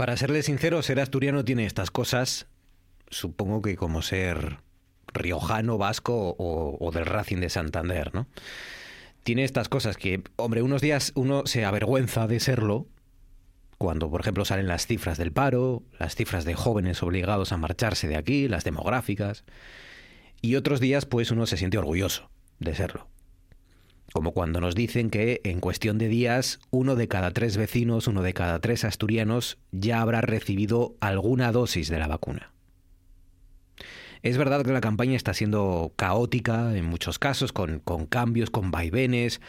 [0.00, 2.46] Para serle sincero, ser asturiano tiene estas cosas,
[3.10, 4.60] supongo que como ser
[5.12, 8.26] riojano, vasco o, o del Racing de Santander, ¿no?
[9.24, 12.86] Tiene estas cosas que, hombre, unos días uno se avergüenza de serlo,
[13.76, 18.08] cuando, por ejemplo, salen las cifras del paro, las cifras de jóvenes obligados a marcharse
[18.08, 19.44] de aquí, las demográficas,
[20.40, 23.06] y otros días, pues uno se siente orgulloso de serlo.
[24.12, 28.22] Como cuando nos dicen que en cuestión de días uno de cada tres vecinos, uno
[28.22, 32.52] de cada tres asturianos ya habrá recibido alguna dosis de la vacuna.
[34.22, 38.70] Es verdad que la campaña está siendo caótica en muchos casos, con, con cambios, con
[38.70, 39.40] vaivenes,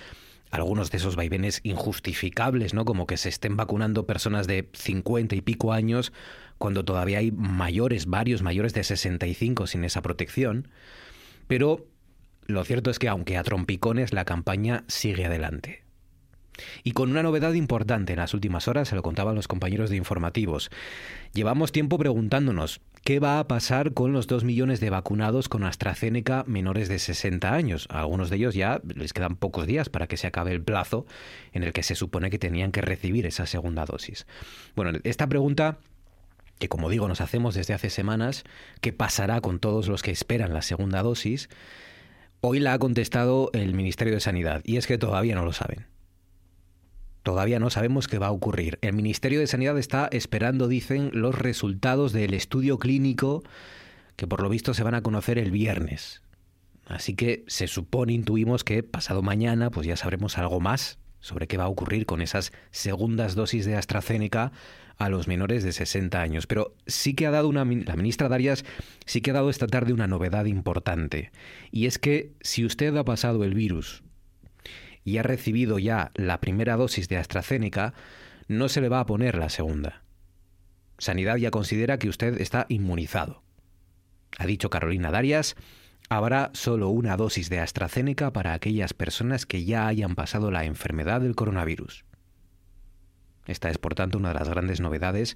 [0.52, 2.86] algunos de esos vaivenes injustificables, ¿no?
[2.86, 6.14] Como que se estén vacunando personas de 50 y pico años
[6.58, 10.68] cuando todavía hay mayores, varios mayores de 65 sin esa protección.
[11.48, 11.88] Pero
[12.52, 15.84] lo cierto es que aunque a trompicones la campaña sigue adelante.
[16.84, 19.96] Y con una novedad importante en las últimas horas, se lo contaban los compañeros de
[19.96, 20.70] informativos.
[21.34, 26.44] Llevamos tiempo preguntándonos qué va a pasar con los dos millones de vacunados con AstraZeneca
[26.46, 27.88] menores de 60 años.
[27.90, 31.06] A algunos de ellos ya les quedan pocos días para que se acabe el plazo
[31.54, 34.28] en el que se supone que tenían que recibir esa segunda dosis.
[34.76, 35.80] Bueno, esta pregunta
[36.60, 38.44] que como digo nos hacemos desde hace semanas,
[38.82, 41.50] ¿qué pasará con todos los que esperan la segunda dosis?
[42.44, 45.86] Hoy la ha contestado el Ministerio de Sanidad y es que todavía no lo saben.
[47.22, 48.80] Todavía no sabemos qué va a ocurrir.
[48.82, 53.44] El Ministerio de Sanidad está esperando, dicen, los resultados del estudio clínico
[54.16, 56.24] que por lo visto se van a conocer el viernes.
[56.88, 61.58] Así que se supone, intuimos que pasado mañana pues ya sabremos algo más sobre qué
[61.58, 64.52] va a ocurrir con esas segundas dosis de AstraZeneca
[65.06, 66.48] a los menores de 60 años.
[66.48, 68.64] Pero sí que ha dado una la ministra Darias
[69.06, 71.32] sí que ha dado esta tarde una novedad importante
[71.72, 74.04] y es que si usted ha pasado el virus
[75.04, 77.94] y ha recibido ya la primera dosis de AstraZeneca,
[78.48, 80.04] no se le va a poner la segunda.
[81.00, 83.42] Sanidad ya considera que usted está inmunizado.
[84.38, 85.56] Ha dicho Carolina Darias,
[86.10, 91.22] habrá solo una dosis de AstraZeneca para aquellas personas que ya hayan pasado la enfermedad
[91.22, 92.06] del coronavirus.
[93.48, 95.36] Esta es, por tanto, una de las grandes novedades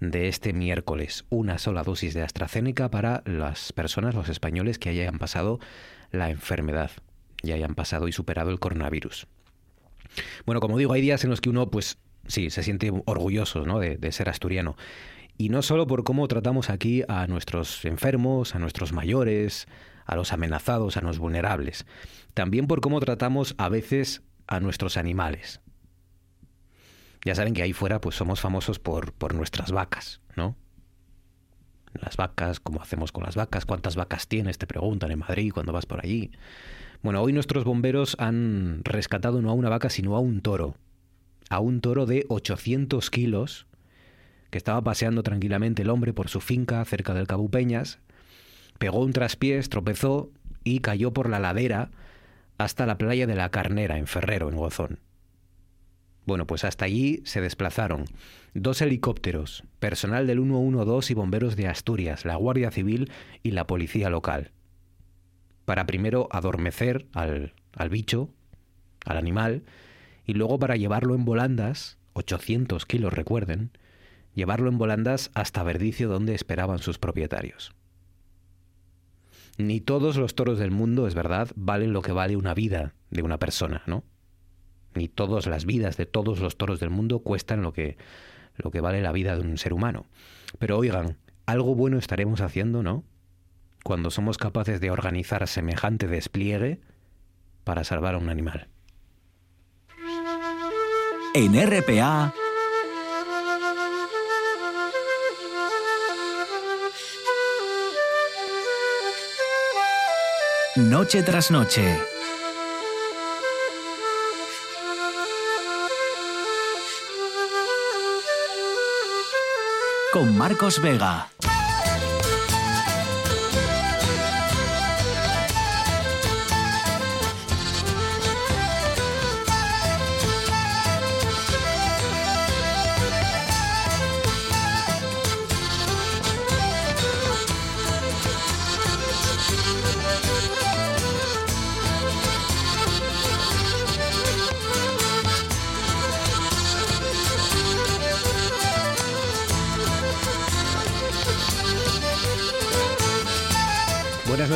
[0.00, 1.24] de este miércoles.
[1.28, 5.58] Una sola dosis de AstraZeneca para las personas, los españoles que hayan pasado
[6.10, 6.90] la enfermedad
[7.42, 9.26] y hayan pasado y superado el coronavirus.
[10.46, 13.78] Bueno, como digo, hay días en los que uno, pues sí, se siente orgulloso ¿no?
[13.78, 14.76] de, de ser asturiano.
[15.36, 19.68] Y no solo por cómo tratamos aquí a nuestros enfermos, a nuestros mayores,
[20.04, 21.86] a los amenazados, a los vulnerables,
[22.34, 25.60] también por cómo tratamos a veces a nuestros animales.
[27.24, 30.56] Ya saben que ahí fuera pues somos famosos por, por nuestras vacas, ¿no?
[31.94, 35.72] Las vacas, cómo hacemos con las vacas, cuántas vacas tienes, te preguntan en Madrid cuando
[35.72, 36.30] vas por allí.
[37.02, 40.76] Bueno, hoy nuestros bomberos han rescatado no a una vaca, sino a un toro.
[41.50, 43.66] A un toro de 800 kilos
[44.50, 47.98] que estaba paseando tranquilamente el hombre por su finca cerca del Cabo Peñas,
[48.78, 50.30] pegó un traspiés, tropezó
[50.64, 51.90] y cayó por la ladera
[52.56, 54.98] hasta la playa de la Carnera, en Ferrero, en Gozón.
[56.28, 58.04] Bueno, pues hasta allí se desplazaron
[58.52, 63.10] dos helicópteros, personal del 112 y bomberos de Asturias, la Guardia Civil
[63.42, 64.52] y la policía local
[65.64, 68.28] para primero adormecer al, al bicho,
[69.06, 69.64] al animal,
[70.26, 73.70] y luego para llevarlo en volandas, 800 kilos recuerden,
[74.34, 77.72] llevarlo en volandas hasta Verdicio donde esperaban sus propietarios.
[79.56, 83.22] Ni todos los toros del mundo, es verdad, valen lo que vale una vida de
[83.22, 84.04] una persona, ¿no?
[84.98, 87.96] Ni todas las vidas de todos los toros del mundo cuestan lo que,
[88.56, 90.06] lo que vale la vida de un ser humano.
[90.58, 91.16] Pero oigan,
[91.46, 93.04] algo bueno estaremos haciendo, ¿no?
[93.88, 96.80] cuando somos capaces de organizar semejante despliegue
[97.64, 98.68] para salvar a un animal.
[101.34, 102.34] En RPA.
[110.76, 112.17] Noche tras noche.
[120.18, 121.47] Con Marcos Vega.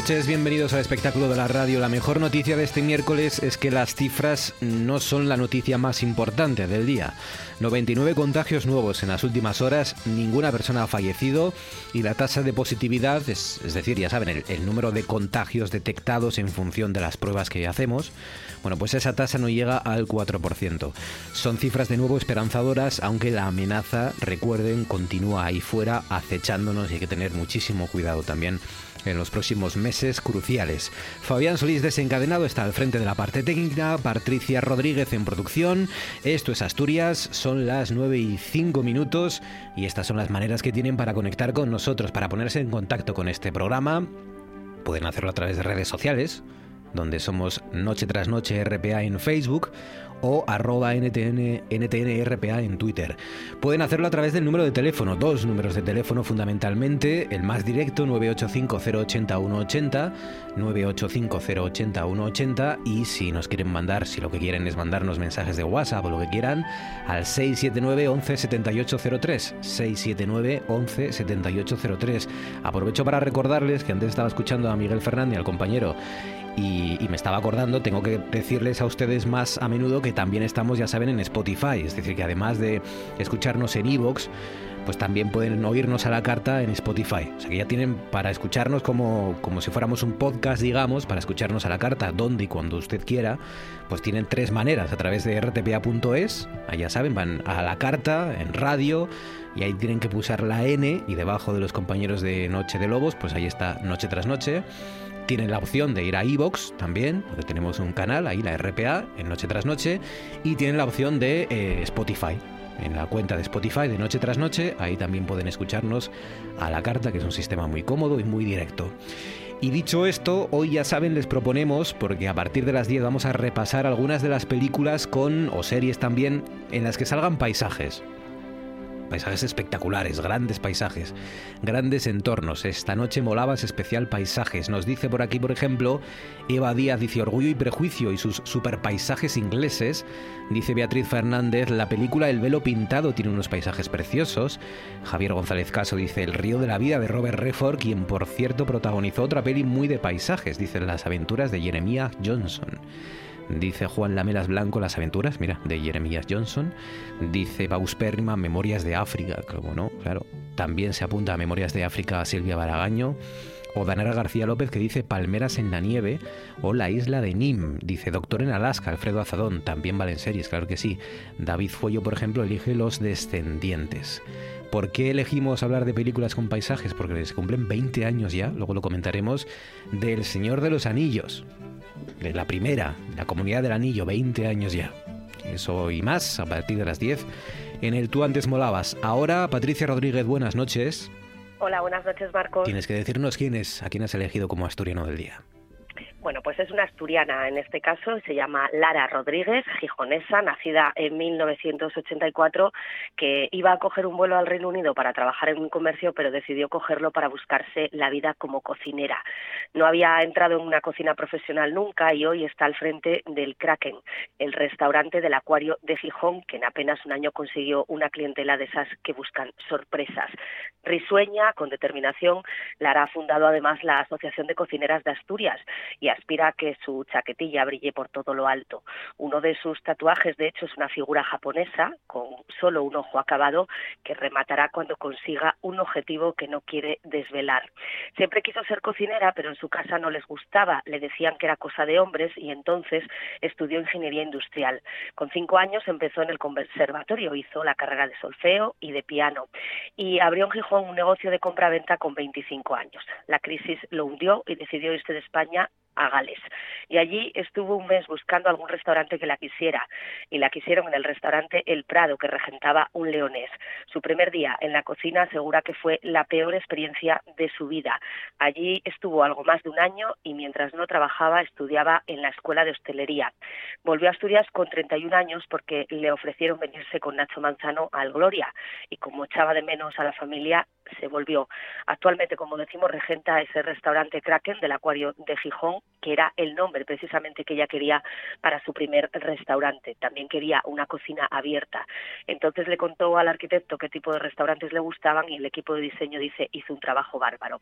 [0.03, 1.79] Noches, bienvenidos al espectáculo de la radio.
[1.79, 6.03] La mejor noticia de este miércoles es que las cifras no son la noticia más
[6.03, 7.15] importante del día.
[7.61, 11.55] 99 contagios nuevos en las últimas horas, ninguna persona ha fallecido
[11.93, 16.39] y la tasa de positividad, es, decir, ya saben, el, el número de contagios detectados
[16.39, 18.11] en función de las pruebas que hacemos,
[18.65, 20.93] bueno, pues esa tasa no llega al 4%.
[21.33, 27.01] Son cifras de nuevo esperanzadoras, aunque la amenaza, recuerden, continúa ahí fuera acechándonos y hay
[27.01, 28.59] que tener muchísimo cuidado también
[29.05, 30.93] en los próximos meses cruciales.
[31.21, 35.89] Fabián Solís desencadenado está al frente de la parte técnica, Patricia Rodríguez en producción.
[36.25, 39.43] Esto es Asturias, son las 9 y 5 minutos
[39.77, 43.15] y estas son las maneras que tienen para conectar con nosotros, para ponerse en contacto
[43.15, 44.07] con este programa.
[44.85, 46.43] Pueden hacerlo a través de redes sociales,
[46.95, 49.71] donde somos Noche tras Noche RPA en Facebook
[50.23, 53.17] o arroba NTN, NTNRPA en Twitter.
[53.61, 57.65] Pueden hacerlo a través del número de teléfono, dos números de teléfono fundamentalmente, el más
[57.65, 60.13] directo 985-080-180,
[60.57, 66.05] 985-080-180 y si nos quieren mandar, si lo que quieren es mandarnos mensajes de WhatsApp
[66.07, 66.65] o lo que quieran,
[67.07, 72.29] al 679 11 7803, 679 11 7803.
[72.63, 75.97] Aprovecho para recordarles que antes estaba escuchando a Miguel Fernández, al compañero,
[76.57, 80.79] y, me estaba acordando, tengo que decirles a ustedes más a menudo que también estamos,
[80.79, 81.81] ya saben, en Spotify.
[81.85, 82.81] Es decir, que además de
[83.19, 84.31] escucharnos en Evox,
[84.85, 87.31] pues también pueden oírnos a la carta en Spotify.
[87.37, 91.21] O sea que ya tienen para escucharnos como, como si fuéramos un podcast, digamos, para
[91.21, 93.39] escucharnos a la carta donde y cuando usted quiera,
[93.89, 94.93] pues tienen tres maneras.
[94.93, 99.09] A través de rtpa.es, allá saben, van a la carta, en radio,
[99.55, 102.89] y ahí tienen que pulsar la N y debajo de los compañeros de Noche de
[102.89, 104.63] Lobos, pues ahí está Noche tras Noche.
[105.27, 109.05] Tienen la opción de ir a iVox también, donde tenemos un canal, ahí la RPA,
[109.17, 110.01] en Noche tras Noche,
[110.45, 112.37] y tienen la opción de eh, Spotify.
[112.83, 116.11] En la cuenta de Spotify de Noche tras Noche, ahí también pueden escucharnos
[116.59, 118.91] a la carta, que es un sistema muy cómodo y muy directo.
[119.61, 123.27] Y dicho esto, hoy ya saben, les proponemos, porque a partir de las 10 vamos
[123.27, 126.43] a repasar algunas de las películas con, o series también,
[126.73, 128.03] en las que salgan paisajes
[129.13, 131.13] paisajes espectaculares, grandes paisajes,
[131.61, 132.65] grandes entornos.
[132.65, 134.71] Esta noche molabas especial paisajes.
[134.71, 136.01] Nos dice por aquí, por ejemplo,
[136.49, 140.07] Eva Díaz dice Orgullo y Prejuicio y sus super paisajes ingleses.
[140.49, 144.59] Dice Beatriz Fernández, la película El velo pintado tiene unos paisajes preciosos.
[145.05, 148.65] Javier González Caso dice El río de la vida de Robert Redford, quien por cierto
[148.65, 152.79] protagonizó otra peli muy de paisajes, dice Las aventuras de Jeremiah Johnson.
[153.49, 156.73] Dice Juan Lamelas Blanco Las aventuras, mira, de Jeremías Johnson.
[157.33, 160.27] Dice Bausperma Memorias de África, como no, claro.
[160.55, 163.17] También se apunta a Memorias de África a Silvia Baragaño.
[163.75, 166.19] O Danara García López que dice Palmeras en la nieve.
[166.61, 167.79] O La isla de Nim.
[167.83, 169.63] Dice Doctor en Alaska, Alfredo Azadón.
[169.63, 170.99] También valen series, claro que sí.
[171.39, 174.23] David Fuello, por ejemplo, elige Los Descendientes.
[174.71, 176.95] ¿Por qué elegimos hablar de películas con paisajes?
[176.95, 179.47] Porque se cumplen 20 años ya, luego lo comentaremos,
[179.91, 181.45] del Señor de los Anillos
[182.21, 184.93] la primera, la Comunidad del Anillo, 20 años ya.
[185.45, 187.27] Eso y más a partir de las 10
[187.83, 188.97] en el Tú antes molabas.
[189.03, 191.11] Ahora, Patricia Rodríguez, buenas noches.
[191.59, 192.65] Hola, buenas noches, Marcos.
[192.65, 195.43] Tienes que decirnos quién es, a quién has elegido como asturiano del día.
[196.23, 201.19] Bueno, pues es una asturiana en este caso, se llama Lara Rodríguez, gijonesa, nacida en
[201.19, 202.73] 1984,
[203.17, 206.31] que iba a coger un vuelo al Reino Unido para trabajar en un comercio, pero
[206.31, 209.21] decidió cogerlo para buscarse la vida como cocinera.
[209.75, 213.97] No había entrado en una cocina profesional nunca y hoy está al frente del Kraken,
[214.39, 218.67] el restaurante del Acuario de Gijón, que en apenas un año consiguió una clientela de
[218.67, 220.31] esas que buscan sorpresas.
[220.85, 222.43] Risueña, con determinación,
[222.79, 225.61] Lara ha fundado además la Asociación de Cocineras de Asturias
[225.99, 228.83] y aspira a que su chaquetilla brille por todo lo alto.
[229.19, 232.29] Uno de sus tatuajes, de hecho, es una figura japonesa con
[232.61, 233.69] solo un ojo acabado
[234.05, 237.71] que rematará cuando consiga un objetivo que no quiere desvelar.
[238.17, 241.57] Siempre quiso ser cocinera, pero en su casa no les gustaba, le decían que era
[241.57, 243.05] cosa de hombres y entonces
[243.41, 244.83] estudió ingeniería industrial.
[245.15, 249.49] Con cinco años empezó en el conservatorio, hizo la carrera de solfeo y de piano
[249.97, 253.05] y abrió en Gijón un negocio de compra-venta con 25 años.
[253.27, 256.41] La crisis lo hundió y decidió irse de España a Gales.
[256.89, 259.87] Y allí estuvo un mes buscando algún restaurante que la quisiera.
[260.31, 263.51] Y la quisieron en el restaurante El Prado, que regentaba un leonés.
[263.87, 268.01] Su primer día en la cocina asegura que fue la peor experiencia de su vida.
[268.39, 272.65] Allí estuvo algo más de un año y mientras no trabajaba estudiaba en la escuela
[272.65, 273.33] de hostelería.
[273.85, 278.53] Volvió a Asturias con 31 años porque le ofrecieron venirse con Nacho Manzano al Gloria.
[278.91, 280.67] Y como echaba de menos a la familia,
[280.99, 281.49] se volvió.
[281.87, 286.85] Actualmente, como decimos, regenta ese restaurante Kraken del Acuario de Gijón que era el nombre
[286.85, 288.03] precisamente que ella quería
[288.41, 289.97] para su primer restaurante.
[289.99, 291.87] También quería una cocina abierta.
[292.27, 295.83] Entonces le contó al arquitecto qué tipo de restaurantes le gustaban y el equipo de
[295.83, 297.61] diseño dice hizo un trabajo bárbaro.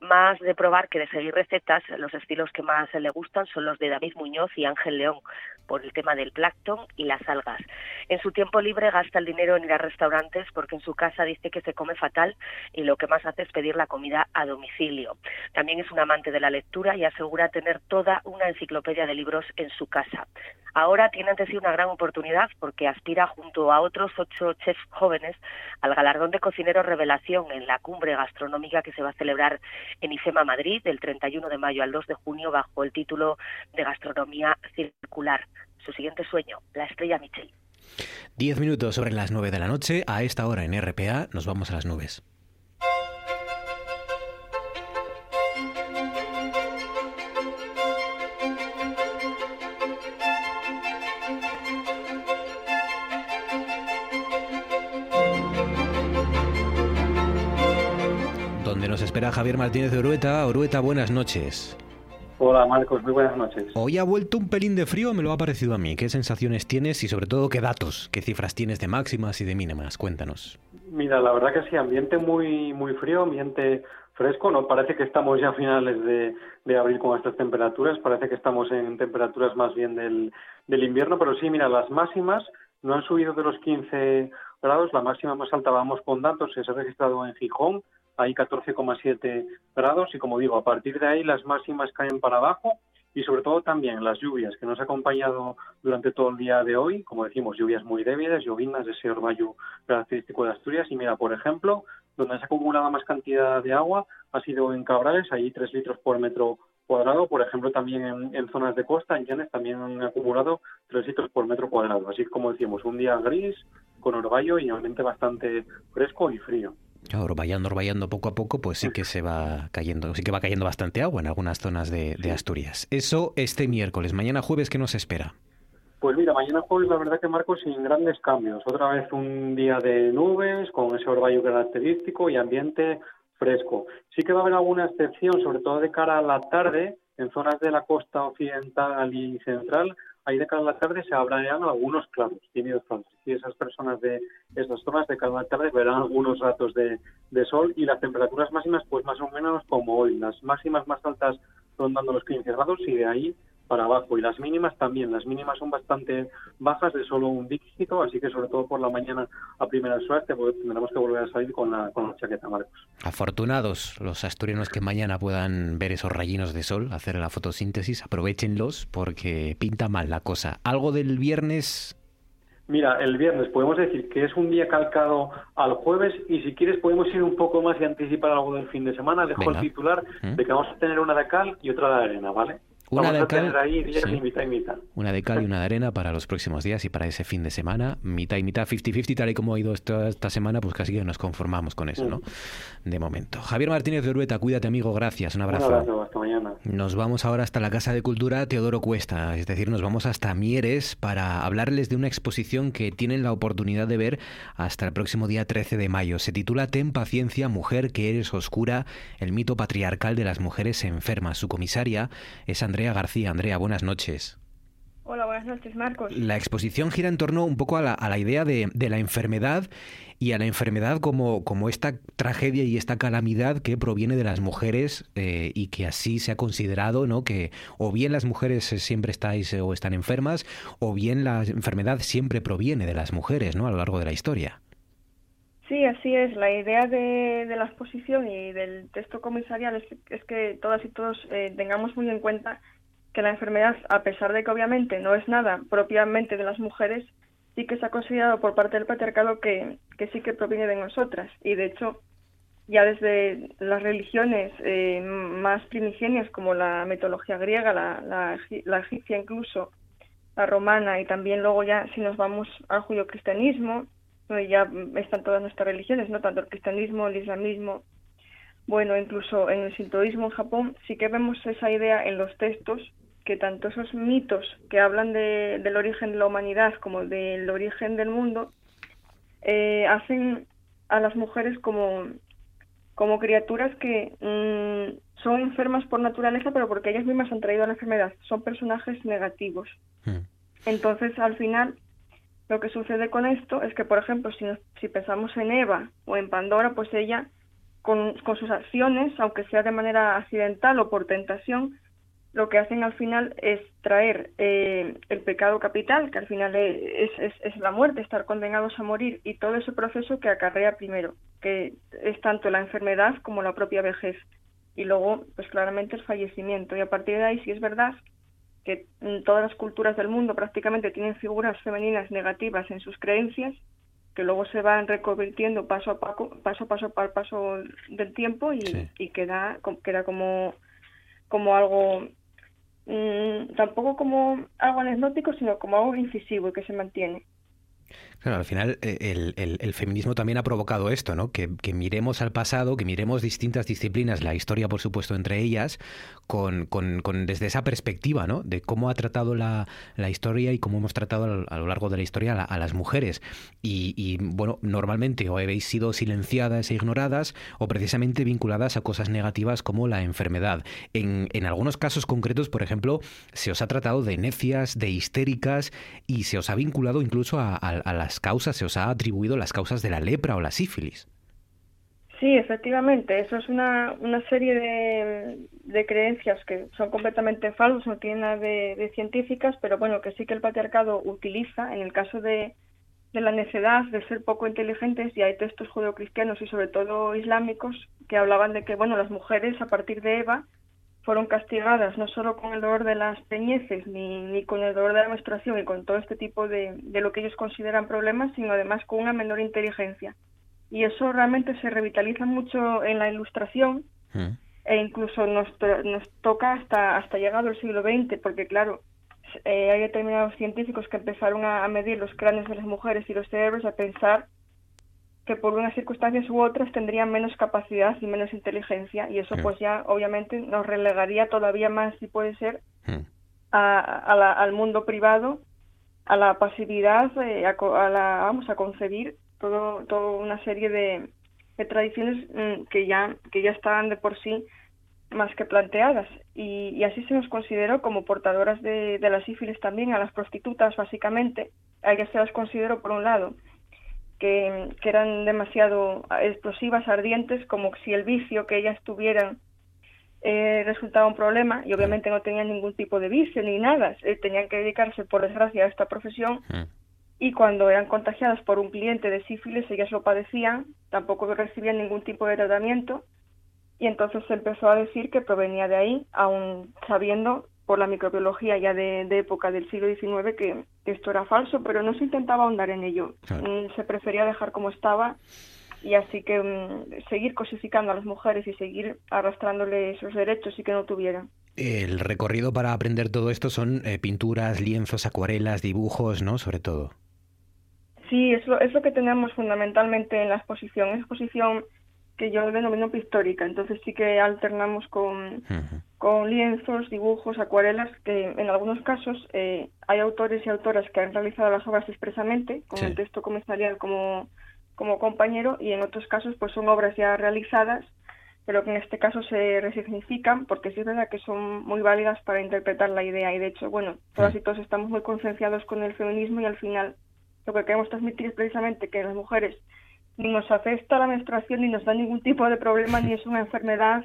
[0.00, 3.78] Más de probar que de seguir recetas, los estilos que más le gustan son los
[3.80, 5.18] de David Muñoz y Ángel León,
[5.66, 7.60] por el tema del plancton y las algas.
[8.08, 11.24] En su tiempo libre gasta el dinero en ir a restaurantes porque en su casa
[11.24, 12.36] dice que se come fatal
[12.72, 15.16] y lo que más hace es pedir la comida a domicilio.
[15.52, 19.44] También es un amante de la lectura y asegura tener toda una enciclopedia de libros
[19.56, 20.28] en su casa.
[20.74, 25.36] Ahora tiene ante sí una gran oportunidad porque aspira junto a otros ocho chefs jóvenes
[25.80, 29.60] al galardón de cocinero revelación en la cumbre gastronómica que se va a celebrar
[30.00, 33.38] en IFEMA Madrid del 31 de mayo al 2 de junio bajo el título
[33.74, 35.46] de Gastronomía Circular.
[35.84, 37.50] Su siguiente sueño, la estrella Michel.
[38.36, 40.04] Diez minutos sobre las nueve de la noche.
[40.06, 42.22] A esta hora en RPA nos vamos a las nubes.
[59.08, 60.46] Espera Javier Martínez de Orueta.
[60.46, 61.74] Orueta, buenas noches.
[62.38, 63.64] Hola Marcos, muy buenas noches.
[63.74, 65.96] Hoy ha vuelto un pelín de frío, me lo ha parecido a mí.
[65.96, 69.54] ¿Qué sensaciones tienes y sobre todo qué datos, qué cifras tienes de máximas y de
[69.54, 69.96] mínimas?
[69.96, 70.60] Cuéntanos.
[70.90, 74.50] Mira, la verdad que sí, ambiente muy muy frío, ambiente fresco.
[74.50, 76.34] No parece que estamos ya a finales de,
[76.66, 80.34] de abril con estas temperaturas, parece que estamos en temperaturas más bien del,
[80.66, 82.44] del invierno, pero sí, mira, las máximas
[82.82, 84.30] no han subido de los 15
[84.62, 87.82] grados, la máxima más alta vamos con datos, se ha registrado en Gijón,
[88.18, 92.74] hay 14,7 grados y como digo, a partir de ahí las máximas caen para abajo
[93.14, 96.76] y sobre todo también las lluvias que nos ha acompañado durante todo el día de
[96.76, 99.54] hoy, como decimos, lluvias muy débiles, llovinas de ese orvallo
[99.86, 101.84] característico de Asturias y mira, por ejemplo,
[102.16, 105.98] donde se ha acumulado más cantidad de agua ha sido en Cabrales, ahí 3 litros
[106.00, 110.60] por metro cuadrado, por ejemplo, también en, zonas de costa, en Llanes, también han acumulado
[110.88, 112.08] 3 litros por metro cuadrado.
[112.08, 113.54] Así como decimos, un día gris,
[114.00, 116.74] con orvallo y ambiente bastante fresco y frío.
[117.08, 120.40] Claro, vayando, vayando poco a poco, pues sí que se va cayendo, sí que va
[120.40, 122.86] cayendo bastante agua en algunas zonas de, de Asturias.
[122.90, 124.12] Eso este miércoles.
[124.12, 125.34] Mañana jueves, ¿qué nos espera?
[126.00, 128.62] Pues mira, mañana jueves la verdad que marco sin grandes cambios.
[128.66, 133.00] Otra vez un día de nubes, con ese orvallo característico y ambiente
[133.38, 133.86] fresco.
[134.14, 137.30] Sí que va a haber alguna excepción, sobre todo de cara a la tarde, en
[137.30, 139.96] zonas de la costa occidental y central,
[140.28, 143.06] ahí de cara a la tarde se abrirán algunos claros, tímidos claros.
[143.24, 144.20] Y esas personas de
[144.54, 146.98] esas zonas de cara a la tarde verán algunos ratos de,
[147.30, 150.18] de, sol y las temperaturas máximas, pues más o menos como hoy.
[150.18, 151.36] Las máximas más altas
[151.78, 153.34] rondando los 15 grados y de ahí
[153.68, 154.18] para abajo.
[154.18, 155.12] Y las mínimas también.
[155.12, 158.88] Las mínimas son bastante bajas, de solo un dígito, así que sobre todo por la
[158.88, 162.48] mañana a primera suerte pues tendremos que volver a salir con la, con la chaqueta,
[162.48, 162.88] Marcos.
[163.04, 168.86] Afortunados los asturianos que mañana puedan ver esos rayinos de sol, hacer la fotosíntesis, aprovechenlos
[168.86, 170.60] porque pinta mal la cosa.
[170.64, 171.98] ¿Algo del viernes
[172.68, 176.78] Mira, el viernes podemos decir que es un día calcado al jueves y si quieres
[176.80, 179.26] podemos ir un poco más y anticipar algo del fin de semana.
[179.26, 179.58] Dejo Venga.
[179.58, 180.34] el titular ¿Mm?
[180.36, 182.58] de que vamos a tener una de cal y otra de arena, ¿vale?
[182.90, 184.00] Una Vamos de cal, ahí sí.
[184.08, 184.76] y mitad y mitad.
[184.94, 187.42] Una de cal y una de arena para los próximos días y para ese fin
[187.42, 190.72] de semana, mitad y mitad, 50-50, tal y como ha ido esta, esta, semana, pues
[190.72, 192.22] casi que nos conformamos con eso, ¿no?
[192.84, 193.42] De momento.
[193.42, 195.68] Javier Martínez de Urueta, cuídate, amigo, gracias, un abrazo.
[195.68, 196.54] Un abrazo, hasta mañana.
[196.64, 200.34] Nos vamos ahora hasta la Casa de Cultura Teodoro Cuesta, es decir, nos vamos hasta
[200.34, 204.18] Mieres para hablarles de una exposición que tienen la oportunidad de ver
[204.56, 206.18] hasta el próximo día 13 de mayo.
[206.18, 208.86] Se titula Ten paciencia, mujer que eres oscura,
[209.18, 211.36] el mito patriarcal de las mujeres enfermas.
[211.36, 212.08] Su comisaria
[212.46, 213.30] es Andrea García.
[213.30, 214.38] Andrea, buenas noches.
[215.10, 216.14] Hola, buenas noches, Marcos.
[216.14, 218.98] La exposición gira en torno un poco a la, a la idea de, de, la
[218.98, 219.70] enfermedad
[220.18, 224.40] y a la enfermedad como, como esta tragedia y esta calamidad que proviene de las
[224.40, 227.24] mujeres eh, y que así se ha considerado, ¿no?
[227.24, 230.44] Que o bien las mujeres siempre estáis o están enfermas
[230.78, 233.66] o bien la enfermedad siempre proviene de las mujeres, ¿no?
[233.66, 234.60] A lo largo de la historia.
[235.68, 236.34] Sí, así es.
[236.34, 241.18] La idea de, la exposición y del texto comisarial es, es que todas y todos
[241.30, 242.60] eh, tengamos muy en cuenta
[243.12, 247.04] que la enfermedad, a pesar de que obviamente no es nada propiamente de las mujeres,
[247.54, 250.76] sí que se ha considerado por parte del patriarcado que, que sí que proviene de
[250.76, 251.30] nosotras.
[251.42, 252.00] Y de hecho,
[252.66, 259.18] ya desde las religiones eh, más primigenias, como la mitología griega, la, la, la, egipcia
[259.18, 259.72] incluso,
[260.36, 263.86] la romana, y también luego ya si nos vamos al judio-cristianismo,
[264.48, 267.82] ya están todas nuestras religiones, no tanto el cristianismo, el islamismo,
[268.66, 272.82] bueno, incluso en el sintoísmo en Japón sí que vemos esa idea en los textos
[273.24, 277.96] que tanto esos mitos que hablan de, del origen de la humanidad como del origen
[277.96, 278.52] del mundo
[279.42, 280.46] eh, hacen
[280.88, 282.08] a las mujeres como
[282.94, 287.74] como criaturas que mm, son enfermas por naturaleza, pero porque ellas mismas han traído la
[287.74, 288.12] enfermedad.
[288.22, 289.68] Son personajes negativos.
[290.04, 290.26] Hmm.
[290.66, 291.76] Entonces, al final,
[292.48, 294.46] lo que sucede con esto es que, por ejemplo, si,
[294.80, 297.28] si pensamos en Eva o en Pandora, pues ella,
[297.82, 301.78] con, con sus acciones, aunque sea de manera accidental o por tentación,
[302.32, 307.10] lo que hacen al final es traer eh, el pecado capital, que al final es,
[307.18, 311.74] es, la muerte, estar condenados a morir, y todo ese proceso que acarrea primero, que
[312.02, 314.16] es tanto la enfermedad como la propia vejez,
[314.76, 316.76] y luego, pues claramente el fallecimiento.
[316.76, 317.94] Y a partir de ahí, sí es verdad
[318.68, 318.86] que
[319.24, 323.54] todas las culturas del mundo prácticamente tienen figuras femeninas negativas en sus creencias,
[324.14, 328.52] que luego se van reconvirtiendo paso a paso, paso a paso, para paso del tiempo
[328.52, 330.54] y, y queda, queda como,
[331.28, 332.08] como algo
[332.88, 337.26] Mm, tampoco como algo anecdótico, sino como algo incisivo y que se mantiene.
[338.20, 341.30] Claro, al final eh, el, feminismo también ha provocado esto, ¿no?
[341.30, 345.78] Que, miremos al pasado, que miremos distintas disciplinas, la historia, por supuesto, entre ellas,
[346.26, 348.42] con, con, desde esa perspectiva, ¿no?
[348.42, 349.68] De cómo ha tratado la,
[350.08, 353.22] historia y cómo hemos tratado a lo largo de la historia a, las mujeres.
[353.62, 359.62] Y, bueno, normalmente o habéis sido silenciadas e ignoradas o precisamente vinculadas a cosas negativas
[359.62, 360.64] como la enfermedad.
[360.92, 363.00] En, algunos casos concretos, por ejemplo,
[363.32, 365.72] se os ha tratado de necias, de histéricas
[366.06, 369.52] y se os ha vinculado incluso a, a la causas, se os ha atribuido las
[369.52, 371.06] causas de la lepra o la sífilis.
[372.20, 377.98] Sí, efectivamente, eso es una, una serie de, de, creencias que son completamente falsas, no
[377.98, 382.20] tienen nada de, científicas, pero bueno, que sí que el patriarcado utiliza en el caso
[382.20, 382.56] de,
[383.12, 387.76] de la necedad, de ser poco inteligentes, y hay textos judeocristianos y sobre todo islámicos
[388.08, 390.44] que hablaban de que, bueno, las mujeres a partir de Eva
[391.02, 394.92] fueron castigadas no solo con el dolor de las peñeces ni, ni con el dolor
[394.92, 398.32] de la menstruación y con todo este tipo de, de lo que ellos consideran problemas,
[398.34, 400.14] sino además con una menor inteligencia.
[400.70, 404.28] Y eso realmente se revitaliza mucho en la ilustración mm.
[404.66, 405.48] e incluso nos,
[405.84, 408.82] nos toca hasta, hasta llegado el siglo XX, porque claro,
[409.44, 413.14] eh, hay determinados científicos que empezaron a, a medir los cráneos de las mujeres y
[413.14, 414.26] los cerebros a pensar
[415.28, 419.58] que por unas circunstancias u otras tendrían menos capacidad y menos inteligencia y eso pues
[419.58, 423.04] ya obviamente nos relegaría todavía más si puede ser hmm.
[423.52, 425.40] a, al mundo privado
[426.06, 431.10] a la pasividad eh, a, la vamos a concebir todo toda una serie de,
[431.68, 434.46] tradiciones mm, que ya que ya estaban de por sí
[435.10, 436.06] más que planteadas.
[436.34, 440.12] Y, y así se nos consideró como portadoras de, de la sífilis también a las
[440.12, 441.50] prostitutas básicamente.
[441.82, 443.34] A ellas se las considero por un lado
[444.18, 449.38] que, eran demasiado explosivas, ardientes, como si el vicio que ellas tuvieran
[450.22, 454.16] eh, resultaba un problema y obviamente no tenían ningún tipo de vicio ni nada, eh,
[454.16, 456.40] tenían que dedicarse por desgracia a esta profesión.
[456.48, 456.64] Mm.
[457.20, 462.02] y cuando eran contagiadas por un cliente de sífilis ellas lo padecían, tampoco recibían ningún
[462.02, 463.02] tipo de tratamiento.
[463.80, 468.56] Y entonces se empezó a decir que provenía de ahí, aún sabiendo por la microbiología
[468.56, 472.70] ya de, época del siglo XIX que, esto era falso, pero no se intentaba ahondar
[472.70, 473.12] en ello.
[473.28, 475.16] Mm, se prefería dejar como estaba
[475.82, 480.62] y así que mm, seguir cosificando a las mujeres y seguir arrastrándole esos derechos y
[480.62, 481.28] que no tuvieran.
[481.56, 486.38] El recorrido para aprender todo esto son eh, pinturas, lienzos, acuarelas, dibujos, ¿no?
[486.38, 486.92] Sobre todo.
[488.08, 490.88] Sí, es lo, es lo que tenemos fundamentalmente en la exposición.
[490.88, 491.64] Es exposición
[492.18, 495.44] que yo denomino pictórica, entonces sí que alternamos con,
[495.98, 501.14] con lienzos, dibujos, acuarelas, que en algunos casos eh, hay autores y autoras que han
[501.14, 504.28] realizado las obras expresamente, con el texto comisarial como,
[504.74, 507.86] como compañero, y en otros casos pues son obras ya realizadas,
[508.44, 512.20] pero que en este caso se resignifican, porque sí es verdad que son muy válidas
[512.22, 515.84] para interpretar la idea, y de hecho, bueno, todas y todos estamos muy concienciados con
[515.84, 516.96] el feminismo y al final
[517.46, 519.56] lo que queremos transmitir es precisamente que las mujeres
[520.18, 523.38] ni nos afecta la menstruación, ni nos da ningún tipo de problema, ni es una
[523.38, 524.04] enfermedad,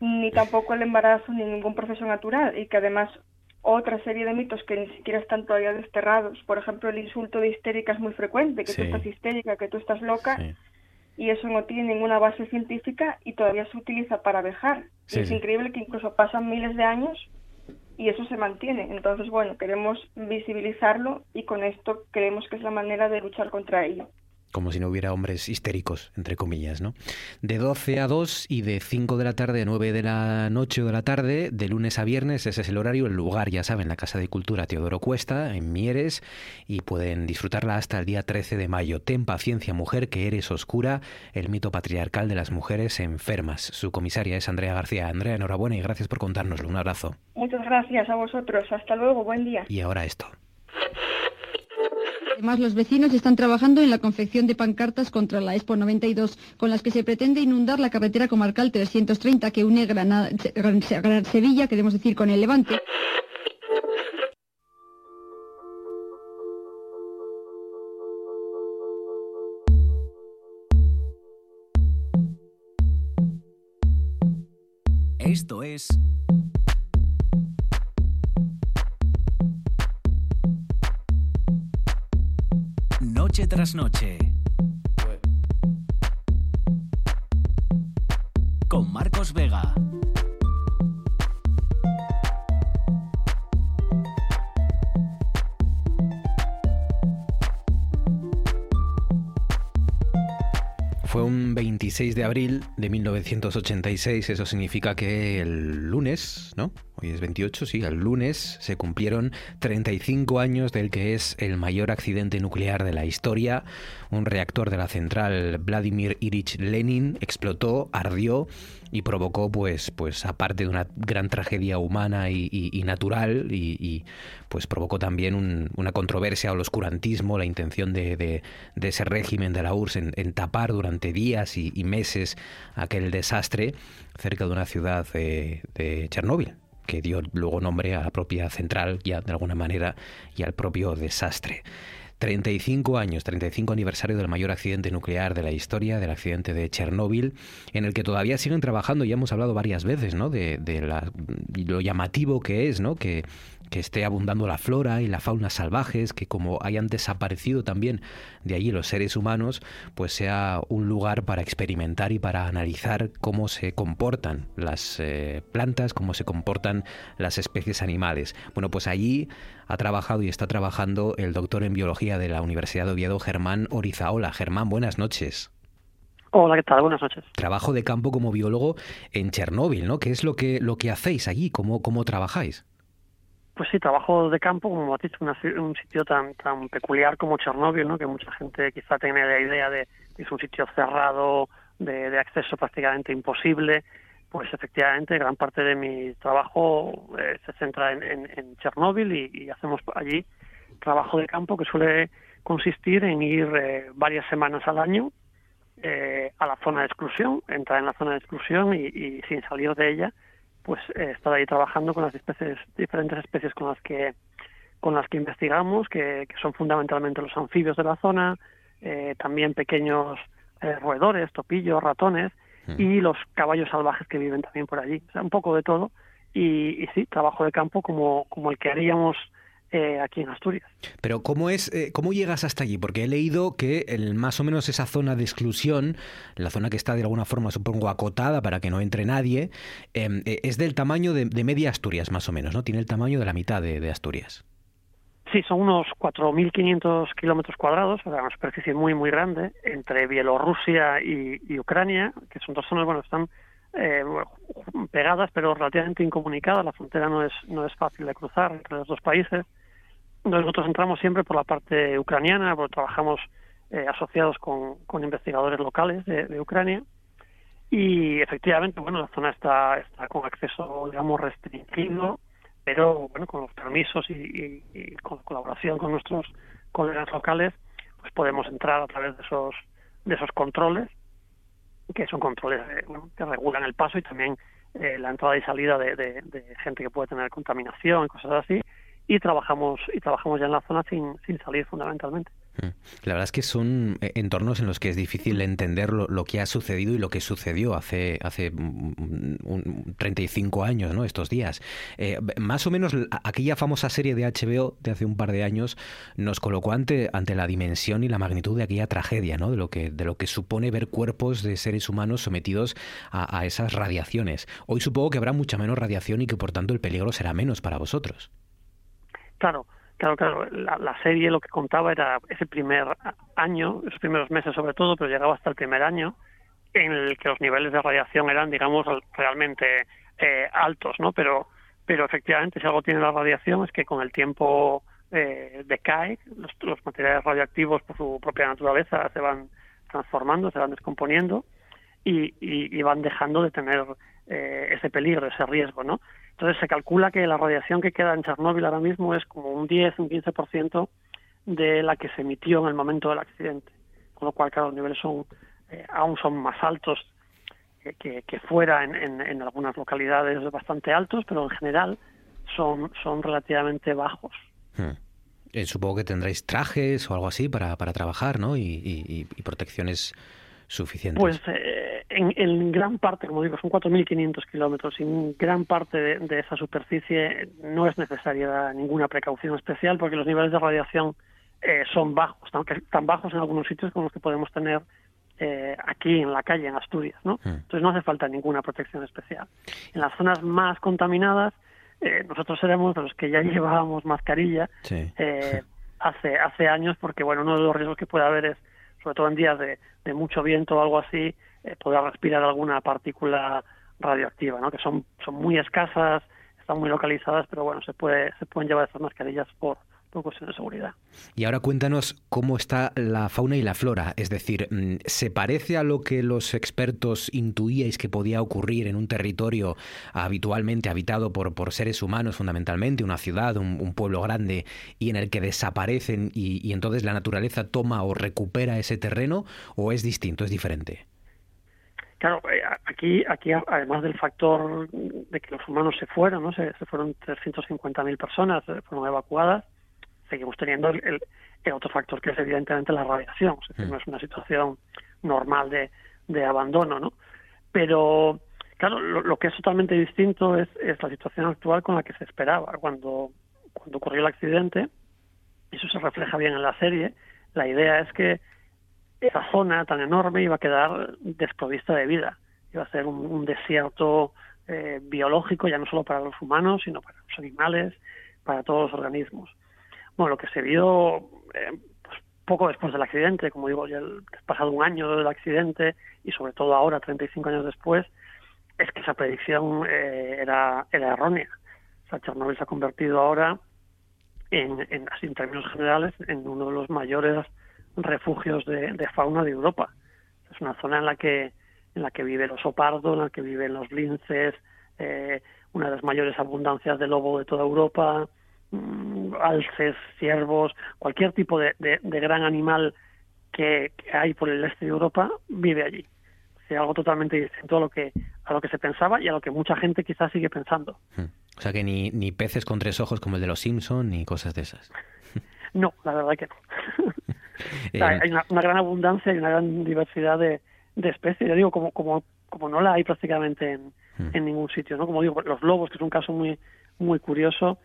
[0.00, 2.58] ni tampoco el embarazo, ni ningún proceso natural.
[2.58, 3.10] Y que además
[3.60, 6.42] otra serie de mitos que ni siquiera están todavía desterrados.
[6.46, 9.76] Por ejemplo, el insulto de histérica es muy frecuente, que tú estás histérica, que tú
[9.76, 10.38] estás loca.
[11.18, 14.84] Y eso no tiene ninguna base científica y todavía se utiliza para vejar.
[15.08, 17.18] es increíble que incluso pasan miles de años
[17.98, 18.88] y eso se mantiene.
[18.90, 23.84] Entonces, bueno, queremos visibilizarlo y con esto creemos que es la manera de luchar contra
[23.84, 24.08] ello
[24.56, 26.94] como si no hubiera hombres histéricos, entre comillas, ¿no?
[27.42, 30.80] De 12 a 2 y de 5 de la tarde a 9 de la noche
[30.80, 33.62] o de la tarde, de lunes a viernes, ese es el horario, el lugar, ya
[33.62, 36.22] saben, la Casa de Cultura Teodoro Cuesta, en Mieres,
[36.66, 39.02] y pueden disfrutarla hasta el día 13 de mayo.
[39.02, 41.02] Ten paciencia, mujer, que eres oscura,
[41.34, 43.60] el mito patriarcal de las mujeres enfermas.
[43.60, 45.08] Su comisaria es Andrea García.
[45.08, 46.66] Andrea, enhorabuena y gracias por contárnoslo.
[46.66, 47.14] Un abrazo.
[47.34, 48.66] Muchas gracias a vosotros.
[48.72, 49.22] Hasta luego.
[49.22, 49.66] Buen día.
[49.68, 50.26] Y ahora esto.
[52.36, 56.68] Además, los vecinos están trabajando en la confección de pancartas contra la Expo 92, con
[56.68, 60.28] las que se pretende inundar la carretera comarcal 330 que une Granada,
[61.32, 62.78] Sevilla, queremos decir, con el Levante.
[75.18, 75.88] Esto es
[83.48, 84.18] Tras noche.
[88.66, 89.72] Con Marcos Vega.
[101.04, 106.72] Fue un 26 de abril de 1986, eso significa que el lunes, ¿no?
[106.98, 111.90] Hoy es 28, sí, el lunes se cumplieron 35 años del que es el mayor
[111.90, 113.64] accidente nuclear de la historia.
[114.10, 118.48] Un reactor de la central Vladimir Ilich Lenin explotó, ardió
[118.90, 124.06] y provocó, pues, pues aparte de una gran tragedia humana y, natural, y,
[124.48, 128.42] pues provocó también una controversia al oscurantismo, la intención de,
[128.74, 132.38] ese régimen de la URSS en, tapar durante días y, meses
[132.74, 133.74] aquel desastre
[134.18, 136.54] cerca de una ciudad de Chernóbil
[136.86, 139.96] que dio luego nombre a la propia central ya de alguna manera
[140.36, 141.62] y al propio desastre.
[142.18, 147.34] 35 años, 35 aniversario del mayor accidente nuclear de la historia, del accidente de Chernóbil,
[147.72, 150.30] en el que todavía siguen trabajando, ya hemos hablado varias veces, ¿no?
[150.30, 150.58] De,
[151.66, 152.96] lo llamativo que es, ¿no?
[152.96, 153.24] Que,
[153.70, 158.00] que esté abundando la flora y la fauna salvajes, que como hayan desaparecido también
[158.44, 159.62] de allí los seres humanos,
[159.94, 165.94] pues sea un lugar para experimentar y para analizar cómo se comportan las eh, plantas,
[165.94, 166.84] cómo se comportan
[167.18, 168.34] las especies animales.
[168.54, 169.28] Bueno, pues allí
[169.66, 173.66] ha trabajado y está trabajando el doctor en biología de la Universidad de Oviedo, Germán
[173.70, 174.32] Orizaola.
[174.32, 175.50] Germán, buenas noches.
[176.30, 176.82] Hola, ¿qué tal?
[176.82, 177.24] Buenas noches.
[177.34, 178.76] Trabajo de campo como biólogo
[179.12, 179.98] en Chernóbil, ¿no?
[179.98, 181.50] ¿Qué es lo que, lo que hacéis allí?
[181.50, 182.66] ¿Cómo, cómo trabajáis?
[183.56, 187.88] Pues sí, trabajo de campo, como has dicho, un sitio tan tan peculiar como Chernóbil,
[187.88, 187.96] ¿no?
[187.96, 192.58] que mucha gente quizá tiene la idea de que es un sitio cerrado, de, acceso
[192.58, 193.82] prácticamente imposible.
[194.28, 199.80] Pues efectivamente, gran parte de mi trabajo eh, se centra en, en, Chernóbil y, hacemos
[199.94, 200.26] allí
[200.78, 202.10] trabajo de campo que suele
[202.42, 205.12] consistir en ir eh, varias semanas al año
[205.82, 209.74] eh, a la zona de exclusión, entrar en la zona de exclusión y sin salir
[209.74, 210.12] de ella
[210.66, 214.14] pues eh, estar ahí trabajando con las especies, diferentes especies con las que
[214.80, 218.36] con las que investigamos, que, son fundamentalmente los anfibios de la zona,
[218.82, 220.18] eh, también pequeños
[220.60, 222.30] eh, roedores, topillos, ratones
[222.66, 222.80] mm.
[222.80, 225.00] y los caballos salvajes que viven también por allí.
[225.08, 225.92] O sea, un poco de todo.
[226.34, 229.16] Y, y sí, trabajo de campo como, como el que haríamos
[229.72, 230.70] eh, aquí en Asturias.
[231.00, 232.78] Pero ¿cómo es, eh, cómo llegas hasta allí?
[232.78, 235.96] Porque he leído que el, más o menos esa zona de exclusión,
[236.36, 239.50] la zona que está de alguna forma supongo acotada para que no entre nadie,
[239.92, 242.62] em, eh, es del tamaño de, media Asturias más o menos, ¿no?
[242.62, 244.44] Tiene el tamaño de la mitad de, Asturias.
[245.32, 251.02] Sí, son unos 4.500 kilómetros cuadrados, o sea, una superficie muy, muy grande, entre Bielorrusia
[251.02, 253.28] y, Ucrania, que son dos zonas, bueno, están
[254.90, 256.64] pegadas pero relativamente incomunicadas.
[256.64, 259.44] La frontera no es, no es fácil de cruzar entre los dos países.
[260.24, 263.20] Nosotros entramos siempre por la parte ucraniana, porque trabajamos
[263.70, 266.82] eh, asociados con, con, investigadores locales de, Ucrania.
[267.70, 272.20] Y efectivamente, bueno, la zona está, está con acceso, digamos, restringido,
[272.62, 274.62] pero bueno, con los permisos y,
[275.02, 276.26] con colaboración con nuestros
[276.72, 277.54] colegas locales,
[278.00, 279.54] pues podemos entrar a través de esos,
[280.04, 280.88] de esos controles,
[281.94, 282.84] que son controles eh,
[283.16, 284.36] que regulan el paso y también
[284.74, 286.22] eh, la entrada y salida de,
[286.62, 288.60] gente que puede tener contaminación y cosas así
[289.06, 292.30] y trabajamos y trabajamos ya en la zona sin, sin salir fundamentalmente.
[292.62, 292.66] Mm.
[293.04, 296.40] La verdad es que son eh, entornos en los que es difícil entender lo, que
[296.40, 298.52] ha sucedido y lo que sucedió hace, hace
[299.96, 301.04] 35 años, ¿no?
[301.04, 301.60] Estos días.
[301.98, 305.76] Eh, más o menos aquella famosa serie de HBO de hace un par de años
[306.16, 309.50] nos colocó ante, ante la dimensión y la magnitud de aquella tragedia, ¿no?
[309.50, 312.76] De lo que, de lo que supone ver cuerpos de seres humanos sometidos
[313.10, 314.48] a, a esas radiaciones.
[314.66, 317.60] Hoy supongo que habrá mucha menos radiación y que por tanto el peligro será menos
[317.60, 318.30] para vosotros.
[319.38, 319.66] Claro,
[319.98, 320.46] claro, claro.
[320.50, 322.86] La, serie lo que contaba era ese primer
[323.34, 326.14] año, esos primeros meses sobre todo, pero llegaba hasta el primer año,
[326.74, 329.86] en el que los niveles de radiación eran, digamos, realmente
[330.18, 331.12] eh, altos, ¿no?
[331.12, 331.48] Pero,
[331.84, 334.82] pero efectivamente, si algo tiene la radiación es que con el tiempo
[335.12, 339.48] eh, decae, los, materiales radioactivos por su propia naturaleza se van
[339.90, 341.44] transformando, se van descomponiendo
[342.04, 343.84] y, y, van dejando de tener
[344.28, 346.00] eh, ese peligro, ese riesgo, ¿no?
[346.36, 349.66] Entonces se calcula que la radiación que queda en Chernóbil ahora mismo es como un
[349.66, 350.88] 10, un 15%
[351.46, 353.72] de la que se emitió en el momento del accidente.
[354.12, 355.24] Con lo cual, claro, los niveles son
[355.70, 356.98] eh, aún son más altos
[357.98, 361.98] que, fuera en, en, en, algunas localidades bastante altos, pero en general
[362.54, 364.32] son, son relativamente bajos.
[364.76, 364.98] Hmm.
[365.52, 368.56] Eh, supongo que tendréis trajes o algo así para, para trabajar, ¿no?
[368.56, 370.12] Y, y, y protecciones
[370.66, 371.20] suficientes.
[371.20, 375.98] Pues eh, en, en, gran parte, como digo, son 4.500 kilómetros y en gran parte
[375.98, 381.14] de, de, esa superficie no es necesaria ninguna precaución especial porque los niveles de radiación
[381.62, 384.82] eh, son bajos, aunque tan bajos en algunos sitios como los que podemos tener
[385.38, 387.34] eh, aquí en la calle, en Asturias, ¿no?
[387.44, 387.48] Hmm.
[387.48, 389.46] Entonces no hace falta ninguna protección especial.
[389.92, 391.52] En las zonas más contaminadas,
[392.00, 395.12] eh, nosotros seremos de los que ya llevábamos mascarilla Sí.
[395.18, 395.62] eh,
[395.98, 398.56] hace hace años, porque bueno, uno de los riesgos que puede haber es,
[399.06, 403.62] sobre todo en días de, mucho viento o algo así, eh, poder respirar alguna partícula
[404.00, 404.68] radioactiva, ¿no?
[404.72, 406.24] Que son son muy escasas,
[406.58, 409.78] están muy localizadas, pero bueno, se puede se pueden llevar estas mascarillas por
[410.22, 410.94] cuestión de seguridad.
[411.34, 415.76] Y ahora cuéntanos cómo está la fauna y la flora, es decir, mm, ¿se parece
[415.76, 419.76] a lo que los expertos intuíais que podía ocurrir en un territorio
[420.12, 424.64] habitualmente habitado por, por seres humanos fundamentalmente, una ciudad, un, un pueblo grande,
[424.98, 429.44] y en el que desaparecen y, y entonces la naturaleza toma o recupera ese terreno,
[429.76, 431.06] o es distinto, es diferente?
[432.18, 436.52] Claro, eh, aquí, aquí además del factor de que los humanos se fueron, ¿no?
[436.52, 439.64] se, se fueron 350.000 personas, eh, fueron evacuadas,
[440.28, 441.20] seguimos teniendo el, el,
[441.64, 444.78] el, otro factor que es evidentemente la radiación, es decir, no es una situación
[445.22, 445.90] normal de,
[446.28, 447.12] de abandono, ¿no?
[447.72, 448.40] Pero,
[448.78, 452.14] claro, lo, lo, que es totalmente distinto es, es la situación actual con la que
[452.14, 452.72] se esperaba.
[452.78, 453.30] Cuando,
[453.72, 454.88] cuando ocurrió el accidente,
[455.70, 457.14] eso se refleja bien en la serie,
[457.54, 458.40] la idea es que
[459.20, 462.38] esa zona tan enorme iba a quedar desprovista de vida,
[462.72, 464.32] iba a ser un, un desierto
[464.68, 467.94] eh, biológico ya no solo para los humanos, sino para los animales,
[468.44, 469.50] para todos los organismos
[470.16, 471.18] bueno, lo que se vio
[471.54, 475.94] eh, pues, poco después del accidente, como digo, ya el pasado un año del accidente
[476.24, 478.06] y sobre todo ahora, 35 años después,
[478.78, 481.48] es que esa predicción eh, era, era errónea.
[482.06, 483.58] O sea, Chernobyl se ha convertido ahora,
[484.50, 487.46] en, en, en términos generales, en uno de los mayores
[487.96, 489.88] refugios de, fauna de Europa.
[490.52, 491.52] Es una zona en la que
[491.94, 494.54] en la que vive el oso pardo, en la que viven los linces,
[494.98, 498.28] eh, una de las mayores abundancias de lobo de toda Europa,
[499.40, 502.94] alces, ciervos, cualquier tipo de, de, de gran animal
[503.52, 506.06] que, que, hay por el este de Europa vive allí.
[506.56, 508.12] O sea, algo totalmente distinto a lo que
[508.44, 510.98] a lo que se pensaba y a lo que mucha gente quizás sigue pensando.
[511.58, 514.24] O sea que ni, ni peces con tres ojos como el de los Simpson ni
[514.24, 514.90] cosas de esas.
[515.74, 517.12] No, la verdad que no.
[517.92, 520.62] sea, hay una, una, gran abundancia y una gran diversidad de,
[520.94, 521.50] de especies.
[521.50, 523.92] Ya digo, como, como, como no la hay prácticamente en,
[524.32, 525.04] en ningún sitio, ¿no?
[525.04, 526.58] Como digo, los lobos, que es un caso muy,
[526.98, 527.78] muy curioso,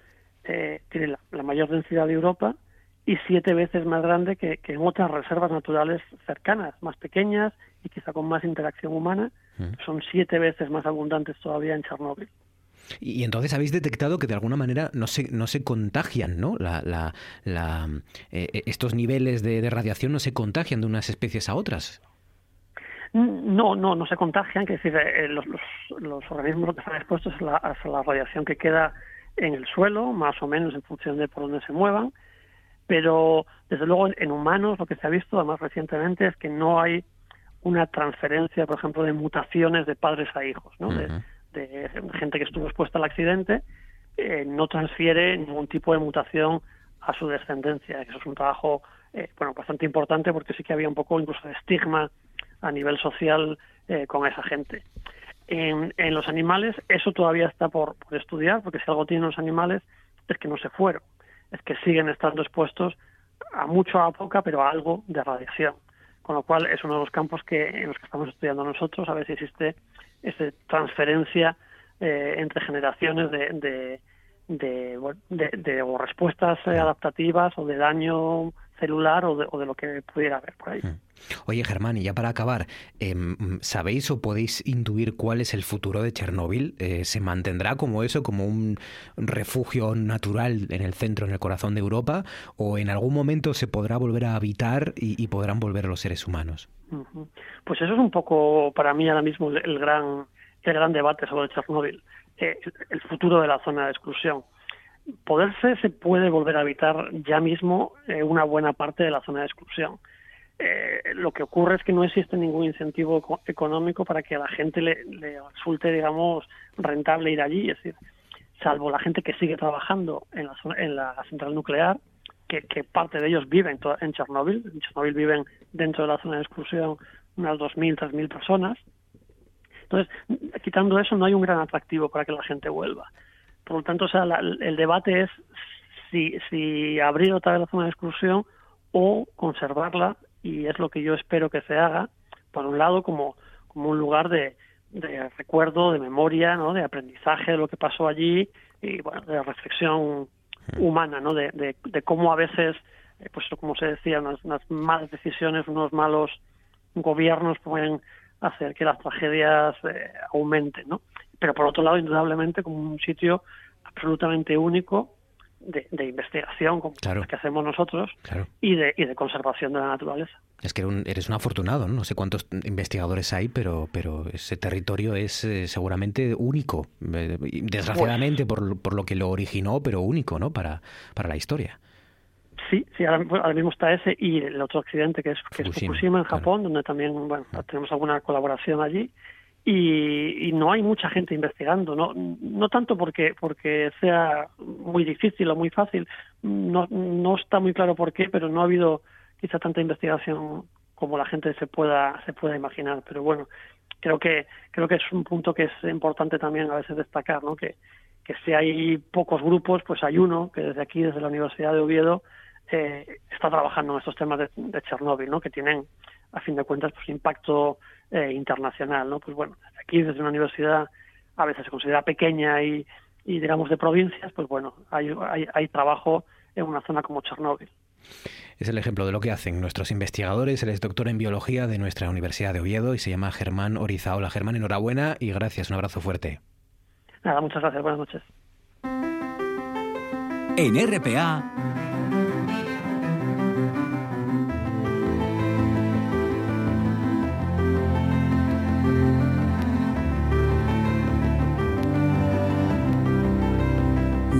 [0.44, 2.56] eh, tiene la, la, mayor densidad de Europa
[3.06, 7.90] y siete veces más grande que, que, en otras reservas naturales cercanas, más pequeñas y
[7.90, 9.32] quizá con más interacción humana.
[9.86, 12.28] Son siete veces más abundantes todavía en Chernóbil.
[13.00, 16.56] Y entonces habéis detectado que de alguna manera no se, no se contagian, ¿no?
[16.58, 17.88] La, la, la,
[18.32, 22.02] eh, estos niveles de, de, radiación no se contagian de unas especies a otras.
[23.14, 25.62] No, no, no se contagian, que decir, eh, los, los,
[26.00, 28.94] los, organismos que están expuestos a la, a la radiación que queda
[29.38, 32.12] en el suelo, más o menos en función de por dónde se muevan,
[32.88, 36.82] pero desde luego en humanos lo que se ha visto más recientemente es que no
[36.82, 37.04] hay
[37.64, 40.88] una transferencia, por ejemplo, de mutaciones de padres a hijos, ¿no?
[40.88, 41.24] Uh -huh.
[41.54, 41.90] de, de,
[42.20, 43.62] gente que estuvo expuesta al accidente,
[44.18, 46.62] eh, no transfiere ningún tipo de mutación
[47.02, 48.02] a su descendencia.
[48.02, 48.82] Eso es un trabajo
[49.14, 52.10] eh, bueno bastante importante porque sí que había un poco incluso de estigma
[52.62, 54.84] a nivel social eh, con esa gente.
[55.54, 59.84] En, los animales eso todavía está por, por, estudiar, porque si algo tienen los animales
[60.30, 61.02] es que no se fueron,
[61.52, 62.98] es que siguen estando expuestos
[63.52, 65.76] a mucho a poca, pero a algo de radiación.
[66.22, 69.10] Con lo cual es uno de los campos que, en los que estamos estudiando nosotros,
[69.10, 69.76] a ver si existe
[70.24, 71.58] esa transferencia
[72.00, 74.00] eh, entre generaciones de,
[74.48, 80.02] de, de, respuestas eh, adaptativas o de daño celular o de, o de lo que
[80.14, 80.82] pudiera haber por ahí.
[81.46, 82.68] Oye, Germán, y ya para acabar,
[83.00, 83.16] eh,
[83.62, 86.76] ¿sabéis o podéis intuir cuál es el futuro de Chernóbil?
[86.80, 88.78] Eh, ¿Se mantendrá como eso, como un
[89.16, 92.26] refugio natural en el centro, en el corazón de Europa?
[92.58, 96.28] ¿O en algún momento se podrá volver a habitar y, y podrán volver los seres
[96.28, 96.70] humanos?
[97.64, 100.26] Pues eso es un poco, para mí ahora mismo, el, el gran,
[100.64, 102.04] el gran debate sobre Chernóbil,
[102.38, 102.58] eh,
[102.90, 104.44] el futuro de la zona de exclusión
[105.26, 109.42] poderse se puede volver a habitar ya mismo eh, una buena parte de la zona
[109.42, 110.00] de exclusión.
[110.60, 114.48] Eh, lo que ocurre es que no existe ningún incentivo económico para que a la
[114.48, 117.70] gente le, le, resulte, digamos, rentable ir allí.
[117.70, 117.96] Es decir,
[118.62, 121.98] salvo la gente que sigue trabajando en la, en la central nuclear,
[122.48, 124.64] que, parte de ellos viven en Chernóbil.
[124.72, 126.98] En Chernóbil viven dentro de la zona de exclusión
[127.38, 128.78] unas 2.000, 3.000 personas.
[129.84, 130.14] Entonces,
[130.62, 133.10] quitando eso, no hay un gran atractivo para que la gente vuelva.
[133.64, 135.30] Por lo tanto, o sea, la- el debate es
[136.10, 138.46] si, si abrir otra vez la zona de exclusión
[138.92, 142.10] o conservarla, y es lo que yo espero que se haga,
[142.52, 143.36] por un lado, como,
[143.68, 144.58] como un lugar de,
[144.90, 146.74] de recuerdo, de memoria, ¿no?
[146.74, 148.50] de aprendizaje de lo que pasó allí
[148.82, 150.28] y bueno, de reflexión
[150.78, 151.34] humana, ¿no?
[151.34, 152.76] de, de, de cómo a veces,
[153.20, 156.32] eh, pues como se decía, unas, unas malas decisiones, unos malos
[156.96, 158.02] gobiernos pueden
[158.42, 161.02] hacer que las tragedias eh, aumenten, ¿no?
[161.42, 163.42] Pero por otro lado, indudablemente, como un sitio
[163.84, 165.16] absolutamente único
[165.60, 167.22] de, de investigación, como Claro.
[167.22, 168.46] la que hacemos nosotros, Claro.
[168.62, 170.40] y de, y de conservación de la naturaleza.
[170.62, 171.96] Es que eres un, afortunado, ¿no?
[171.96, 176.86] No sé cuántos investigadores hay, pero, pero ese territorio es eh, seguramente único.
[177.12, 180.52] Eh, desgraciadamente por, por lo que lo originó, pero único, ¿no?
[180.52, 180.84] Para,
[181.16, 181.80] para la historia.
[182.70, 186.20] Sí, sí, ahora, mismo está ese y el otro accidente que es, que es Fukushima,
[186.20, 186.38] en claro.
[186.38, 189.10] Japón, donde también bueno, tenemos alguna colaboración allí.
[189.64, 195.50] Y, y no hay mucha gente investigando, no, no tanto porque, porque sea muy difícil
[195.52, 196.08] o muy fácil,
[196.42, 199.02] no, no está muy claro por qué, pero no ha habido
[199.40, 200.64] quizá tanta investigación
[200.96, 203.04] como la gente se pueda, se pueda imaginar.
[203.08, 203.48] Pero bueno,
[204.00, 207.56] creo que, creo que es un punto que es importante también a veces destacar, ¿no?
[207.56, 207.76] que,
[208.24, 211.80] que si hay pocos grupos, pues hay uno que desde aquí, desde la Universidad de
[211.80, 212.24] Oviedo,
[212.72, 215.42] eh, está trabajando en estos temas de, de Chernóbil, ¿no?
[215.42, 215.86] que tienen,
[216.32, 217.78] a fin de cuentas, pues impacto
[218.10, 219.10] eh, internacional.
[219.10, 219.20] ¿no?
[219.20, 220.90] Pues bueno, desde aquí, desde una universidad
[221.38, 222.86] a veces se considera pequeña y,
[223.26, 227.70] y digamos de provincias, pues bueno, hay, hay, hay trabajo en una zona como Chernóbil.
[228.58, 230.62] Es el ejemplo de lo que hacen nuestros investigadores.
[230.64, 234.30] Él es doctor en biología de nuestra Universidad de Oviedo y se llama Germán Orizaola.
[234.30, 235.70] Germán, enhorabuena y gracias.
[235.70, 236.42] Un abrazo fuerte.
[237.24, 238.22] Nada, muchas gracias, buenas noches.
[240.58, 241.44] En RPA,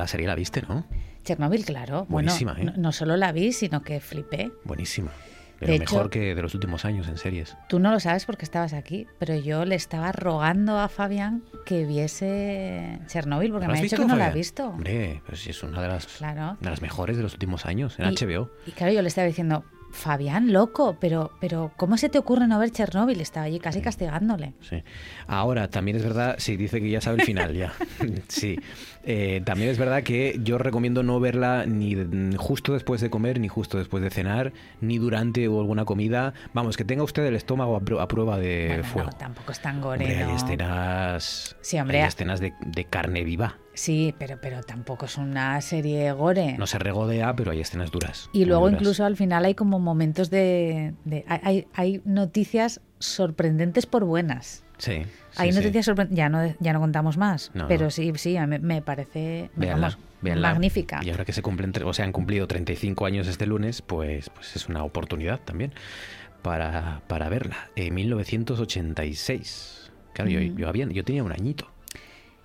[0.00, 0.84] La serie la viste, ¿no?
[1.24, 2.06] Chernobyl, claro.
[2.08, 2.74] Buenísima, bueno, ¿eh?
[2.76, 4.50] no, no solo la vi, sino que flipé.
[4.64, 5.10] Buenísima.
[5.60, 7.54] De mejor hecho- que de los últimos años en series.
[7.68, 11.84] Tú no lo sabes porque estabas aquí, pero yo le estaba rogando a Fabián que
[11.84, 14.68] viese Chernobyl porque ¿Lo me ha dicho que no la ha visto.
[14.68, 16.56] Hombre, pues sí, es una de las, Claro.
[16.60, 18.50] de las mejores de los últimos años en Y- HBO.
[18.66, 22.58] Y claro, yo le estaba diciendo, Fabián, loco, pero, pero ¿cómo se te ocurre no
[22.60, 23.20] ver Chernobyl?
[23.20, 24.54] Estaba allí casi castigándole.
[24.60, 24.82] Sí.
[25.26, 27.72] Ahora, también es verdad, sí, dice que ya sabe el final, ya.
[28.28, 28.56] sí.
[29.02, 33.40] Eh, también es verdad que yo recomiendo no verla ni de- justo después de comer,
[33.40, 36.34] ni justo después de cenar, ni durante o alguna comida.
[36.52, 39.10] Vamos, que tenga usted el estómago a, pru- a prueba de Bueno, fuego.
[39.10, 42.02] no, tampoco es tan gore, Hombre, hay escenas, Sí, hombre.
[42.02, 43.58] hay escenas de, de carne viva.
[43.72, 46.56] Sí, pero, pero tampoco es una serie gore.
[46.58, 48.28] No se regodea, pero hay escenas duras.
[48.32, 48.80] Y luego duras.
[48.82, 50.92] incluso al final hay como momentos de...
[51.04, 54.64] de- hay, hay noticias sorprendentes por buenas.
[54.76, 55.02] Sí.
[55.36, 55.60] Hay sí, sí.
[55.60, 56.16] noticias sorprendentes...
[56.18, 57.90] Ya no, ya no contamos más, No, pero no.
[57.90, 60.50] sí, sí, a mí me parece Véanla, vamos, véanla.
[60.52, 61.00] magnífica.
[61.02, 64.56] Y ahora que se cumplen, o se han cumplido 35 años este lunes, pues, pues
[64.56, 65.72] es una oportunidad también
[66.42, 67.70] para, para verla.
[67.76, 69.90] En 1986.
[70.12, 70.56] Claro, yo, Mm.
[70.56, 71.70] yo, había, yo tenía un añito.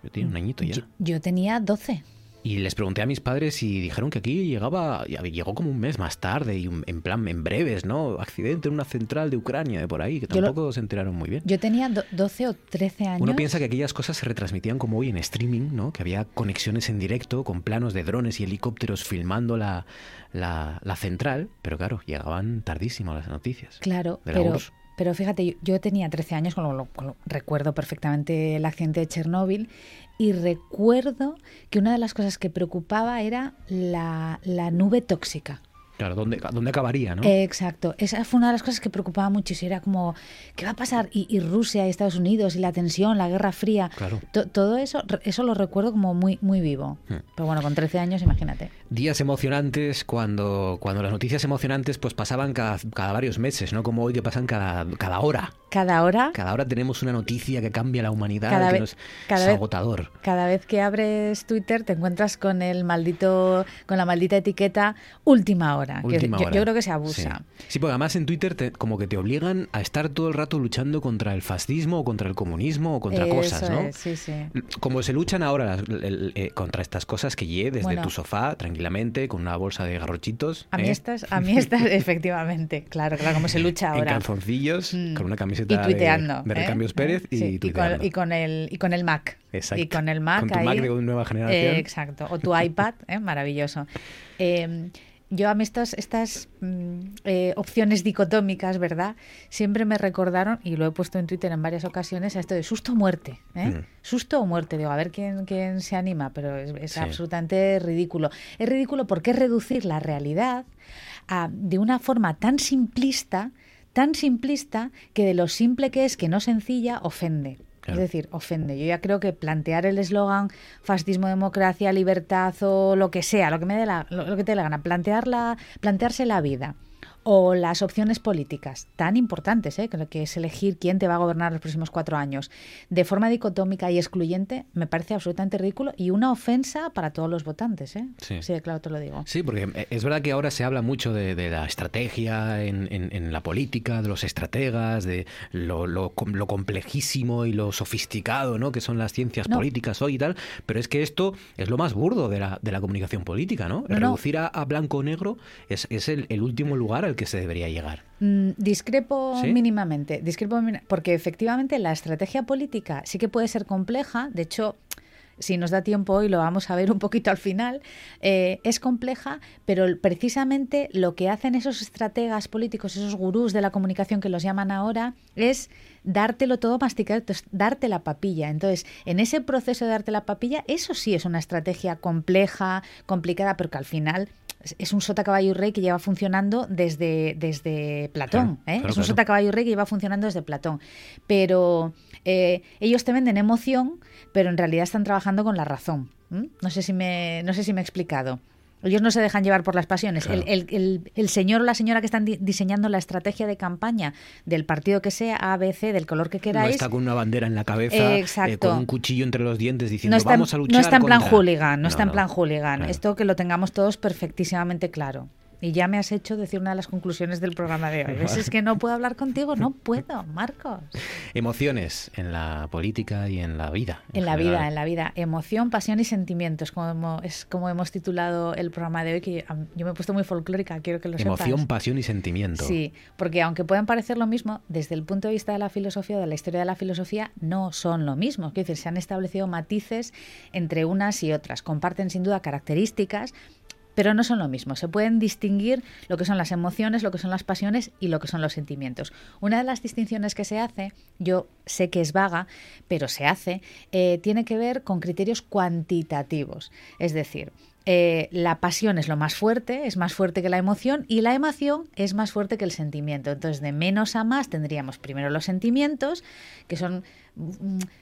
[0.03, 0.75] Yo tenía un añito ya.
[0.75, 2.03] Yo, yo tenía 12.
[2.45, 5.97] Y les pregunté a mis padres y dijeron que aquí llegaba, llegó como un mes
[5.97, 8.19] más tarde y un- en plan, en breves, ¿no?
[8.19, 11.27] Accidente en una central de Ucrania, de por ahí, que lo- tampoco se enteraron muy
[11.27, 11.41] bien.
[11.43, 13.21] Yo tenía do- 12 o 13 años.
[13.21, 15.91] Uno piensa que aquellas cosas se retransmitían como hoy en streaming, ¿no?
[15.91, 19.87] Que había conexiones en directo con planos de drones y helicópteros filmando la,
[20.31, 23.79] la, la central, pero claro, llegaban tardísimo las noticias.
[23.79, 24.71] Claro, de la pero, URSS.
[24.97, 28.65] Pero fíjate, yo, yo tenía 13 años, con lo, lo- con lo- recuerdo perfectamente el
[28.65, 29.69] accidente de Chernóbil
[30.17, 31.35] y recuerdo
[31.69, 35.61] que una de las cosas que preocupaba era la, la nube tóxica.
[35.97, 37.21] Claro, ¿dónde, dónde acabaría, no?
[37.23, 37.95] Exacto.
[37.97, 39.67] Esa fue una de las cosas que preocupaba muchísimo.
[39.67, 40.13] Era como,
[40.57, 41.07] ¿qué va a pasar?
[41.13, 43.89] Y, y Rusia y Estados Unidos y la tensión, la Guerra Fría.
[43.95, 44.19] Claro.
[44.33, 46.97] To- todo eso, eso lo recuerdo como muy, muy vivo.
[47.07, 47.19] Hmm.
[47.37, 48.71] Pero bueno, con 13 años, imagínate.
[48.89, 53.81] Días emocionantes cuando, cuando las noticias emocionantes pues pasaban cada, cada varios meses, ¿no?
[53.83, 55.53] Como hoy que pasan cada, cada hora.
[55.71, 58.95] Cada hora, Cada hora tenemos una noticia que cambia la humanidad, Cada que nos-
[59.27, 60.09] cada es vez- agotador.
[60.21, 65.75] cada vez que abres Twitter te encuentras con el maldito, con la maldita etiqueta última
[65.75, 65.99] hora.
[66.03, 66.55] Última yo, hora.
[66.55, 67.41] yo creo que se abusa.
[67.57, 67.65] Sí.
[67.67, 70.59] Sí, porque además en Twitter te- como que te obligan a estar todo el rato
[70.59, 73.79] luchando contra el fascismo o contra el comunismo o contra Eso cosas, ¿no?
[73.81, 74.31] es, sí, sí.
[74.79, 78.03] Como se luchan ahora las- el- eh, contra estas cosas que lleve desde Bueno.
[78.03, 78.55] tu sofá
[78.89, 80.67] tranquilamente con una bolsa de garrochitos.
[80.71, 80.91] A mí ¿eh?
[80.91, 84.11] estas, a mí estas, efectivamente, claro, claro, como se lucha en ahora.
[84.11, 85.13] calzoncillos, Mm.
[85.15, 86.43] con una camiseta y de- tuiteando.
[86.43, 86.55] de, ¿eh?
[86.55, 88.05] Recambios Pérez y Sí, y, con, tuiteando.
[88.05, 89.37] y con el, y con el Mac.
[89.51, 89.81] Exacto.
[89.83, 90.65] Y con el Mac Con tu ahí.
[90.65, 91.75] Mac de nueva generación.
[91.75, 92.27] Eh, exacto.
[92.29, 93.19] O tu iPad, ¿eh?
[93.19, 93.87] maravilloso.
[95.31, 99.15] Yo a mí estas, estas mm, eh, opciones dicotómicas, ¿verdad?
[99.49, 102.61] Siempre me recordaron, y lo he puesto en Twitter en varias ocasiones, a esto de
[102.61, 103.39] susto o muerte.
[103.55, 103.67] ¿eh?
[103.69, 103.85] Mm.
[104.03, 104.77] Susto o muerte.
[104.77, 106.99] Digo, a ver quién, quién se anima, pero es, es Sí.
[106.99, 108.29] absolutamente ridículo.
[108.59, 110.65] Es ridículo porque es reducir la realidad
[111.27, 113.51] a- de una forma tan simplista,
[113.93, 117.57] tan simplista, que de lo simple que es, que no sencilla, ofende.
[117.85, 118.79] Es decir, ofende.
[118.79, 120.49] Yo ya creo que plantear el eslogan
[120.81, 124.43] fascismo, democracia, libertad o lo que sea, lo que me dé la, lo, lo que
[124.43, 126.75] te dé la gana, plantearla, plantearse la vida
[127.27, 129.89] o las opciones políticas tan importantes, ¿eh?
[130.09, 132.51] que es elegir quién te va a gobernar los próximos cuatro años,
[132.91, 137.43] de forma dicotómica y excluyente, me parece absolutamente ridículo y una ofensa para todos los
[137.43, 137.95] votantes.
[137.95, 138.05] ¿eh?
[138.19, 138.37] Sí.
[138.43, 139.23] sí, claro, te lo digo.
[139.25, 142.87] Sí, porque eh, es verdad que ahora se habla mucho de, de la estrategia en,
[142.91, 148.59] en- en la política, de los estrategas, de lo, lo lo complejísimo y lo sofisticado
[148.59, 148.71] ¿no?
[148.71, 149.55] que son las ciencias No.
[149.57, 150.35] políticas hoy y tal,
[150.67, 153.83] pero es que esto es lo más burdo de la, de la comunicación política, ¿no?
[153.87, 155.37] Reducir a, a blanco o negro
[155.69, 158.03] es, es el, el último lugar al que se debería llegar.
[158.19, 159.51] Mm, discrepo ¿Sí?
[159.51, 164.75] mínimamente, discrepo porque efectivamente la estrategia política sí que puede ser compleja, de hecho,
[165.39, 167.81] si nos da tiempo hoy lo vamos a ver un poquito al final,
[168.21, 173.71] eh, es compleja, pero precisamente lo que hacen esos estrategas políticos, esos gurús de la
[173.71, 175.69] comunicación que los llaman ahora, es
[176.05, 178.49] dártelo todo masticado, darte la papilla.
[178.49, 183.57] Entonces, en ese proceso de darte la papilla, eso sí es una estrategia compleja, complicada,
[183.57, 184.29] pero que al final
[184.77, 188.55] es- un sota caballo y rey que lleva funcionando desde, desde Platón.
[188.57, 188.79] Claro, ¿eh?
[188.79, 189.07] claro, es un claro.
[189.07, 190.79] sota caballo y rey que lleva funcionando desde Platón.
[191.27, 191.93] Pero
[192.23, 193.99] eh, ellos te venden emoción,
[194.33, 196.09] pero en realidad están trabajando con la razón.
[196.29, 198.39] No sé si me, no sé si me he explicado.
[198.85, 200.25] Ellos no se dejan llevar por las pasiones.
[200.25, 200.43] Claro.
[200.45, 203.57] El, el- el- el señor o la señora que están di- diseñando la estrategia de
[203.57, 204.13] campaña
[204.45, 207.13] del partido que sea, A, B, C, del color que No queráis, está con una
[207.13, 210.29] bandera en la cabeza, Eh, eh, con un cuchillo entre los dientes diciendo no está,
[210.29, 211.37] vamos a luchar no está en plan contra-".
[211.37, 212.13] hooligan, no, No, está en no.
[212.13, 212.77] plan hooligan.
[212.77, 212.91] Claro.
[212.91, 215.27] Esto que lo tengamos todos perfectísimamente claro.
[215.61, 218.13] Y ya me has hecho decir una de las conclusiones del programa de hoy.
[218.15, 218.37] ¿Ves?
[218.37, 220.79] Es que no puedo hablar contigo, no puedo, Marcos.
[221.33, 224.03] Emociones en la política y en la vida.
[224.13, 225.11] En la vida, en la vida.
[225.15, 229.45] Emoción, pasión y sentimientos, como es como hemos titulado el programa de hoy, que
[229.75, 231.65] yo me he puesto muy folclórica, quiero que lo Emoción, sepas.
[231.65, 232.63] pasión y sentimiento.
[232.63, 236.17] Sí, porque aunque puedan parecer lo mismo, desde el punto de vista de la filosofía
[236.17, 238.53] o de la historia de la filosofía, no son lo mismo.
[238.53, 240.13] Quiero decir, se han establecido matices
[240.53, 241.61] entre unas y otras.
[241.61, 243.33] Comparten sin duda características,
[243.95, 244.75] pero no son lo mismo.
[244.75, 248.19] Se pueden distinguir lo que son las emociones, lo que son las pasiones y lo
[248.19, 249.13] que son los sentimientos.
[249.39, 252.47] Una de las distinciones que se hace, yo sé que es vaga,
[252.87, 256.71] pero se hace, eh, tiene que ver con criterios cuantitativos.
[256.99, 257.51] Es decir,
[257.87, 261.35] eh, la pasión es lo más fuerte, es más fuerte que la emoción y la
[261.35, 263.31] emoción es más fuerte que el sentimiento.
[263.31, 266.23] Entonces, de menos a más tendríamos primero los sentimientos,
[266.67, 267.03] que son,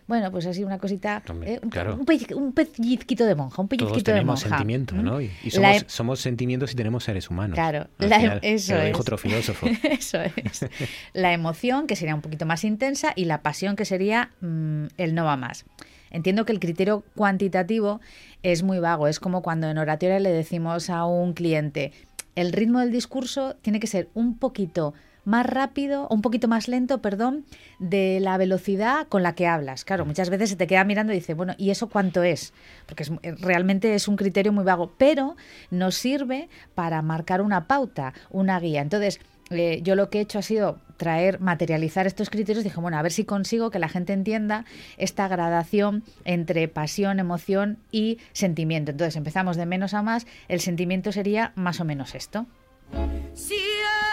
[0.07, 1.95] bueno, pues así una cosita, Hombre, eh, un, claro.
[1.95, 4.57] un pelliz- un pellizquito de monja, un pellizquito Todos de tenemos monja.
[4.57, 5.03] sentimientos, ¿Mm?
[5.03, 5.21] ¿no?
[5.21, 7.55] Y, y La somos, somos sentimientos y tenemos seres humanos.
[7.55, 8.85] Claro, Al la- final, eso es.
[8.87, 9.65] dijo otro filósofo.
[9.83, 10.65] Eso es.
[11.13, 15.15] La emoción, que sería un poquito más intensa, y la pasión, que sería mm, el
[15.15, 15.65] no va más.
[16.11, 17.99] Entiendo que el criterio cuantitativo
[18.43, 19.07] es muy vago.
[19.07, 21.91] Es como cuando en oratoria le decimos a un cliente,
[22.35, 24.93] el ritmo del discurso tiene que ser un poquito
[25.25, 27.45] más rápido, un poquito más lento, perdón,
[27.79, 29.85] de la velocidad con la que hablas.
[29.85, 32.53] Claro, muchas veces se te queda mirando y dice, bueno, ¿y eso cuánto es?
[32.85, 33.11] Porque es,
[33.41, 35.35] realmente es un criterio muy vago, pero
[35.71, 38.81] nos sirve para marcar una pauta, una guía.
[38.81, 39.19] Entonces,
[39.49, 42.63] eh, yo lo que he hecho ha sido traer, materializar estos criterios.
[42.63, 44.65] Dije, bueno, a ver si consigo que la gente entienda
[44.97, 48.91] esta gradación entre pasión, emoción y sentimiento.
[48.91, 50.25] Entonces, empezamos de menos a más.
[50.47, 52.45] El sentimiento sería más o menos esto.
[52.93, 54.12] En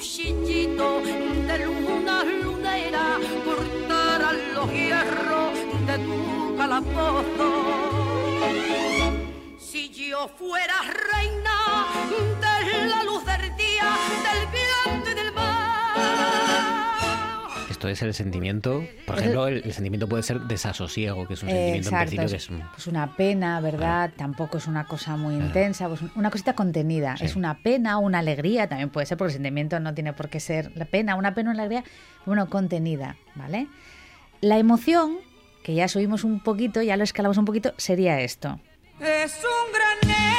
[0.00, 2.24] cuchillito de luna,
[2.62, 5.52] madera cortaran los hierros
[5.86, 7.48] de tu calabozo.
[9.58, 10.76] Si yo fuera
[11.12, 11.86] reina
[12.50, 13.88] de la luz del día,
[14.24, 14.59] del
[17.80, 21.48] Esto es el sentimiento, por ejemplo, el, el sentimiento puede ser desasosiego, que es un
[21.48, 24.10] Eh, sentimiento en exacto, principio que es un- pues una pena, ¿verdad?
[24.16, 27.16] Tampoco es una cosa muy intensa, pues una cosita contenida.
[27.16, 27.24] Sí.
[27.24, 30.40] Es una pena, una alegría, también puede ser, porque el sentimiento no tiene por qué
[30.40, 31.82] ser la pena, una pena, una alegría,
[32.26, 33.66] bueno, contenida, ¿vale?
[34.42, 35.16] La emoción,
[35.64, 38.60] que ya subimos un poquito, ya lo escalamos un poquito, sería esto.
[39.00, 40.29] Es un gran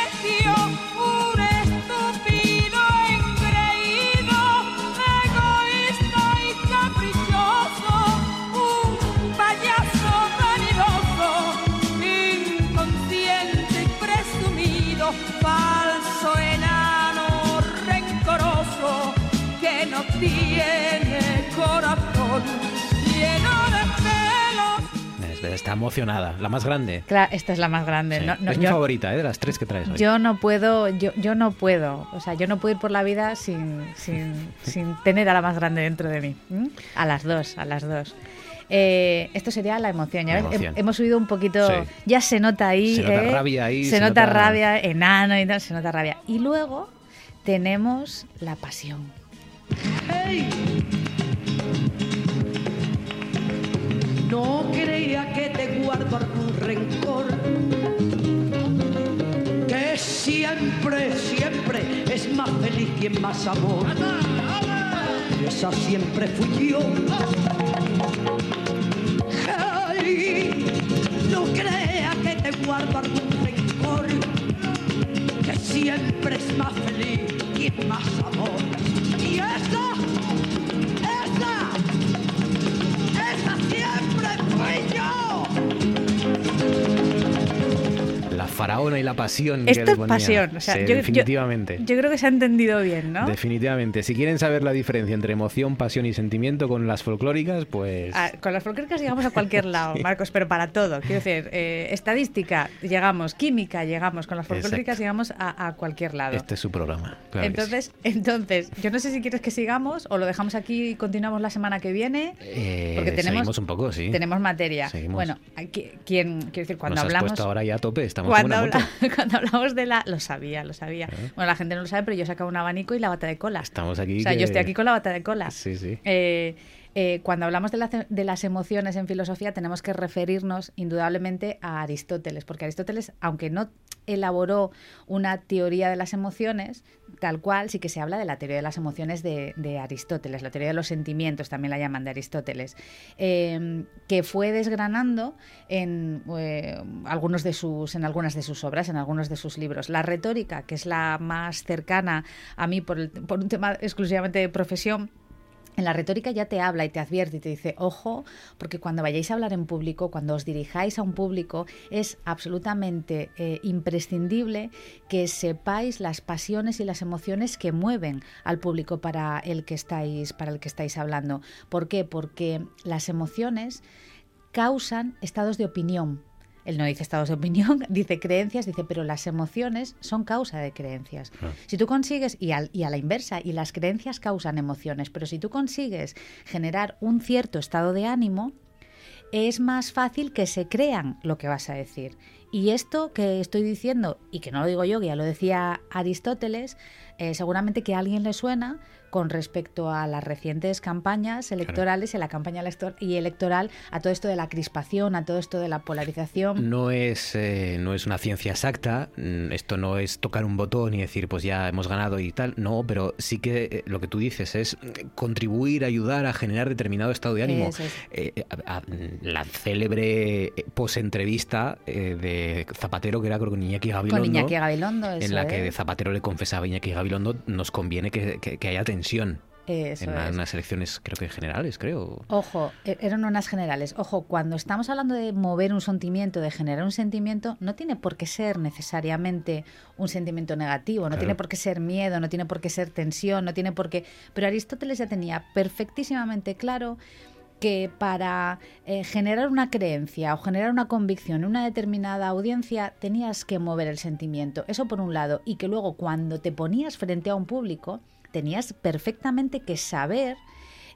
[25.62, 27.04] está emocionada, la más grande.
[27.08, 28.20] Claro, esta es la más grande.
[28.20, 28.26] Sí.
[28.26, 29.18] No, no, es mi yo- favorita, ¿eh?
[29.18, 29.98] de las tres que traes hoy.
[29.98, 33.04] Yo no puedo, yo, yo no puedo, o sea, yo no puedo ir por la
[33.04, 34.34] vida sin, sin,
[34.64, 36.36] sin tener a la más grande dentro de mí.
[36.96, 38.16] A las dos, a las dos.
[38.74, 40.26] Eh, esto sería la emoción.
[40.28, 40.76] Ya La ves, emoción.
[40.76, 41.74] Hem- hemos subido un poquito, Sí.
[42.06, 42.96] ya se nota ahí.
[42.96, 43.32] Se nota ¿eh?
[43.32, 46.18] rabia ahí, Se, se nota, nota- rabia, enano y tal, se nota rabia.
[46.28, 46.90] Y luego
[47.44, 49.12] tenemos la pasión.
[54.32, 57.26] No crea que te guardo algún rencor.
[59.68, 63.86] Que siempre, siempre es más feliz quien más amor.
[65.46, 66.80] Esa siempre fui yo.
[69.90, 70.66] Ay,
[71.30, 74.08] no crea que te guardo algún rencor.
[75.44, 77.20] Que siempre es más feliz
[77.54, 78.62] quien más amor.
[79.20, 79.92] Y esa,
[83.34, 85.31] esa siempre fui yo.
[88.62, 89.66] Faraona y la pasión.
[89.66, 90.16] que Esto le es ponía.
[90.16, 90.56] pasión.
[90.58, 91.80] O sea, Sí, yo- definitivamente.
[91.86, 93.26] Yo creo que se ha entendido bien, ¿no?
[93.28, 94.04] Definitivamente.
[94.04, 98.14] Si quieren saber la diferencia entre emoción, pasión y sentimiento con las folclóricas, pues...
[98.16, 101.02] Ah, con las folclóricas llegamos a cualquier lado, Marcos, pero para todo.
[101.02, 105.00] Quiero decir, eh, estadística, llegamos, química, llegamos, con las folclóricas Exacto.
[105.02, 106.36] llegamos a, a cualquier lado.
[106.38, 107.18] Este es su programa.
[107.32, 107.46] claro que sí.
[107.48, 111.42] entonces, entonces, yo no sé si quieres que sigamos o lo dejamos aquí y continuamos
[111.42, 112.36] la semana que viene.
[112.42, 114.10] Eh, porque tenemos, seguimos un poco, sí.
[114.12, 114.90] tenemos materia.
[114.90, 115.16] Seguimos.
[115.16, 117.30] Bueno, aquí- quien, quiero decir, cuando Nos has hablamos.
[117.32, 120.04] puesto ahora ya a tope, estamos cuando, habla- cuando hablamos de la.
[120.06, 121.08] Lo sabía, lo sabía.
[121.08, 121.32] ¿Eh?
[121.36, 123.28] Bueno, la gente no lo sabe, pero yo he sacado un abanico y la bata
[123.28, 123.62] de cola.
[123.62, 124.20] Estamos aquí.
[124.20, 125.52] O sea, que- yo estoy aquí con la bata de cola.
[125.52, 126.00] Sí, sí.
[126.04, 126.56] Eh,
[126.94, 131.82] eh, cuando hablamos de, la- de las emociones en filosofía, tenemos que referirnos indudablemente a
[131.82, 133.70] Aristóteles, porque Aristóteles, aunque no
[134.08, 134.72] elaboró
[135.08, 136.84] una teoría de las emociones,
[137.22, 140.50] tal cual, sí que se habla de la teoría de las emociones de, Aristóteles, la
[140.50, 142.76] teoría de los sentimientos también la llaman de Aristóteles,
[143.18, 145.38] eh, que fue desgranando
[145.70, 149.90] en, eh, algunos de sus, en algunas de sus obras, en algunos de sus libros.
[149.90, 155.12] La retórica, que es la más cercana a mí por un tema exclusivamente de profesión,
[155.78, 158.26] en la retórica ya te habla y te advierte y te dice, ojo,
[158.58, 163.30] porque cuando vayáis a hablar en público, cuando os dirijáis a un público, es absolutamente
[163.38, 164.70] eh, imprescindible
[165.08, 170.34] que sepáis las pasiones y las emociones que mueven al público para el que estáis,
[170.34, 171.42] para el que estáis hablando.
[171.70, 172.04] ¿Por qué?
[172.04, 173.84] Porque las emociones
[174.52, 176.22] causan estados de opinión.
[176.72, 180.72] Él no dice estados de opinión, dice creencias, dice, pero las emociones son causa de
[180.72, 181.32] creencias.
[181.68, 185.26] Si tú consigues, y, al- y a la inversa, y las creencias causan emociones, pero
[185.26, 186.16] si tú consigues
[186.46, 188.54] generar un cierto estado de ánimo,
[189.34, 192.18] es más fácil que se crean lo que vas a decir.
[192.52, 195.82] Y esto que estoy diciendo, y que no lo digo yo, que ya lo decía
[195.90, 196.78] Aristóteles,
[197.18, 198.80] eh, seguramente que a alguien le suena
[199.12, 204.00] con respecto a las recientes campañas electorales y a la campaña elector- y electoral, a
[204.00, 206.70] todo esto de la crispación, a todo esto de la polarización.
[206.72, 210.94] No es, eh, no es una ciencia exacta, mm, esto no es tocar un botón
[210.96, 214.08] y decir, pues ya hemos ganado y tal, no, pero sí que eh, lo que
[214.08, 214.78] tú dices es
[215.14, 217.68] contribuir, ayudar a generar determinado estado de ánimo.
[217.68, 217.80] Es.
[218.12, 218.82] Eh, a- a-
[219.22, 225.36] la célebre post-entrevista eh, de Zapatero, que era con Iñaki Gabilondo, Con Iñaki Gabilondo, en
[225.36, 225.72] la que.
[225.72, 229.01] Zapatero le confesaba a Iñaki Gabilondo, nos conviene que, que- que haya tensión.
[229.68, 230.32] Eso en es.
[230.34, 232.26] unas elecciones, creo que generales, creo.
[232.28, 233.94] Ojo, e- eran unas generales.
[233.98, 238.18] Ojo, cuando estamos hablando de mover un sentimiento, de generar un sentimiento, no tiene por
[238.18, 239.64] qué ser necesariamente
[239.98, 241.20] un sentimiento negativo, no Claro.
[241.20, 244.04] tiene por qué ser miedo, no tiene por qué ser tensión, no tiene por qué...
[244.34, 246.98] Pero Aristóteles ya tenía perfectísimamente claro
[247.60, 253.46] que para eh, generar una creencia o generar una convicción en una determinada audiencia tenías
[253.46, 254.66] que mover el sentimiento.
[254.68, 255.44] Eso por un lado.
[255.46, 258.00] Y que luego cuando te ponías frente a un público
[258.32, 260.38] tenías perfectamente que saber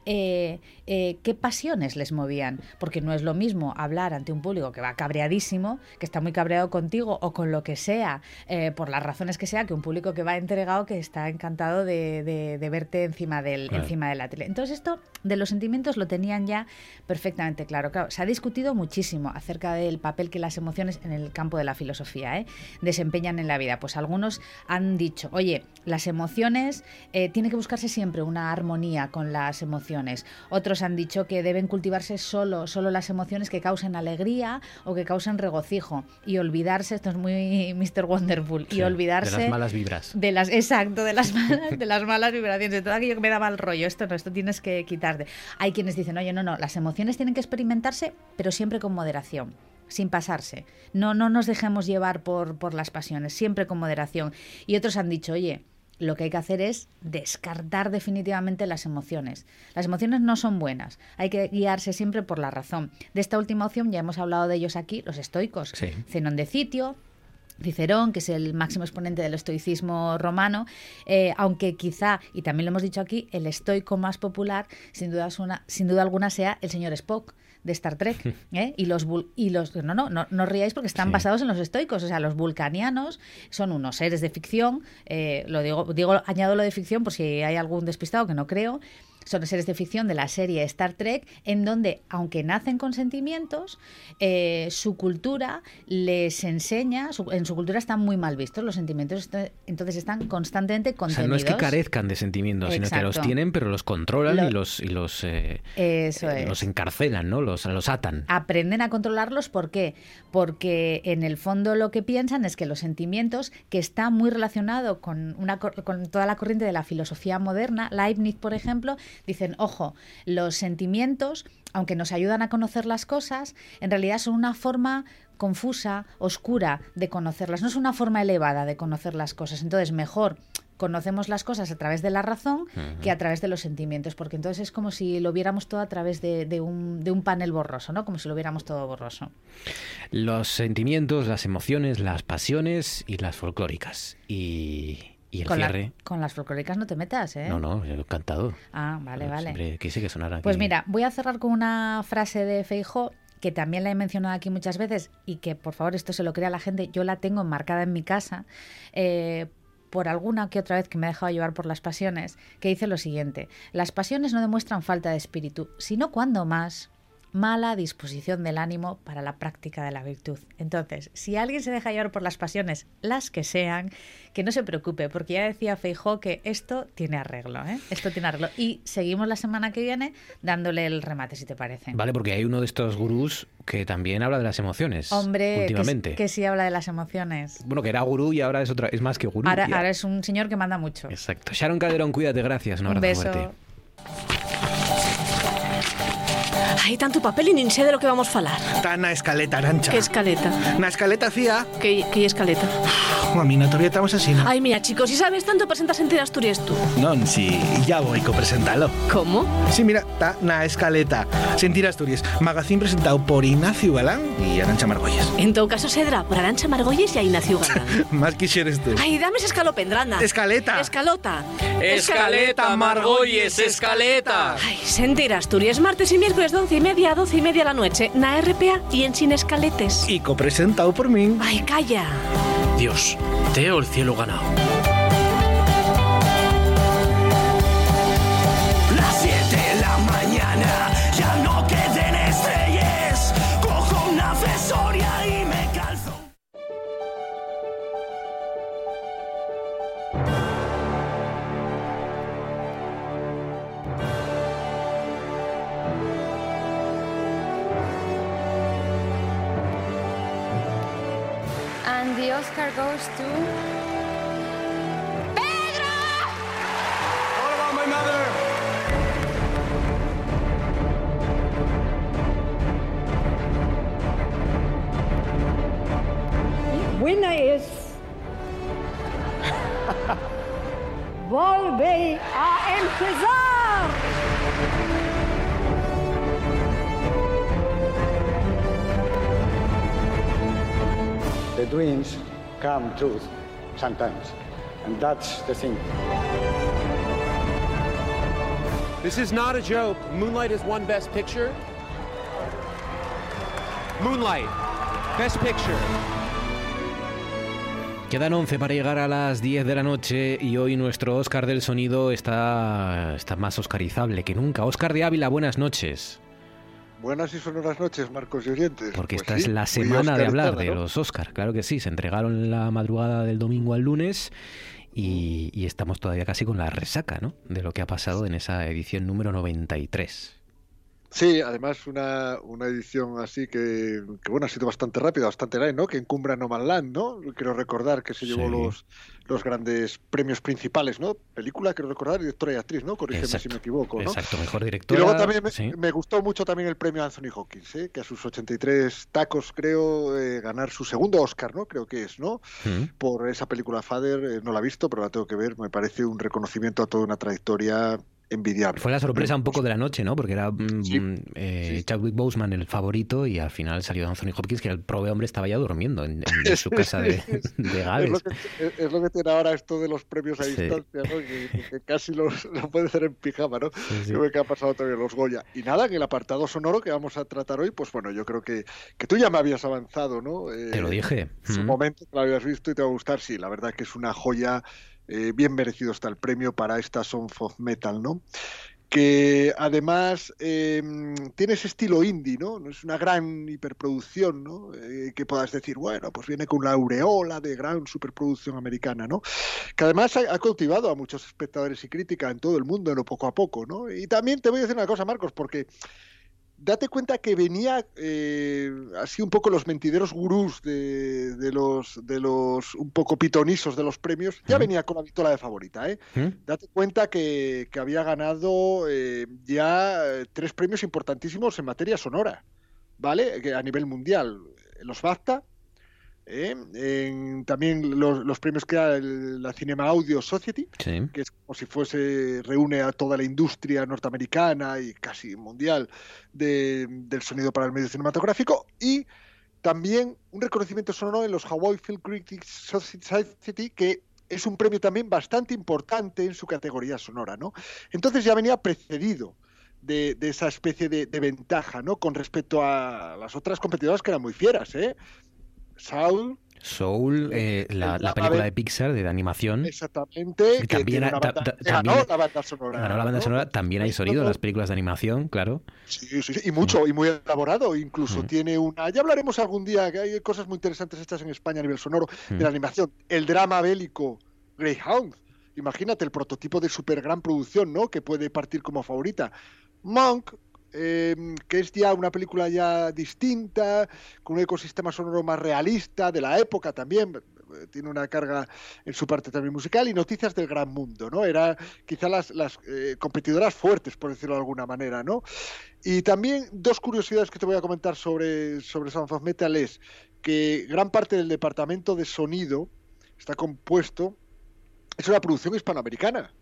[0.05, 2.59] eh, eh, qué pasiones les movían.
[2.79, 6.31] Porque no es lo mismo hablar ante un público que va cabreadísimo, que está muy
[6.31, 9.81] cabreado contigo o con lo que sea, eh, por las razones que sea, que un
[9.81, 13.83] público que va entregado, que está encantado de, de- de verte encima, del, Claro.
[13.83, 14.45] encima de la tele.
[14.45, 16.67] Entonces esto de los sentimientos lo tenían ya
[17.07, 17.91] perfectamente claro.
[17.91, 21.63] Claro, se ha discutido muchísimo acerca del papel que las emociones en el campo de
[21.63, 22.45] la filosofía
[22.81, 23.79] desempeñan en la vida.
[23.79, 26.83] Pues algunos han dicho, oye, las emociones,
[27.33, 29.94] tiene que buscarse siempre una armonía con las emociones.
[30.49, 35.05] Otros han dicho que deben cultivarse solo, solo las emociones que causen alegría o que
[35.05, 38.05] causen regocijo y olvidarse, esto es muy Mr.
[38.05, 40.11] Wonderful, Sí, y olvidarse De las malas vibras.
[40.13, 43.29] de las, exacto, de las malas, de las malas vibraciones, de todo aquello que me
[43.29, 43.87] da mal rollo.
[43.87, 45.27] Esto no, esto tienes que quitarte.
[45.59, 49.53] Hay quienes dicen, oye, no, no, las emociones tienen que experimentarse, pero siempre con moderación.
[49.87, 50.65] Sin pasarse.
[50.93, 54.33] No, no nos dejemos llevar por, por las pasiones, siempre con moderación.
[54.65, 55.63] Y otros han dicho, oye,
[55.99, 59.45] lo que hay que hacer es descartar definitivamente las emociones.
[59.75, 60.99] Las emociones no son buenas.
[61.17, 62.91] Hay que guiarse siempre por la razón.
[63.13, 65.69] De esta última opción ya hemos hablado de ellos aquí, los estoicos.
[65.73, 65.91] Sí.
[66.09, 66.95] Zenón de Sitio,
[67.61, 70.65] Cicerón, que es el máximo exponente del estoicismo romano,
[71.05, 75.27] eh, aunque quizá, y también lo hemos dicho aquí, el estoico más popular, sin duda,
[75.27, 77.33] es una- sin duda alguna, sea el señor Spock
[77.65, 78.33] de Star Trek.
[78.53, 78.73] ¿eh?
[78.77, 79.05] Y los
[79.35, 81.11] y los no, no, no, no riáis porque están Sí.
[81.13, 82.01] basados en los estoicos.
[82.03, 84.83] O sea, los vulcanianos son unos seres de ficción.
[85.05, 88.47] eh, lo digo, digo, añado lo de ficción por si hay algún despistado que no
[88.47, 88.79] creo.
[89.25, 93.79] Son seres de ficción de la serie Star Trek, en donde, aunque nacen con sentimientos,
[94.19, 99.29] eh, su cultura les enseña, su- en su cultura están muy mal vistos los sentimientos,
[99.67, 101.29] entonces están constantemente O sea, contenidos.
[101.29, 104.51] no es que carezcan de sentimientos, sino que los tienen, pero los controlan Lo- y
[104.51, 106.47] los, y los, eh, Eso eh, es.
[106.49, 107.41] los encarcelan, ¿no?
[107.41, 108.25] Los, los atan.
[108.27, 109.49] aprenden a controlarlos.
[109.49, 109.95] ¿Por qué?
[110.31, 115.01] Porque en el fondo lo que piensan es que los sentimientos, que está muy relacionado
[115.01, 118.97] con, una, con toda la corriente de la filosofía moderna, Leibniz, por ejemplo,
[119.27, 119.95] dicen, ojo,
[120.25, 125.05] los sentimientos, aunque nos ayudan a conocer las cosas, en realidad son una forma
[125.37, 127.61] confusa, oscura de conocerlas.
[127.61, 129.61] No es una forma elevada de conocer las cosas.
[129.61, 130.37] Entonces, mejor
[130.77, 132.67] conocemos las cosas a través de la razón
[133.01, 135.87] que a través de los sentimientos, porque entonces es como si lo viéramos todo a
[135.87, 138.03] través de, de un, de un panel borroso, ¿no?
[138.03, 139.31] Como si lo viéramos todo borroso.
[140.11, 144.17] Los sentimientos, las emociones, las pasiones y las folclóricas.
[144.27, 145.91] Y, y el con, la- cierre.
[146.03, 147.49] con las folclóricas no te metas, ¿eh?
[147.49, 148.53] No, no, yo he cantado.
[148.73, 149.41] Ah, vale, vale.
[149.53, 150.43] Siempre quise que sonara aquí.
[150.43, 153.11] Pues mira, voy a cerrar con una frase de Feijó
[153.41, 156.33] que también la he mencionado aquí muchas veces y que por favor esto se lo
[156.33, 158.45] crea la gente, yo la tengo enmarcada en mi casa
[158.93, 159.47] eh,
[159.91, 162.87] por alguna que otra vez que me he dejado llevar por las pasiones, que dice
[162.87, 166.89] lo siguiente, las pasiones no demuestran falta de espíritu, sino cuando más
[167.35, 170.39] mala disposición del ánimo para la práctica de la virtud.
[170.57, 173.91] Entonces, si alguien se deja llevar por las pasiones, las que sean,
[174.31, 177.77] que no se preocupe, porque ya decía Feijó que esto tiene arreglo, ¿eh?
[177.89, 178.47] Esto tiene arreglo.
[178.57, 181.91] Y seguimos la semana que viene dándole el remate, si te parece.
[181.93, 185.11] Vale, porque hay uno de estos gurús que también habla de las emociones.
[185.11, 186.15] Hombre, últimamente.
[186.15, 187.59] que sí habla de las emociones.
[187.65, 189.49] Bueno, que era gurú y ahora es otra, es más que gurú.
[189.49, 191.09] Ahora, es un señor que manda mucho.
[191.09, 191.51] Exacto.
[191.53, 192.79] Sharon Calderón, cuídate, gracias.
[192.79, 193.33] Un Un abrazo beso.
[193.33, 194.64] fuerte.
[196.85, 198.61] Hai tanto papel e nin sé de lo que vamos falar.
[198.77, 199.89] Está na escaleta, Arancha.
[199.89, 200.53] Que escaleta?
[200.77, 201.65] Na escaleta fía.
[201.81, 202.69] Que, que escaleta?
[203.39, 204.47] A mí na teoría estamos así, ¿no?
[204.47, 206.73] Ay, mira, chicos, si sabes tanto, presentas en Asturias tú.
[206.97, 208.89] Non, si ya voy co presentalo.
[209.11, 209.45] ¿Cómo?
[209.71, 211.27] Sí, mira, está na escaleta.
[211.57, 215.27] Sentir Asturias, magazín presentado por Ignacio Galán y Arancha Margolles.
[215.37, 218.05] En todo caso, Sedra, por Arancha Margolles y a Ignacio Galán.
[218.11, 218.95] Más quisieres tú.
[218.99, 220.21] Ay, dame ese escalopendrana.
[220.21, 220.79] Escaleta.
[220.79, 221.43] Escalota.
[221.81, 224.55] Escaleta, Margolles, escaleta.
[224.55, 227.65] Ay, sentir Asturias, martes y miércoles de once y media a doce y media de
[227.65, 230.07] la noche, na RPA y en Sin Escaletes.
[230.07, 231.37] Y copresentado por mí.
[231.41, 232.05] Ay, calla.
[232.77, 233.17] Dios,
[233.53, 234.74] Teo el cielo ganado.
[262.35, 263.23] Oscar goes to.
[265.35, 265.95] ¡Pedro!
[267.39, 268.21] What about my mother?
[277.01, 277.65] Winner is.
[281.29, 283.65] Volve a empezar.
[291.65, 292.17] The dreams
[292.61, 293.19] come true
[293.75, 294.33] sometimes,
[294.85, 295.75] and that's the thing.
[299.01, 299.97] This is not a joke.
[300.13, 301.51] Moonlight has won Best Picture.
[304.03, 304.47] Moonlight,
[305.17, 305.75] Best Picture.
[308.11, 311.63] Quedan 11 para llegar a las 10 de la noche y hoy nuestro Oscar del
[311.63, 314.65] sonido está, está más oscarizable que nunca.
[314.65, 316.19] Oscar de Ávila, buenas noches.
[317.05, 318.91] Buenas y sonoras noches, Marcos y oyentes.
[318.95, 320.73] Porque Pues esta sí, es la semana de hablar de ¿no?
[320.73, 321.33] los Oscar.
[321.33, 324.31] Claro que sí, se entregaron la madrugada del domingo al lunes
[324.91, 327.35] y, y estamos todavía casi con la resaca ¿no?
[327.47, 330.35] de lo que ha pasado en esa edición número 93.
[331.15, 335.73] Sí, además una, una edición así que, que, bueno, ha sido bastante rápida, bastante light,
[335.73, 335.87] ¿no?
[335.87, 337.21] Que encumbra No Man's Land, ¿no?
[337.37, 338.51] Quiero recordar que se llevó Sí.
[338.51, 338.85] los,
[339.27, 341.13] los grandes premios principales, ¿no?
[341.33, 342.97] Película, quiero recordar, directora y actriz, ¿no?
[342.97, 344.09] Corrígeme si me equivoco, ¿no?
[344.09, 344.99] Exacto, mejor Y directora.
[344.99, 345.71] luego también me, sí.
[345.77, 347.89] me gustó mucho también el premio Anthony Hopkins, ¿eh?
[347.93, 351.65] que a sus 83 tacos creo eh, ganar su segundo Oscar, ¿no?
[351.65, 352.41] Creo que es, ¿no?
[352.65, 352.97] Mm.
[352.97, 355.57] Por esa película Father, eh, no la he visto, pero la tengo que ver.
[355.57, 357.97] Me parece un reconocimiento a toda una trayectoria
[358.29, 358.79] envidiable.
[358.81, 360.15] Fue la sorpresa un poco de la noche, ¿no?
[360.15, 364.69] Porque era mm, eh, Chadwick Boseman el favorito y al final salió Anthony Hopkins, que
[364.69, 366.23] el pobre hombre estaba ya durmiendo en,
[366.57, 367.21] su casa de,
[367.57, 368.09] de Es Gales.
[368.11, 368.29] lo, que,
[368.85, 370.49] es- lo que tiene ahora esto de los premios a Sí.
[370.51, 371.19] distancia, ¿no?
[371.19, 373.69] que, que casi los- lo puede hacer en pijama, ¿no?
[374.03, 374.11] sí.
[374.13, 375.43] Creo que ha pasado también los Goya.
[375.53, 378.41] Y nada, en el apartado sonoro que vamos a tratar hoy, pues bueno, yo creo
[378.41, 378.65] que,
[378.97, 380.51] que tú ya me habías avanzado, ¿no?
[380.51, 381.29] Eh, Te lo dije.
[381.47, 381.65] En su Mm.
[381.65, 383.95] momento que lo habías visto y te va a gustar, sí, la verdad que es
[383.95, 384.63] una joya,
[385.07, 388.21] eh, bien merecido está el premio para esta Song of Metal, ¿no?
[388.89, 390.81] que además eh,
[391.35, 392.69] tiene ese estilo indie, ¿no?
[392.69, 394.73] Es una gran hiperproducción, ¿no?
[394.73, 399.21] Eh, que puedas decir, bueno, pues viene con la aureola de gran superproducción americana, ¿no?
[399.75, 403.03] Que además ha, ha cautivado a muchos espectadores y crítica en todo el mundo, en
[403.03, 403.91] poco a poco, ¿no?
[403.91, 405.67] Y también te voy a decir una cosa, Marcos, porque
[406.57, 412.19] date cuenta que venía eh, así un poco los mentideros gurús de, de los de
[412.19, 415.99] los un poco pitonisos de los premios, ya venía con la victoria de favorita, ¿eh?
[416.15, 416.45] ¿Mm?
[416.45, 422.43] Date cuenta que, que había ganado eh, ya eh, tres premios importantísimos en materia sonora,
[422.97, 423.41] ¿vale?
[423.41, 424.39] Que a nivel mundial.
[424.81, 425.41] Los BAFTA,
[426.25, 426.55] ¿eh?
[426.73, 431.01] En- también los, los premios que da el- la Cinema Audio Society, Sí.
[431.13, 435.89] que es como si fuese, reúne a toda la industria norteamericana y casi mundial
[436.33, 439.05] de- del sonido para el medio cinematográfico, y
[439.61, 445.09] también un reconocimiento sonoro en los Hawaii Film Critics Society, que es un premio también
[445.09, 447.53] bastante importante en su categoría sonora, ¿no?
[447.91, 449.35] Entonces ya venía precedido
[449.81, 451.97] de, de esa especie de, de ventaja, ¿no?
[451.97, 454.95] Con respecto a las otras competidoras que eran muy fieras, ¿eh?
[455.75, 459.65] Saul, Soul, eh, la, el la película de- Pixar de animación.
[459.65, 462.79] exactamente, que también ha- ta- ta- ganó también- la banda sonora.
[462.79, 463.23] Ganó la banda ¿no?
[463.23, 465.61] sonora, también hay sonido en las películas de animación, claro.
[465.85, 467.75] Sí, sí, sí, y mucho, y muy elaborado.
[467.75, 468.27] Incluso Mm.
[468.27, 468.89] tiene una.
[468.89, 472.07] Ya hablaremos algún día, que hay cosas muy interesantes hechas en España a nivel sonoro
[472.29, 472.37] Mm.
[472.37, 472.91] de la animación.
[473.09, 474.17] El drama bélico
[474.57, 475.13] Greyhound.
[475.57, 477.89] Imagínate el prototipo de super gran producción, ¿no?
[477.89, 479.31] Que puede partir como favorita.
[479.83, 480.33] Monk,
[480.75, 481.15] eh,
[481.47, 483.87] que es ya una película ya distinta,
[484.23, 487.21] con un ecosistema sonoro más realista, de la época también.
[487.71, 488.47] Tiene una carga
[488.83, 491.23] en su parte también musical y noticias del gran mundo, ¿no?
[491.23, 491.55] Era
[491.85, 495.23] quizá las, las eh, competidoras fuertes, por decirlo de alguna manera, ¿no?
[495.83, 499.79] Y también dos curiosidades que te voy a comentar sobre, sobre Sound of Metal es
[500.21, 502.67] que gran parte del departamento de sonido
[503.17, 504.17] está compuesto,
[504.97, 506.33] es una producción hispanoamericana.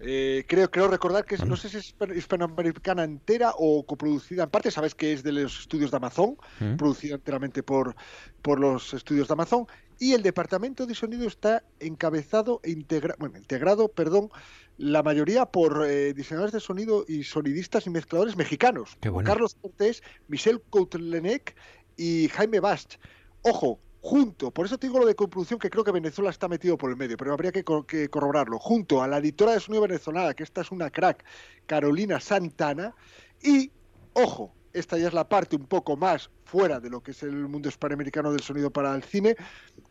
[0.00, 4.44] Eh, creo, creo recordar que es- no sé si es hispan- hispanoamericana entera o coproducida
[4.44, 6.76] en parte, sabes que es de los estudios de Amazon, Mm.
[6.76, 7.94] producida enteramente por,
[8.42, 9.66] por los estudios de Amazon,
[9.98, 14.28] y el departamento de sonido está encabezado e integra- bueno, integrado, perdón,
[14.76, 19.24] la mayoría por eh, diseñadores de sonido y sonidistas y mezcladores mexicanos, bueno.
[19.26, 21.56] Carlos Cortés, Michel Coutlenec
[21.96, 22.94] y Jaime Bast.
[23.42, 26.76] Ojo, junto, por eso te digo lo de coproducción, que creo que Venezuela está metido
[26.76, 28.58] por el medio, pero habría que, co- que corroborarlo.
[28.58, 31.24] Junto a la editora de sonido venezolana, que esta es una crack,
[31.64, 32.94] Carolina Santana,
[33.42, 33.70] y,
[34.12, 37.48] ojo, esta ya es la parte un poco más fuera de lo que es el
[37.48, 39.36] mundo hispanoamericano del sonido para el cine,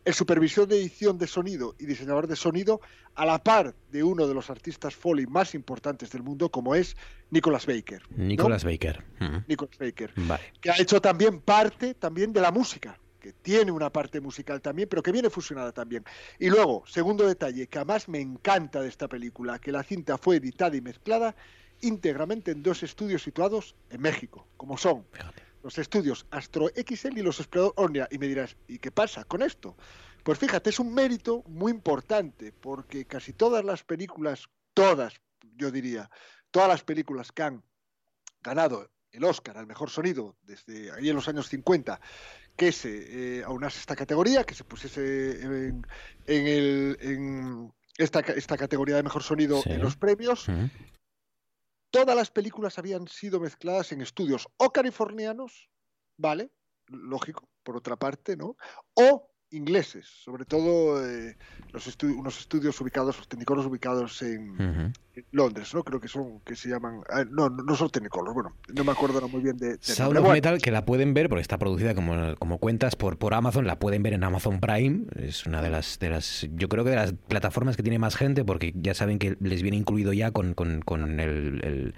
[0.04, 2.80] el supervisor de edición de sonido y diseñador de sonido
[3.16, 6.96] a la par de uno de los artistas foley más importantes del mundo, como es
[7.30, 8.02] Nicholas Baker.
[8.10, 8.24] ¿no?
[8.24, 9.02] Nicolas Baker.
[9.18, 9.36] Mm.
[9.48, 10.42] Nicholas Baker Vale.
[10.60, 14.86] que ha hecho también parte también de la música, que tiene una parte musical también,
[14.86, 16.04] pero que viene fusionada también.
[16.38, 20.36] Y luego, segundo detalle, que además me encanta de esta película, que la cinta fue
[20.36, 21.34] editada y mezclada
[21.80, 25.06] íntegramente en dos estudios situados en México, como son
[25.62, 28.08] los estudios Astro XL y los Explorador Omnia.
[28.10, 29.74] Y me dirás, ¿y qué pasa con esto?
[30.22, 35.14] Pues fíjate, es un mérito muy importante, porque casi todas las películas, todas,
[35.56, 36.10] yo diría,
[36.50, 37.64] todas las películas que han
[38.42, 42.00] ganado el Oscar al mejor sonido desde ahí en los años 50,
[42.56, 45.86] que se eh, aunase esta categoría, que se pusiese en,
[46.26, 49.72] en el, en esta, esta categoría de mejor sonido Sí.
[49.72, 50.46] en los premios,
[51.90, 55.68] todas las películas habían sido mezcladas en estudios o californianos,
[56.16, 56.50] ¿vale?
[56.86, 58.56] Lógico, por otra parte, ¿no?
[58.94, 61.36] O ingleses, sobre todo eh,
[61.72, 64.92] los estu- unos estudios ubicados, los Technicolors ubicados en,
[65.30, 65.84] Londres, ¿no?
[65.84, 69.26] Creo que son, que se llaman, ah, no, no son Technicolors, bueno, no me acuerdo
[69.28, 71.94] muy bien de, del Sound of Bueno, Metal, que la pueden ver, porque está producida
[71.94, 75.04] como, como cuentas por, por Amazon, la pueden ver en Amazon Prime.
[75.16, 78.16] Es una de las, de las, yo creo que de las plataformas que tiene más
[78.16, 81.94] gente, porque ya saben que les viene incluido ya con, con, con el, el-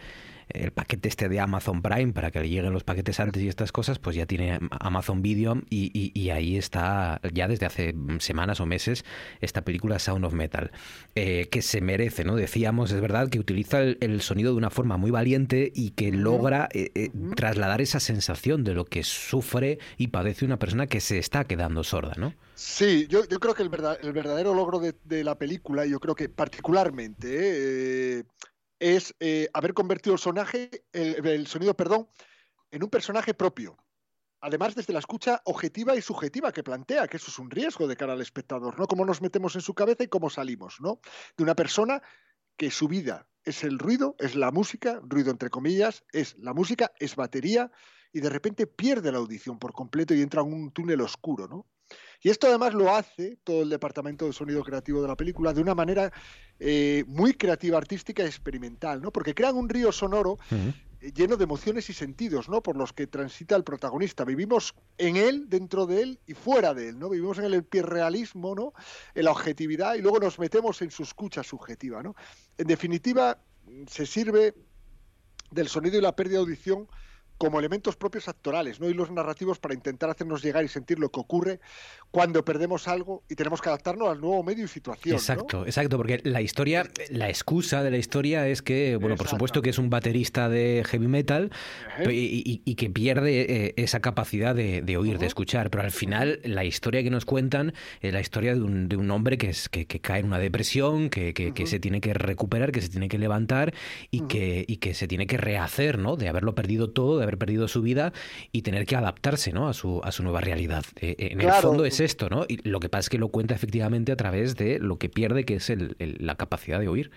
[0.48, 3.72] el paquete este de Amazon Prime, para que le lleguen los paquetes antes y estas
[3.72, 8.60] cosas, pues ya tiene Amazon Video y, y- y ahí está, ya desde hace semanas
[8.60, 9.04] o meses,
[9.40, 10.70] esta película Sound of Metal,
[11.14, 12.36] eh, que se merece, ¿no?
[12.36, 16.12] Decíamos, es verdad, que utiliza el, el sonido de una forma muy valiente y que
[16.12, 21.00] logra eh, eh, trasladar esa sensación de lo que sufre y padece una persona que
[21.00, 22.34] se está quedando sorda, ¿no?
[22.54, 25.90] Sí, yo, yo creo que el, verdad- el verdadero logro de, de la película, y
[25.90, 28.24] yo creo que particularmente,
[28.78, 32.08] es eh, haber convertido el sonaje, el, sonido, perdón,
[32.70, 33.76] en un personaje propio.
[34.40, 37.96] Además, desde la escucha objetiva y subjetiva que plantea, que eso es un riesgo de
[37.96, 38.86] cara al espectador, ¿no?
[38.86, 41.00] Cómo nos metemos en su cabeza y cómo salimos, ¿no?
[41.36, 42.02] De una persona
[42.56, 46.92] que su vida es el ruido, es la música, ruido entre comillas, es la música,
[46.98, 47.70] es batería,
[48.12, 51.66] y de repente pierde la audición por completo y entra en un túnel oscuro, ¿no?
[52.22, 55.60] Y esto además lo hace todo el departamento de sonido creativo de la película de
[55.60, 56.12] una manera
[56.58, 59.10] eh, muy creativa, artística y experimental, ¿no?
[59.12, 62.62] Porque crean un río sonoro eh, lleno de emociones y sentidos, ¿no?
[62.62, 64.24] Por los que transita el protagonista.
[64.24, 67.10] Vivimos en él, dentro de él y fuera de él, ¿no?
[67.10, 68.72] Vivimos en el hiperrealismo, ¿no?
[69.14, 72.14] En la objetividad y luego nos metemos en su escucha subjetiva, ¿no?
[72.56, 73.38] En definitiva,
[73.86, 74.54] se sirve
[75.50, 76.88] del sonido y la pérdida de audición
[77.38, 81.20] como elementos propios actorales, no hilos narrativos para intentar hacernos llegar y sentir lo que
[81.20, 81.60] ocurre
[82.10, 85.14] cuando perdemos algo y tenemos que adaptarnos al nuevo medio y situación.
[85.14, 85.18] ¿no?
[85.18, 89.60] Exacto, exacto, porque la historia, la excusa de la historia es que, bueno, por supuesto
[89.62, 91.50] que es un baterista de heavy metal
[92.10, 95.90] y, y- y que pierde eh, esa capacidad de, de oír, de escuchar, pero al
[95.90, 99.50] final la historia que nos cuentan es la historia de un, de un hombre que,
[99.50, 102.80] es, que, que cae en una depresión, que, que- que se tiene que recuperar, que
[102.80, 103.74] se tiene que levantar
[104.10, 106.16] y, que, y que se tiene que rehacer, ¿no?
[106.16, 108.12] De haberlo perdido todo, de haber perdido su vida
[108.52, 109.68] y tener que adaptarse, ¿no?
[109.68, 110.84] A su, a su nueva realidad.
[111.00, 112.44] Eh, eh, en el fondo es esto, ¿no?
[112.48, 115.44] Y lo que pasa es que lo cuenta efectivamente a través de lo que pierde,
[115.44, 117.10] que es el- el- la capacidad de oír.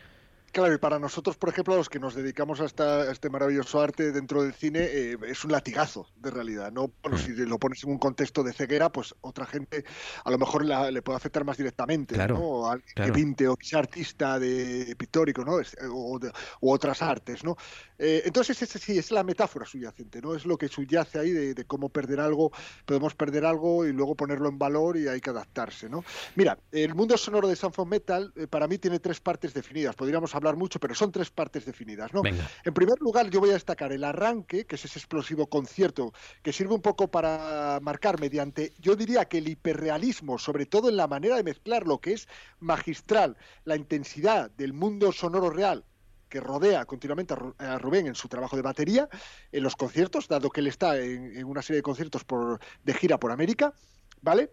[0.52, 3.80] Claro, y para nosotros, por ejemplo, los que nos dedicamos a, esta- a este maravilloso
[3.82, 6.72] arte dentro del cine, eh, es un latigazo de realidad.
[6.72, 6.92] ¿no?
[7.04, 9.84] Bueno, si lo pones en un contexto de ceguera, pues otra gente
[10.24, 12.16] a lo mejor la- le puede afectar más directamente.
[12.16, 12.42] Claro, ¿no?
[12.42, 13.14] O alguien claro.
[13.14, 15.60] que pinte o que sea artista de pictórico, ¿no?
[15.60, 16.32] Es- O, de-
[16.62, 17.56] u otras artes, ¿no?
[17.98, 20.36] Eh, entonces, ese sí, es la metáfora subyacente, ¿no?
[20.36, 22.52] Es lo que subyace ahí de, de cómo perder algo,
[22.86, 26.04] podemos perder algo y luego ponerlo en valor y hay que adaptarse, ¿no?
[26.36, 29.96] Mira, el mundo sonoro de of Metal eh, para mí tiene tres partes definidas.
[29.96, 32.22] Podríamos hablar mucho, pero son tres partes definidas, ¿no?
[32.22, 32.50] Venga.
[32.64, 36.54] En primer lugar, yo voy a destacar el arranque, que es ese explosivo concierto que
[36.54, 41.08] sirve un poco para marcar mediante, yo diría que el hiperrealismo, sobre todo en la
[41.08, 42.28] manera de mezclar lo que es
[42.60, 45.86] magistral, la intensidad del mundo sonoro real
[46.30, 49.10] que rodea continuamente a Rubén en su trabajo de batería,
[49.52, 52.94] en los conciertos, dado que él está en, en una serie de conciertos por, de
[52.94, 53.74] gira por América,
[54.22, 54.52] ¿vale?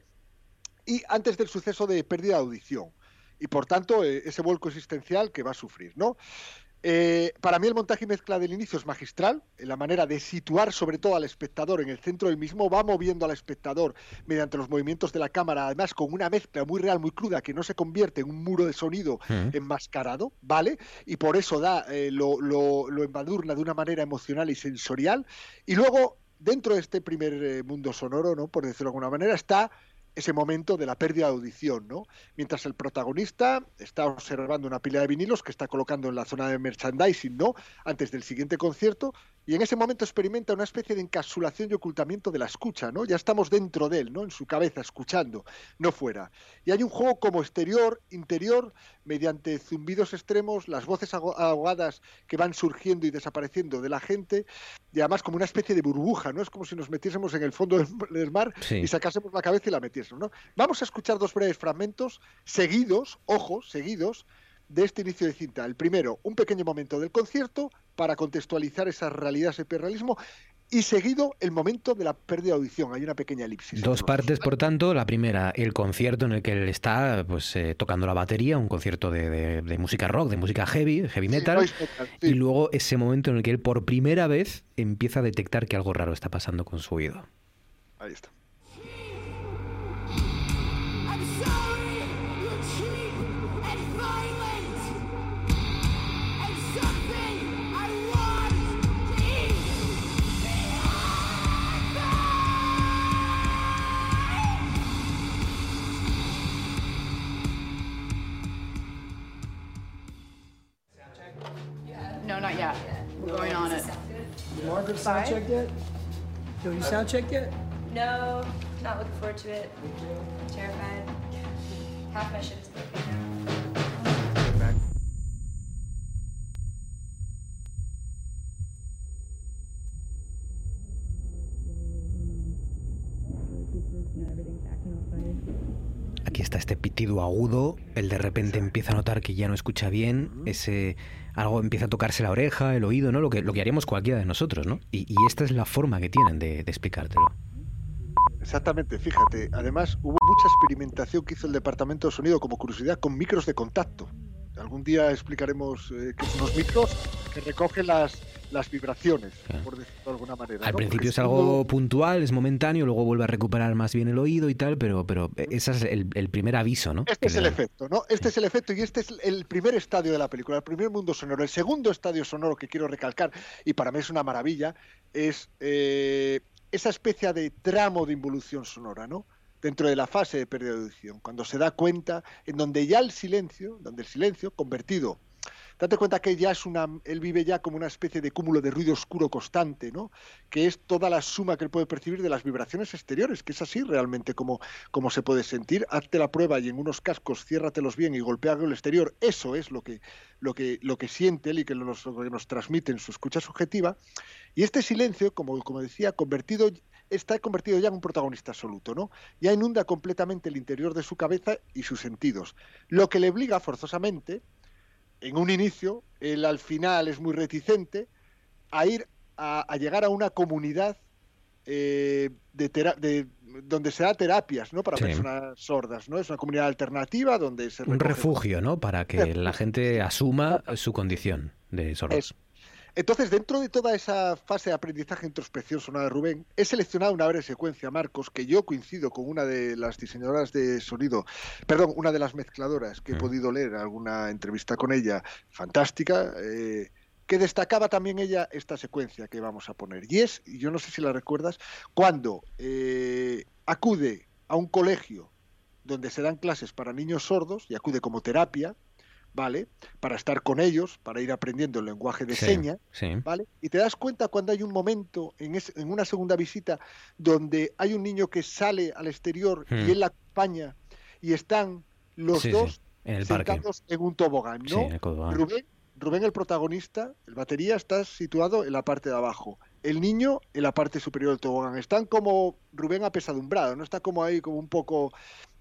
[0.87, 2.93] Y antes del suceso de pérdida de audición.
[3.39, 6.17] Y por tanto, eh, ese vuelco existencial que va a sufrir, ¿no?
[6.89, 10.21] Eh, para mí el montaje y mezcla del inicio es magistral, en la manera de
[10.21, 13.95] situar sobre todo al espectador en el centro del mismo, va moviendo al espectador
[14.27, 17.55] mediante los movimientos de la cámara, además con una mezcla muy real, muy cruda, que
[17.55, 19.57] no se convierte en un muro de sonido Mm.
[19.57, 20.79] enmascarado, ¿vale?
[21.07, 25.27] Y por eso da, eh, lo, lo, lo embadurna de una manera emocional y sensorial.
[25.65, 28.47] Y luego, dentro de este primer eh, mundo sonoro, ¿no?
[28.47, 29.73] Por decirlo de alguna manera, está
[30.17, 32.07] ese momento de la pérdida de audición, ¿no?
[32.37, 36.49] Mientras el protagonista está observando una pila de vinilos que está colocando en la zona
[36.49, 37.55] de merchandising, ¿no?
[37.85, 39.13] Antes del siguiente concierto,
[39.47, 43.05] y en ese momento experimenta una especie de encapsulación y ocultamiento de la escucha, ¿no?
[43.05, 44.25] Ya estamos dentro de él, ¿no?
[44.25, 45.45] En su cabeza, escuchando,
[45.79, 46.31] no fuera.
[46.65, 48.75] Y hay un juego como exterior, interior,
[49.05, 54.47] mediante zumbidos extremos, las voces ahogadas que van surgiendo y desapareciendo de la gente,
[54.93, 56.43] y además como una especie de burbuja, ¿no?
[56.43, 58.77] Es como si nos metiésemos en el fondo del del mar Sí.
[58.77, 60.31] y sacásemos la cabeza y la metiésemos, ¿no?
[60.57, 64.27] Vamos a escuchar dos breves fragmentos seguidos, ojo, seguidos,
[64.69, 65.65] de este inicio de cinta.
[65.65, 70.17] El primero, un pequeño momento del concierto para contextualizar esa realidad, ese hiperrealismo,
[70.69, 72.93] y seguido el momento de la pérdida de audición.
[72.93, 73.81] Hay una pequeña elipsis.
[73.83, 74.95] Dos partes, por tanto.
[74.95, 78.67] La primera, el concierto en el que él está pues, eh, tocando la batería, un
[78.67, 81.59] concierto de, de- de música rock, de música heavy, heavy metal.
[81.59, 82.27] noise metal, sí.
[82.27, 85.77] Y luego ese momento en el que él por primera vez empieza a detectar que
[85.77, 87.25] algo raro está pasando con su oído.
[88.01, 88.31] Ahí está.
[114.67, 115.69] Margaret sound checked yet?
[116.65, 117.53] Yo, you sound checked yet?
[117.93, 118.45] No,
[118.83, 119.71] not looking forward to it.
[120.49, 121.03] Terrified.
[122.13, 123.37] Half my shit is broken.
[136.25, 139.89] Aquí está este pitido agudo, él de repente empieza a notar que ya no escucha
[139.89, 140.97] bien, ese
[141.37, 143.21] algo empieza a tocarse la oreja, el oído, ¿no?
[143.21, 144.81] Lo que, lo que haríamos cualquiera de nosotros, ¿no?
[144.91, 147.27] Y, y esta es la forma que tienen de, de explicártelo.
[148.41, 149.51] Exactamente, fíjate.
[149.53, 153.55] Además, hubo mucha experimentación que hizo el Departamento de Sonido como curiosidad con micros de
[153.55, 154.09] contacto.
[154.57, 156.97] Algún día explicaremos eh, qué son los micros
[157.35, 158.23] que recogen las,
[158.53, 159.33] las vibraciones,
[159.65, 160.67] por decirlo de alguna manera.
[160.67, 160.77] Al ¿no?
[160.77, 164.19] principio Porque es algo uno- puntual, es momentáneo, luego vuelve a recuperar más bien el
[164.19, 167.03] oído y tal, pero, pero ese es el, el primer aviso, ¿no?
[167.07, 168.03] Este Que es el efecto, ¿no?
[168.09, 170.91] Este es el efecto y este es el primer estadio de la película, el primer
[170.91, 171.43] mundo sonoro.
[171.43, 173.31] El segundo estadio sonoro que quiero recalcar,
[173.65, 174.75] y para mí es una maravilla,
[175.13, 176.41] es eh,
[176.73, 179.27] esa especie de tramo de involución sonora, ¿no?
[179.63, 183.01] Dentro de la fase de pérdida de audición, cuando se da cuenta en donde ya
[183.01, 185.19] el silencio, donde el silencio convertido
[185.79, 188.71] Date cuenta que ya es una, él vive ya como una especie de cúmulo de
[188.71, 190.11] ruido oscuro constante, ¿no?
[190.49, 193.61] Que es toda la suma que él puede percibir de las vibraciones exteriores, que es
[193.61, 194.59] así realmente como,
[194.91, 195.87] como se puede sentir.
[195.91, 199.15] Hazte la prueba y en unos cascos ciérratelos bien y golpea el exterior.
[199.21, 200.01] Eso es lo que,
[200.41, 203.41] lo que, lo que siente él y que nos, que nos transmite en su escucha
[203.41, 203.99] subjetiva.
[204.55, 206.71] Y este silencio, como, como decía, convertido
[207.11, 209.11] está convertido ya en un protagonista absoluto, ¿no?
[209.41, 212.57] Ya inunda completamente el interior de su cabeza y sus sentidos,
[212.89, 214.43] lo que le obliga forzosamente
[215.29, 218.09] en un inicio, él al final es muy reticente
[218.71, 219.07] a ir
[219.37, 220.97] a, a llegar a una comunidad
[221.67, 223.27] eh, de,
[223.65, 224.83] donde se da terapias ¿no?
[224.83, 225.05] para Sí.
[225.05, 226.09] personas sordas.
[226.09, 226.19] ¿no?
[226.19, 228.79] Es una comunidad alternativa donde se Un refugio, ¿no?
[228.79, 232.17] Para que la gente asuma su condición de sordo.
[232.97, 237.13] Entonces, dentro de toda esa fase de aprendizaje e introspección sonora de Rubén, he seleccionado
[237.13, 241.27] una breve secuencia, Marcos, que yo coincido con una de las diseñadoras de sonido,
[241.67, 246.33] perdón, una de las mezcladoras que he podido leer en alguna entrevista con ella, fantástica,
[246.43, 246.91] eh,
[247.27, 250.11] que destacaba también ella esta secuencia que vamos a poner.
[250.11, 251.59] Y es, y yo no sé si la recuerdas,
[251.93, 255.31] cuando eh, acude a un colegio
[255.85, 258.75] donde se dan clases para niños sordos y acude como terapia,
[259.37, 259.69] ¿vale?
[260.01, 263.15] Para estar con ellos, para ir aprendiendo el lenguaje de Sí, señas, sí.
[263.23, 263.47] ¿vale?
[263.61, 266.81] Y te das cuenta cuando hay un momento en, es- en una segunda visita
[267.19, 269.87] donde hay un niño que sale al exterior Hmm.
[269.87, 270.75] y él la acompaña
[271.21, 271.85] y están
[272.17, 273.53] los Sí, dos en el parque.
[273.53, 274.81] sentados en un tobogán, ¿no?
[274.81, 275.01] En el.
[275.01, 275.67] Rubén,
[275.99, 279.59] Rubén, el protagonista, el batería, está situado en la parte de abajo.
[279.83, 281.77] El niño en la parte superior del tobogán.
[281.79, 283.85] Están como Rubén apesadumbrado, ¿no?
[283.85, 285.13] Está como ahí, como un poco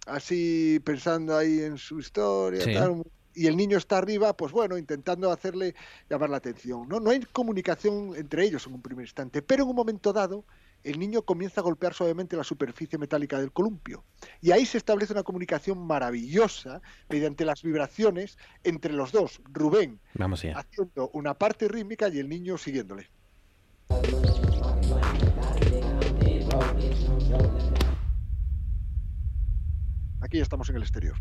[0.07, 2.61] así pensando ahí en su historia.
[2.61, 2.73] Sí.
[2.73, 3.01] tal,
[3.35, 5.75] y el niño está arriba, pues bueno, intentando hacerle
[6.09, 6.87] llamar la atención.
[6.87, 6.99] ¿no?
[6.99, 10.45] no hay comunicación entre ellos en un primer instante, pero en un momento dado
[10.83, 14.03] el niño comienza a golpear suavemente la superficie metálica del columpio.
[14.39, 20.45] Y ahí se establece una comunicación maravillosa mediante las vibraciones entre los dos, Rubén Vamos
[20.45, 23.09] haciendo una parte rítmica y el niño siguiéndole.
[30.21, 31.17] Aquí ya estamos en el exterior.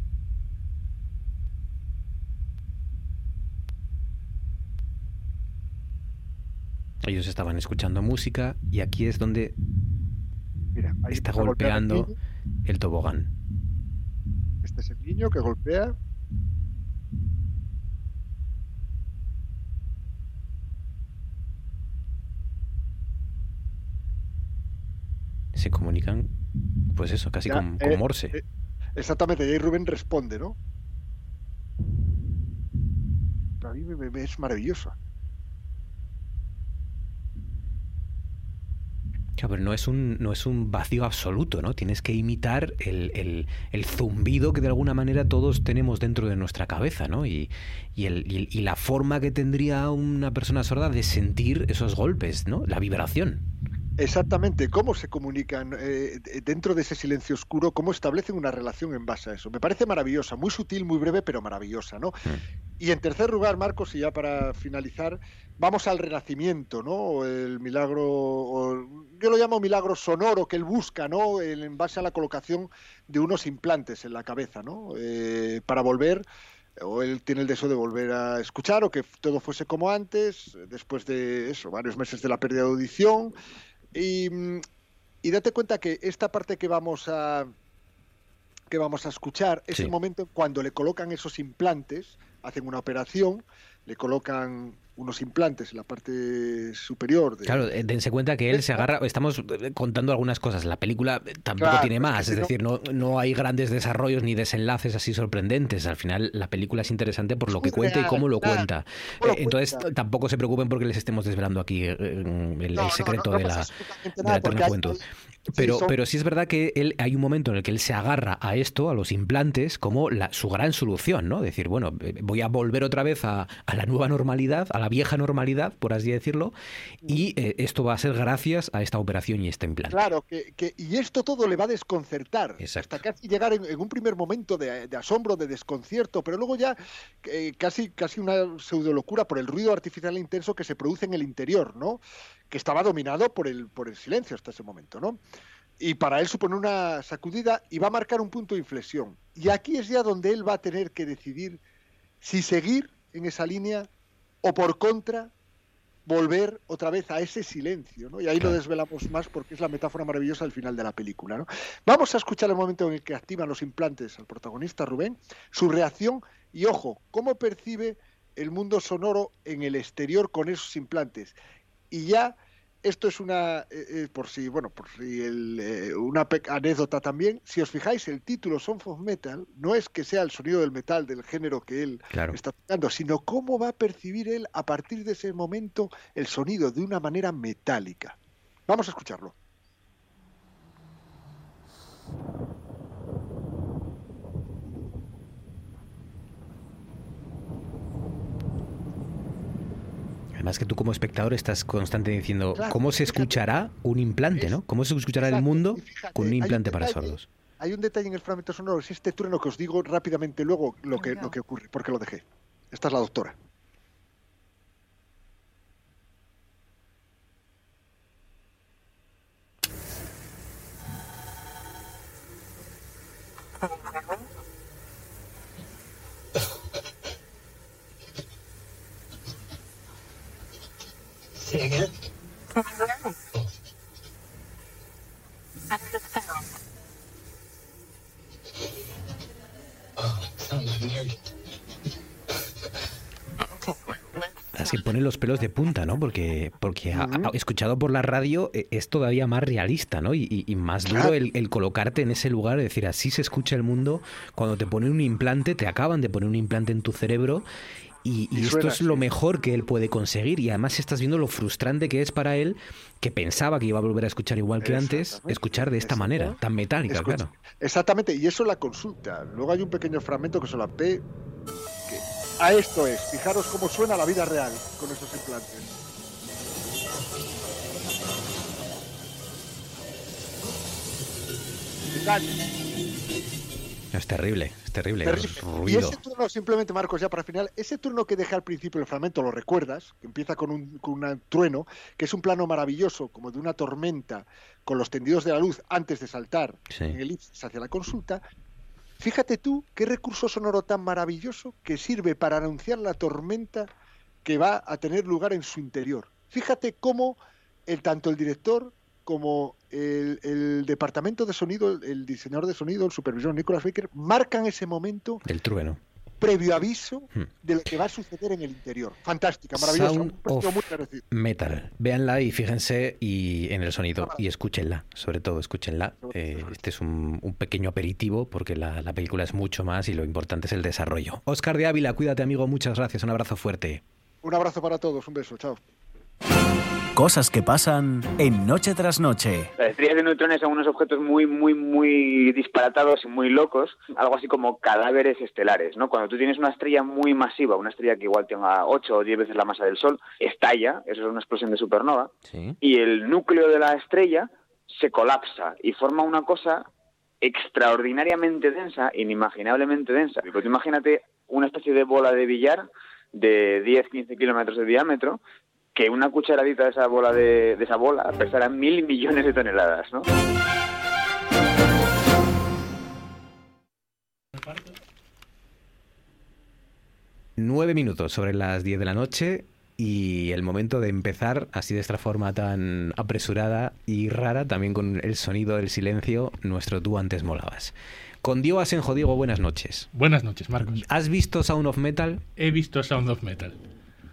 [7.07, 9.55] Ellos estaban escuchando música y aquí es donde
[10.73, 12.09] Mira, ahí está golpeando
[12.65, 13.31] el tobogán.
[14.63, 15.95] Este es el niño que golpea.
[25.53, 26.29] Se comunican,
[26.97, 28.27] pues eso, casi Ya, con, con eh, Morse.
[28.35, 28.43] eh,
[28.97, 30.57] exactamente, y ahí Rubén responde, ¿no?
[33.63, 34.93] A mí me, me- es maravilloso.
[39.37, 41.75] Claro, pero no es un, no es un vacío absoluto, ¿no?
[41.75, 46.37] Tienes que imitar el, el- el zumbido que de alguna manera todos tenemos dentro de
[46.37, 47.27] nuestra cabeza, ¿no?
[47.27, 47.51] Y,
[47.97, 51.97] y, el- y el- y la forma que tendría una persona sorda de sentir esos
[51.97, 52.65] golpes, ¿no?
[52.67, 53.41] La vibración.
[53.97, 58.95] Exactamente, cómo se comunican eh, de- dentro de ese silencio oscuro, cómo establecen una relación
[58.95, 59.51] en base a eso.
[59.51, 62.13] Me parece maravillosa, muy sutil, muy breve, pero maravillosa, ¿no?
[62.79, 65.21] Y en tercer lugar, Marcos, y ya para finalizar,
[65.59, 67.25] vamos al renacimiento, ¿no?
[67.25, 71.41] El milagro, o- yo lo llamo milagro sonoro que él busca, ¿no?
[71.41, 72.69] En base a la colocación
[73.07, 74.95] de unos implantes en la cabeza, ¿no?
[74.97, 76.23] Eh, para volver
[76.81, 80.59] o él tiene el deseo de volver a escuchar o que todo fuese como antes,
[80.67, 83.33] después de eso, varios meses de la pérdida de audición.
[83.93, 84.29] Y,
[85.23, 87.47] y date cuenta que esta parte que vamos a
[88.69, 89.83] que vamos a escuchar es Sí.
[89.85, 93.43] el momento cuando le colocan esos implantes, hacen una operación,
[93.87, 97.37] le colocan unos implantes en la parte superior.
[97.37, 98.99] De, Claro, eh, dense cuenta que él se agarra.
[99.03, 100.65] Estamos eh, contando algunas cosas.
[100.65, 102.29] La película eh, tampoco Claro, tiene más.
[102.29, 105.87] Es decir, no, no hay grandes desarrollos ni desenlaces así sorprendentes.
[105.87, 108.85] Al final, la película es interesante por lo que cuenta y cómo lo cuenta.
[109.37, 113.39] Entonces, tampoco se preocupen porque les estemos desvelando aquí el, el No, no, secreto no
[113.39, 113.67] de la,
[114.17, 114.97] de la eterna juventud.
[115.57, 117.79] Pero, son- pero sí es verdad que él hay un momento en el que él
[117.79, 121.41] se agarra a esto, a los implantes, como la, su gran solución, ¿no?
[121.43, 124.89] Decir, bueno, eh, voy a volver otra vez a, a la nueva normalidad, a la
[124.89, 126.53] vieja normalidad, por así decirlo,
[127.07, 129.95] y eh, esto va a ser gracias a esta operación y este implante.
[129.95, 132.57] Claro, que, que- y esto todo le va a desconcertar.
[132.59, 132.97] Exacto.
[132.97, 136.57] Hasta casi llegar en, en un primer momento de, de asombro, de desconcierto, pero luego
[136.57, 136.77] ya
[137.25, 141.15] eh, casi, casi una pseudo locura por el ruido artificial intenso que se produce en
[141.15, 142.01] el interior, ¿no?
[142.49, 145.19] Que estaba dominado por el, por el silencio hasta ese momento, ¿no?
[145.79, 149.17] Y para él supone una sacudida y va a marcar un punto de inflexión.
[149.35, 151.61] Y aquí es ya donde él va a tener que decidir
[152.21, 153.89] si seguir en esa línea
[154.41, 155.33] o por contra
[156.07, 158.21] volver otra vez a ese silencio, ¿no?
[158.21, 161.39] Y ahí lo desvelamos más porque es la metáfora maravillosa al final de la película,
[161.39, 161.47] ¿no?
[161.87, 165.17] Vamos a escuchar el momento en el que activan los implantes al protagonista Rubén,
[165.51, 166.23] su reacción
[166.53, 167.97] y ojo, cómo percibe
[168.37, 171.35] el mundo sonoro en el exterior con esos implantes.
[171.95, 172.37] Y ya
[172.83, 177.41] esto es una, eh, eh, por si, bueno, por si el, eh, una anécdota también.
[177.45, 180.73] Si os fijáis, el título Song of Metal no es que sea el sonido del
[180.73, 182.35] metal del género que él Claro.
[182.35, 186.73] está tocando, sino cómo va a percibir él a partir de ese momento el sonido
[186.73, 188.19] de una manera metálica.
[188.67, 189.37] Vamos a escucharlo.
[200.45, 204.61] Además que tú como espectador estás constantemente diciendo Claro, cómo se escuchará un implante, ¿no?
[204.67, 207.29] ¿Cómo se escuchará el mundo fíjate, con un implante para detalle- sordos?
[207.61, 210.77] Hay un detalle en el fragmento sonoro, es este trueno que os digo rápidamente luego
[210.83, 212.25] lo que, lo que ocurre, porque lo dejé.
[212.71, 213.35] Esta es la doctora.
[245.05, 245.99] Los pelos de punta, ¿no?
[246.01, 250.15] Porque, porque a- a- escuchado por la radio eh, es todavía más realista, ¿no?
[250.15, 253.21] Y, y- y más duro el, el colocarte en ese lugar, es decir, así se
[253.23, 254.01] escucha el mundo.
[254.35, 257.45] Cuando te ponen un implante, te acaban de poner un implante en tu cerebro.
[258.07, 260.39] Y, esto es lo mejor que él puede conseguir.
[260.39, 262.55] Y además estás viendo lo frustrante que es para él,
[263.01, 266.37] que pensaba que iba a volver a escuchar igual que antes, escuchar de esta manera,
[266.39, 267.33] tan metálica, Escucha, claro.
[267.61, 269.25] Exactamente, y eso la consulta.
[269.35, 271.01] Luego hay un pequeño fragmento que se la ve.
[272.39, 275.61] A esto es, fijaros cómo suena la vida real con esos implantes.
[283.93, 285.05] Es terrible, es terrible.
[285.05, 285.29] Terrible.
[285.31, 285.79] es Y ruido.
[285.89, 289.23] ese turno, simplemente Marcos, ya para final, ese turno que deja al principio el fragmento,
[289.23, 291.67] lo recuerdas, que empieza con un, con un trueno,
[291.97, 294.27] que es un plano maravilloso, como de una tormenta,
[294.65, 296.85] con los tendidos de la luz antes de saltar Sí.
[296.85, 298.21] en elipsis hacia la consulta.
[299.05, 303.67] Fíjate tú qué recurso sonoro tan maravilloso que sirve para anunciar la tormenta
[304.23, 306.09] que va a tener lugar en su interior.
[306.31, 307.19] Fíjate cómo
[307.67, 308.73] el, tanto el director
[309.05, 314.47] como el, departamento de sonido, el, el diseñador de sonido, el supervisor Nicolas Baker, marcan
[314.47, 315.77] ese momento Del trueno.
[316.19, 317.23] Previo aviso Hmm.
[317.43, 318.93] de lo que va a suceder en el interior.
[319.03, 319.93] Fantástica, maravillosa.
[319.95, 321.03] Sound un of muy.
[321.11, 321.71] Metal.
[321.79, 325.95] Véanla y fíjense y en el sonido y escúchenla, sobre todo escúchenla.
[326.15, 329.95] Eh, este es un, un pequeño aperitivo porque la, la película es mucho más y
[329.95, 331.23] lo importante es el desarrollo.
[331.25, 333.83] Oscar de Ávila, cuídate amigo, muchas gracias, un abrazo fuerte.
[334.23, 335.57] Un abrazo para todos, un beso, chao.
[336.95, 339.51] Cosas que pasan en Noche tras Noche.
[339.59, 344.15] Las estrellas de neutrones son unos objetos muy, muy, muy disparatados y muy locos, algo
[344.15, 345.89] así como cadáveres estelares, ¿no?
[345.89, 349.19] Cuando tú tienes una estrella muy masiva, una estrella que igual tenga 8 o 10
[349.19, 352.13] veces la masa del Sol, estalla, eso es una explosión de supernova,
[352.61, 354.31] y el núcleo de la estrella
[354.79, 356.65] se colapsa y forma una cosa
[357.21, 360.21] extraordinariamente densa, inimaginablemente densa.
[360.21, 362.71] Porque tú imagínate una especie de bola de billar
[363.11, 365.21] de 10-15 kilómetros de diámetro,
[365.75, 369.93] que una cucharadita de esa bola de, de esa bola pesará mil millones de toneladas,
[369.93, 370.03] ¿no?
[377.37, 379.45] Nueve minutos sobre las 10 de la noche
[379.77, 385.01] y el momento de empezar así de esta forma tan apresurada y rara, también con
[385.03, 387.75] el sonido del silencio, nuestro tú antes molabas.
[388.23, 389.89] Con Diego Asenjo, Diego, buenas noches.
[389.93, 390.85] Buenas noches, Marcos.
[390.89, 392.21] ¿Has visto Sound of Metal?
[392.37, 393.53] He visto Sound of Metal.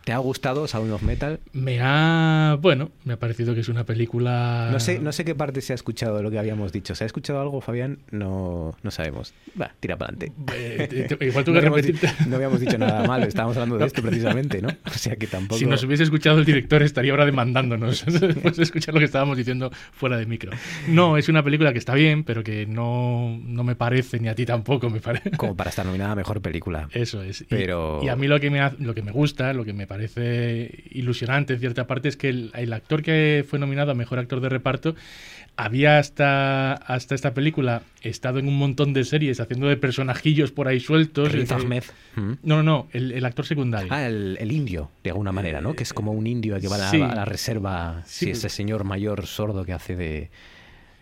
[0.03, 1.39] ¿Te ha gustado Sound of Metal?
[1.53, 2.57] Me ha.
[2.59, 4.69] Bueno, me ha parecido que es una película.
[4.71, 6.95] No sé, no sé qué parte se ha escuchado de lo que habíamos dicho.
[6.95, 7.99] ¿Se ha escuchado algo, Fabián?
[8.09, 9.33] No, no sabemos.
[9.61, 10.33] Va, tira para adelante.
[10.55, 12.09] Eh, te- te- igual tú no, que habíamos repetirte.
[12.27, 14.69] no habíamos dicho nada malo, estábamos hablando de esto precisamente, ¿no?
[14.85, 15.59] O sea que tampoco.
[15.59, 19.37] Si nos hubiese escuchado el director estaría ahora demandándonos después de escuchar lo que estábamos
[19.37, 20.51] diciendo fuera de micro.
[20.87, 24.35] No, es una película que está bien, pero que no, no me parece, ni a
[24.35, 25.29] ti tampoco me parece.
[25.31, 26.89] Como para estar nominada a mejor película.
[26.91, 27.41] Eso es.
[27.41, 29.73] Y- Pero- Y, a mí lo que, me, ha- lo que me gusta, lo que
[29.73, 33.93] me parece ilusionante en cierta parte es que el, el actor que fue nominado a
[33.93, 34.95] mejor actor de reparto
[35.57, 40.69] había hasta, hasta esta película estado en un montón de series haciendo de personajillos por
[40.69, 41.30] ahí sueltos.
[41.31, 41.84] Riz Eh, Ahmed.
[42.15, 42.31] Mm.
[42.43, 43.89] No, no, no, el, el actor secundario.
[43.91, 45.73] Ah, el, el indio, de alguna manera, ¿no?
[45.76, 47.01] Que es como un indio que va a la, sí.
[47.01, 48.01] a la reserva.
[48.05, 48.31] Sí, Sí.
[48.31, 50.30] ese señor mayor sordo que hace de,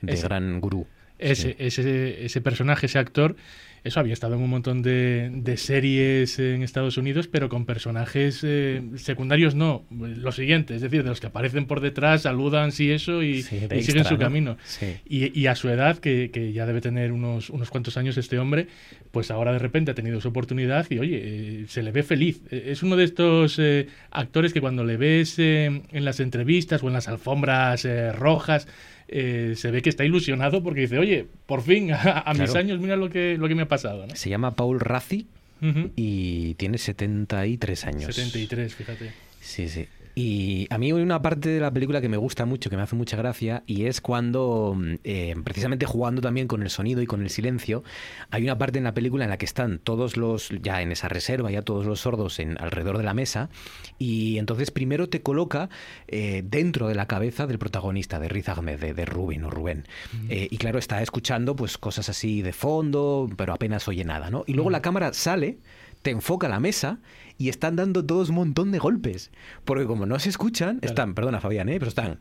[0.01, 0.23] de Ese.
[0.27, 0.87] gran gurú.
[1.19, 3.35] Ese, ese, ese personaje, ese actor,
[3.83, 8.41] eso había estado en un montón de, de series en Estados Unidos, pero con personajes
[8.43, 9.85] eh, secundarios no.
[9.91, 13.55] Lo siguiente, es decir, de los que aparecen por detrás, saludan, sí, eso, y, Sí,
[13.57, 14.19] de y extra, siguen su ¿no?
[14.19, 14.57] camino.
[14.63, 14.95] Sí.
[15.07, 18.37] Y, y a su edad, que, que ya debe tener unos, unos cuantos años este
[18.39, 18.67] hombre,
[19.11, 22.41] pues ahora de repente ha tenido su oportunidad y oye, eh, se le ve feliz.
[22.51, 26.87] Eh, Es uno de estos eh, actores que cuando le ves en las entrevistas o
[26.87, 28.67] en las alfombras rojas,
[29.11, 32.79] eh, se ve que está ilusionado porque dice, oye, por fin, a, a mis años,
[32.79, 34.05] mira lo que, lo que me ha pasado.
[34.07, 34.15] ¿no?
[34.15, 35.27] Se llama Paul Razzi
[35.61, 35.91] Ujú.
[35.95, 38.15] y tiene 73 años.
[38.15, 39.11] 73, fíjate.
[39.41, 39.87] Sí, sí.
[40.21, 42.81] Y a mí hay una parte de la película que me gusta mucho, que me
[42.81, 47.05] hace mucha gracia, y es cuando, mm, eh, precisamente jugando también con el sonido y
[47.05, 47.85] con el silencio,
[48.29, 51.07] hay una parte en la película en la que están todos los, ya en esa
[51.07, 53.49] reserva, ya todos los sordos en, alrededor de la mesa,
[53.97, 55.69] y entonces primero te coloca
[56.09, 59.85] eh, dentro de la cabeza del protagonista, de Riz Ahmed, de, de Rubén o Rubén.
[60.27, 64.43] Eh, y claro, está escuchando pues cosas así de fondo, pero apenas oye nada, ¿no?
[64.47, 65.59] Y luego la cámara sale,
[66.01, 66.99] te enfoca la mesa
[67.37, 69.31] y están dando todos un montón de golpes.
[69.65, 71.79] Porque como no se escuchan, están, perdona Fabián, ¿eh?
[71.79, 72.19] pero están...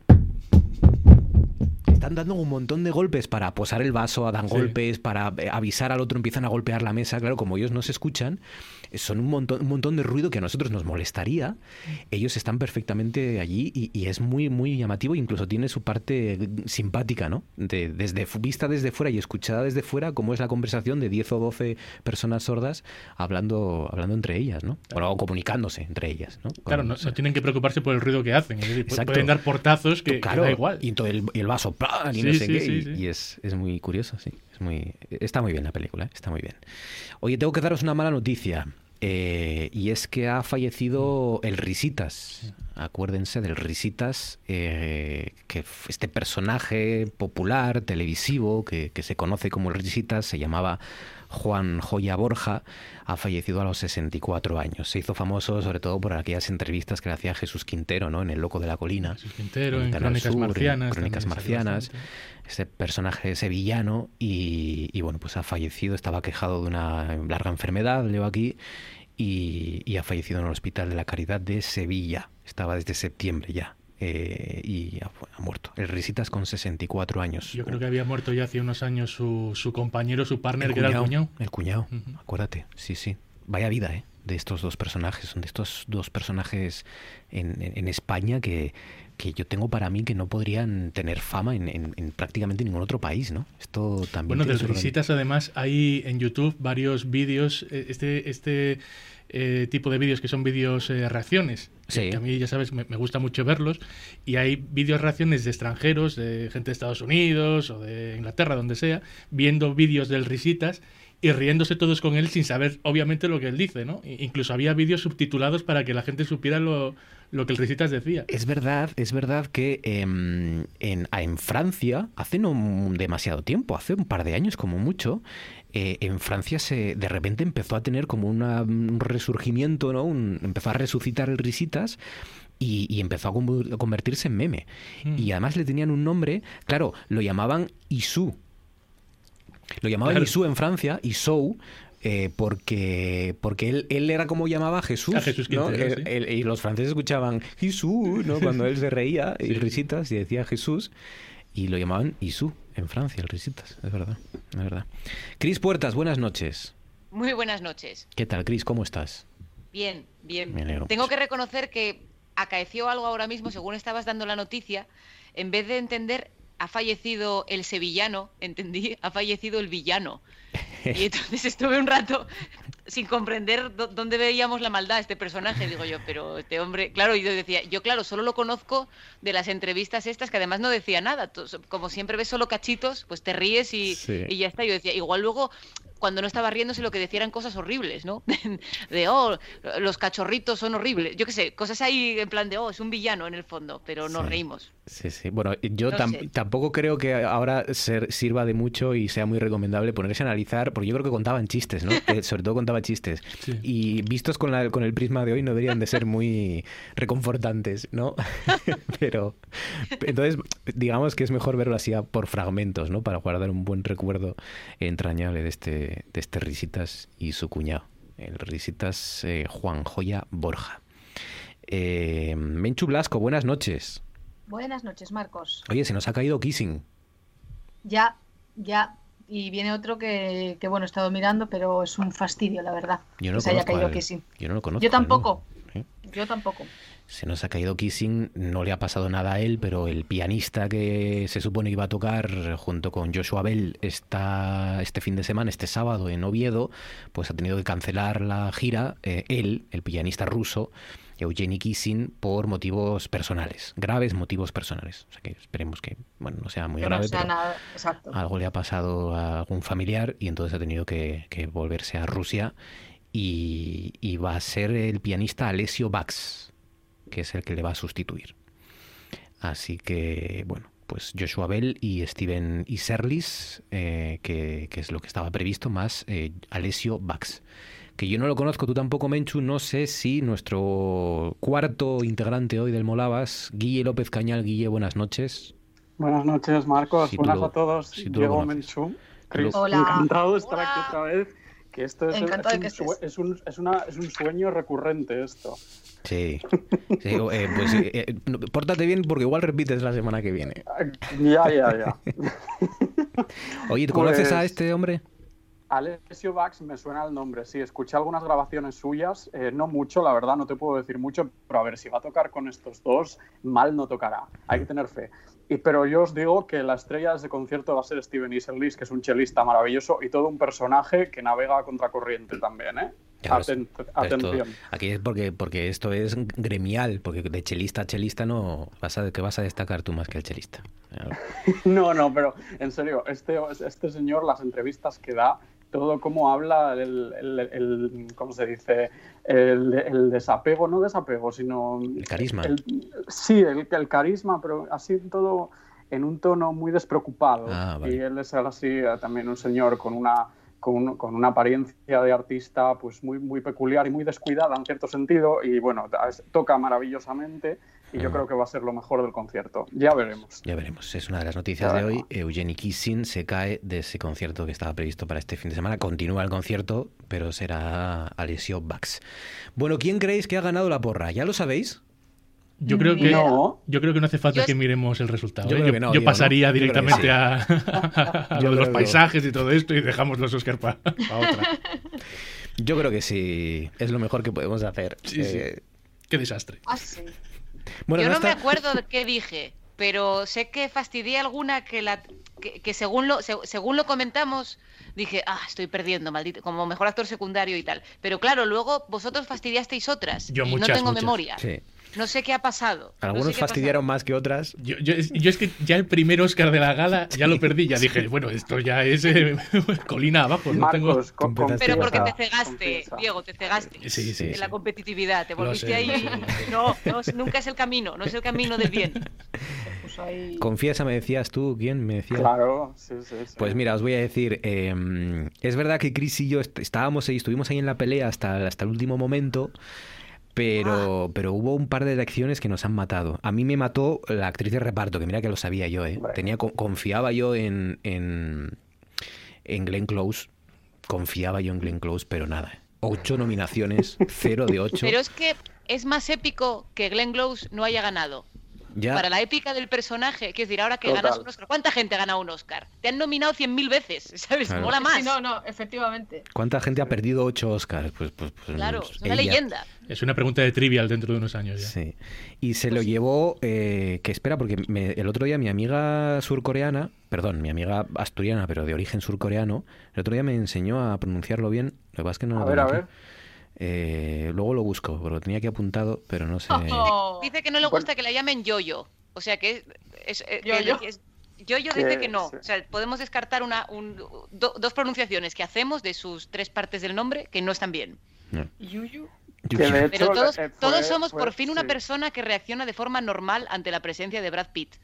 [1.99, 4.55] Están dando un montón de golpes para posar el vaso, dan Sí.
[4.55, 7.19] golpes, para eh, avisar al otro, empiezan a golpear la mesa.
[7.19, 8.39] Claro, como ellos no se escuchan,
[8.89, 11.57] eh, son un montón, un montón de ruido que a nosotros nos molestaría.
[12.09, 15.13] Ellos están perfectamente allí y, y es muy, muy llamativo.
[15.13, 17.43] Incluso tiene su parte eh, simpática, ¿no?
[17.57, 21.33] De- desde vista desde fuera y escuchada desde fuera, como es la conversación de 10
[21.33, 22.85] o 12 personas sordas
[23.17, 24.77] hablando, hablando entre ellas, ¿no?
[24.95, 26.51] O comunicándose entre ellas, ¿no?
[26.63, 28.59] Claro, no, no tienen que preocuparse por el ruido que hacen.
[28.59, 30.77] Es decir, pueden dar portazos que, da igual.
[30.81, 31.75] Y todo el, vaso,
[32.13, 32.59] y no Sí, sé sí, qué.
[32.61, 32.93] sí, y sí.
[32.97, 34.31] y es, es muy curioso, sí.
[34.53, 36.09] Es muy, está muy bien la película, ¿eh?
[36.13, 36.55] está muy bien.
[37.19, 38.67] Oye, tengo que daros una mala noticia.
[39.01, 42.53] eh, y es que ha fallecido el Risitas.
[42.75, 49.75] Acuérdense del Risitas, eh, que este personaje popular, televisivo, que, que se conoce como el
[49.75, 50.79] Risitas, se llamaba
[51.29, 52.63] Juan Joya Borja,
[53.05, 54.89] ha fallecido a los 64 años.
[54.89, 58.23] Se hizo famoso sobre todo por aquellas entrevistas que le hacía Jesús Quintero, ¿no?
[58.23, 59.13] En El Loco de la Colina.
[59.13, 61.91] Jesús Quintero, en Crónicas Sur, en Marcianas Crónicas Marcianas.
[62.47, 68.03] Este personaje sevillano y, y, bueno, pues ha fallecido, estaba quejado de una larga enfermedad,
[68.03, 68.57] leo aquí,
[69.15, 72.31] y, y ha fallecido en el Hospital de la Caridad de Sevilla.
[72.43, 73.75] Estaba desde septiembre ya.
[73.99, 75.71] Eh, y ha, ha muerto.
[75.75, 77.53] El Risitas con 64 años.
[77.53, 80.73] Yo creo que había muerto ya hace unos años su, su compañero, su partner, El
[80.73, 81.29] que era el cuñado.
[81.39, 81.87] El cuñado,
[82.19, 82.65] acuérdate.
[82.75, 83.17] Sí, sí.
[83.47, 84.03] Vaya vida, ¿eh?
[84.25, 85.29] De estos dos personajes.
[85.29, 86.85] Son de estos dos personajes
[87.31, 88.73] en, en- en España que,
[89.17, 92.81] que yo tengo para mí que no podrían tener fama en, en- en prácticamente ningún
[92.81, 93.47] otro país, ¿no?
[93.59, 94.37] Esto también.
[94.37, 98.79] Bueno, gran- Risitas además hay en YouTube varios vídeos, eh, este, este
[99.29, 102.09] eh, tipo de vídeos que son vídeos eh, reacciones, Sí.
[102.09, 103.79] que a mí ya sabes, me, me gusta mucho verlos,
[104.25, 108.75] y hay vídeos reacciones de extranjeros, de gente de Estados Unidos o de Inglaterra, donde
[108.75, 109.01] sea,
[109.31, 110.81] viendo vídeos del Risitas
[111.21, 114.01] y riéndose todos con él sin saber obviamente lo que él dice, ¿no?
[114.05, 116.95] Incluso había vídeos subtitulados para que la gente supiera lo,
[117.31, 118.23] lo que el Risitas decía.
[118.29, 122.53] Es verdad, es verdad que em, en, en Francia, hace no
[122.93, 125.21] demasiado tiempo, hace un par de años como mucho,
[125.73, 130.03] eh, en Francia se de repente empezó a tener como una- un resurgimiento, ¿no?
[130.03, 131.99] Un- empezó a resucitar el Risitas
[132.57, 133.33] y, y empezó a
[133.77, 134.65] convertirse en meme.
[135.05, 135.17] Mm.
[135.19, 138.35] Y además le tenían un nombre, claro, lo llamaban Isou.
[139.81, 140.23] Lo llamaban Claro.
[140.25, 141.57] Isou en Francia, Isou,
[142.01, 145.15] eh, porque, porque él, él era como llamaba a Jesús.
[145.15, 145.55] A Jesús sí.
[146.05, 148.39] él- y los franceses escuchaban Jesús, ¿no?
[148.39, 150.91] Cuando él se reía y risitas y decía Jesús.
[151.53, 153.77] Y lo llamaban Isú en Francia, el risitas.
[153.83, 154.17] Es verdad,
[154.51, 154.85] es verdad.
[155.37, 156.73] Cris Puertas, buenas noches.
[157.11, 158.07] Muy buenas noches.
[158.15, 158.63] ¿Qué tal, Cris?
[158.63, 159.27] ¿Cómo estás?
[159.71, 160.53] Bien, bien.
[160.53, 164.87] Me alegro Tengo que reconocer que acaeció algo ahora mismo, según estabas dando la noticia,
[165.33, 170.21] en vez de entender ha fallecido el sevillano, entendí, ha fallecido el villano.
[170.85, 172.25] Y entonces estuve un rato
[172.87, 177.15] sin comprender dó- dónde veíamos la maldad este personaje, digo yo, pero este hombre, claro,
[177.15, 178.87] y yo decía, yo claro, solo lo conozco
[179.21, 181.31] de las entrevistas estas que además no decía nada,
[181.67, 184.23] como siempre ves solo cachitos, pues te ríes y, Sí.
[184.27, 185.51] y ya está, yo decía, igual luego
[185.99, 188.23] cuando no estaba riéndose lo que decía eran cosas horribles, ¿no?
[188.89, 189.37] De, oh,
[189.79, 192.89] los cachorritos son horribles, yo qué sé, cosas ahí en plan de, oh, es un
[192.89, 194.29] villano en el fondo, pero nos Sí.
[194.29, 194.71] reímos.
[194.89, 195.29] Sí, sí.
[195.29, 196.29] Bueno, yo No tam- sé.
[196.33, 200.73] tampoco creo que ahora ser- sirva de mucho y sea muy recomendable ponerse a analizar,
[200.73, 201.91] porque yo creo que contaban chistes, ¿no?
[202.07, 203.21] Eh, sobre todo contaban chistes.
[203.61, 207.87] Y vistos con, la- con el prisma de hoy no deberían de ser muy reconfortantes,
[207.91, 208.15] ¿no?
[208.99, 209.35] Pero
[210.05, 210.37] entonces,
[210.73, 213.03] digamos que es mejor verlo así a- por fragmentos, ¿no?
[213.03, 214.35] Para guardar un buen recuerdo
[214.79, 215.69] entrañable de este,
[216.11, 217.85] de este Risitas y su cuñado,
[218.17, 220.81] el Risitas eh, Juan Joya Borja.
[221.67, 224.01] Eh, Menchu Blasco, buenas noches.
[224.49, 225.63] Buenas noches, Marcos.
[225.69, 226.81] Oye, se nos ha caído Kissing.
[227.83, 228.17] Ya,
[228.55, 228.95] ya.
[229.27, 232.99] Y viene otro que, que, bueno, he estado mirando, pero es un fastidio, la verdad.
[233.19, 234.23] Yo no que se haya caído al- Kissing.
[234.39, 235.43] yo no lo conozco Yo al tampoco.
[235.75, 235.83] ¿eh?
[236.11, 236.65] Yo tampoco.
[237.05, 240.67] Se nos ha caído Kissing, no le ha pasado nada a él, pero el pianista
[240.67, 245.49] que se supone iba a tocar junto con Joshua Bell esta, este fin de semana,
[245.49, 246.71] este sábado en Oviedo,
[247.11, 250.71] pues ha tenido que cancelar la gira, eh, él, el pianista ruso,
[251.25, 255.07] Eugeni Kissing, por motivos personales, graves motivos personales.
[255.09, 257.55] O sea que esperemos que, bueno, no sea muy Que grave, no sea pero nada.
[257.73, 258.11] Exacto.
[258.13, 262.05] algo le ha pasado a algún familiar y entonces ha tenido que, que volverse a
[262.05, 262.53] Rusia
[263.11, 266.53] y, y va a ser el pianista Alessio Bax,
[267.09, 268.35] que es el que le va a sustituir.
[269.39, 275.07] Así que, bueno, pues Joshua Bell y Steven Iserlis, eh, que, que es lo que
[275.07, 277.41] estaba previsto, más eh, Alessio Bax.
[277.99, 279.41] Que yo no lo conozco, tú tampoco, Menchu.
[279.41, 284.45] No sé si nuestro cuarto integrante hoy del Molavas, Guille López Cañal.
[284.45, 285.53] Guille, buenas noches.
[285.97, 287.09] Buenas noches, Marcos.
[287.09, 287.87] Si Buenas lo- a todos.
[287.89, 288.45] si Diego
[289.27, 289.79] Cris, Hola.
[289.79, 291.27] encantado de estar aquí otra vez.
[291.73, 292.25] Que esto es, es de
[292.79, 295.55] un, es, un, es, una, es un sueño recurrente esto.
[296.05, 296.39] Sí.
[297.01, 298.15] Sí, eh, pues eh, eh,
[298.53, 300.63] pórtate bien porque igual repites la semana que viene.
[301.21, 301.97] Ya, ya, ya.
[303.69, 305.01] Oye, ¿tú conoces a Pues- este hombre?
[305.69, 310.13] Alessio Bax me suena el nombre, sí, escuché algunas grabaciones suyas, eh, no mucho, la
[310.13, 312.81] verdad, no te puedo decir mucho, pero a ver, si va a tocar con estos
[312.83, 315.11] dos, mal no tocará, hay que tener fe.
[315.47, 318.31] Y, pero yo os digo que la estrella de ese concierto va a ser Steven
[318.33, 322.77] Iserlis, que es un chelista maravilloso y todo un personaje que navega a contracorriente también,
[322.77, 322.91] ¿eh?
[323.23, 324.47] Aten- esto- atención.
[324.71, 329.11] aquí es porque, porque esto es gremial, porque de chelista a chelista no vas a,
[329.11, 330.61] que vas a destacar tú más que el chelista.
[331.65, 335.39] No, no, pero en serio, este, este señor, las entrevistas que da,
[335.71, 338.89] todo cómo habla, el, el- el- ¿cómo se dice?
[339.23, 341.79] El, el desapego, no desapego, sino...
[341.81, 342.43] El carisma.
[343.07, 345.51] sí, el, el carisma, pero así todo
[345.91, 347.47] en un tono muy despreocupado.
[347.49, 347.95] Ah, vale.
[347.95, 350.27] Y él es así eh, también un señor con una,
[350.59, 354.65] con, un- con una apariencia de artista pues muy, muy peculiar y muy descuidada en
[354.65, 355.43] cierto sentido.
[355.43, 355.85] Y bueno,
[356.31, 357.59] toca maravillosamente
[357.91, 358.13] y yo Mm.
[358.13, 359.65] creo que va a ser lo mejor del concierto.
[359.71, 360.41] Ya veremos.
[360.43, 360.93] Ya veremos.
[360.93, 362.05] Es una de las noticias Ya de hoy.
[362.09, 365.77] Eugenie Kissing se cae de ese concierto que estaba previsto para este fin de semana.
[365.77, 368.99] Continúa el concierto, pero será Alessio Bax.
[369.55, 371.11] Bueno, ¿quién creéis que ha ganado la porra?
[371.11, 371.81] ¿Ya lo sabéis?
[372.61, 373.61] Yo creo que No.
[373.67, 375.49] yo creo que no hace falta Yo- que miremos el resultado.
[375.49, 375.71] Yo ¿eh?
[375.71, 377.07] Yo, no, yo pasaría directamente sí.
[377.07, 377.35] a,
[378.29, 381.59] a Yo lo de los paisajes y todo esto y dejamos los Oscar para otra.
[382.57, 383.69] Yo creo que sí.
[383.79, 384.97] Es lo mejor que podemos hacer.
[385.03, 385.37] Sí, sí.
[385.37, 385.59] Eh,
[386.09, 386.59] Qué desastre.
[386.65, 387.01] Ah, sí.
[387.87, 392.03] bueno, Yo no me acuerdo de qué dije, pero sé que fastidié alguna que la
[392.41, 394.59] que, que según lo se- según lo comentamos
[394.95, 397.83] dije, ah, estoy perdiendo, maldito, como mejor actor secundario y tal.
[398.01, 401.03] Pero claro, luego vosotros fastidiasteis otras Yo y muchas, no tengo muchas.
[401.03, 401.37] memoria.
[401.37, 401.59] Sí.
[401.95, 402.93] No sé qué ha pasado.
[403.01, 404.55] no Algunos sé qué ha fastidiaron más que otras.
[404.61, 407.39] Yo, yo, es- yo es que ya el primer Oscar de la gala ya lo
[407.39, 407.67] perdí.
[407.67, 409.35] Ya dije, bueno, esto ya es eh,
[409.87, 410.53] colina abajo.
[410.53, 410.99] No tengo...
[411.15, 412.85] Con- Pero porque te cegaste.
[412.99, 414.39] Diego, te cegaste Sí, sí, en sí.
[414.39, 415.87] la competitividad, te volviste sé, ahí.
[415.89, 416.09] sé, sé.
[416.51, 418.93] No, no, nunca es el camino, no es el camino del bien.
[419.81, 421.55] Pues ahí- Confiesa, me decías tú.
[421.57, 422.17] ¿Quién me decía?
[422.17, 423.33] Claro, sí, sí, sí.
[423.37, 427.09] Pues mira, os voy a decir, eh, es verdad que Chris y yo est- estábamos
[427.09, 429.49] ahí, estuvimos ahí en la pelea hasta, hasta el último momento,
[430.39, 433.19] pero, pero hubo un par de elecciones que nos han matado.
[433.23, 435.99] A mí me mató la actriz de reparto, que mira que lo sabía yo, ¿eh?
[436.15, 438.57] Tenía, co- confiaba yo en, en,
[439.43, 440.29] en Glenn Close,
[440.87, 442.59] confiaba yo en Glenn Close, pero nada.
[442.79, 444.85] Ocho nominaciones, cero de ocho.
[444.87, 445.35] Pero es que
[445.67, 448.23] es más épico que Glenn Close no haya ganado.
[448.75, 448.93] Ya.
[448.93, 450.33] para la épica del personaje.
[450.33, 451.03] Quiero decir, ahora que Total.
[451.03, 452.67] ganas un Oscar, ¿cuánta gente ha ganado un Oscar?
[452.81, 454.47] Te han nominado cien mil veces, ¿sabes?
[454.47, 454.63] Claro.
[454.63, 454.97] Mola más.
[454.97, 456.23] Sí, no, no, efectivamente.
[456.33, 457.91] ¿Cuánta gente ha perdido ocho Oscars?
[457.91, 459.23] Pues, pues, pues, Claro, pues, es una ella.
[459.23, 459.65] leyenda.
[459.87, 461.67] Es una pregunta de trivial dentro de unos años ya.
[461.67, 461.95] Sí.
[462.39, 466.91] Y se lo llevó, eh, que espera, porque me- el otro día mi amiga surcoreana,
[467.09, 469.65] perdón, mi amiga asturiana, pero de origen surcoreano,
[469.95, 471.73] el otro día me enseñó a pronunciarlo bien.
[471.93, 472.73] Lo que pasa es que no A lo ver, a aquí.
[473.61, 476.47] Eh, luego lo busco, porque lo tenía aquí apuntado, pero no sé.
[477.21, 478.87] Dice que no le gusta que la llamen yo-yo.
[479.13, 479.65] O sea que es.
[480.05, 480.77] es- eh, Yo-yo.
[480.81, 481.01] es-
[481.75, 482.27] dice que no.
[482.27, 483.95] O sea, podemos descartar una, un-
[484.31, 487.97] do- dos pronunciaciones que hacemos de sus tres partes del nombre que no están bien.
[488.59, 489.09] Yuyu.
[489.43, 491.67] De hecho, Pero todos, eh, fue- todos somos fue- por fin una sí.
[491.67, 494.75] persona que reacciona de forma normal ante la presencia de Brad Pitt.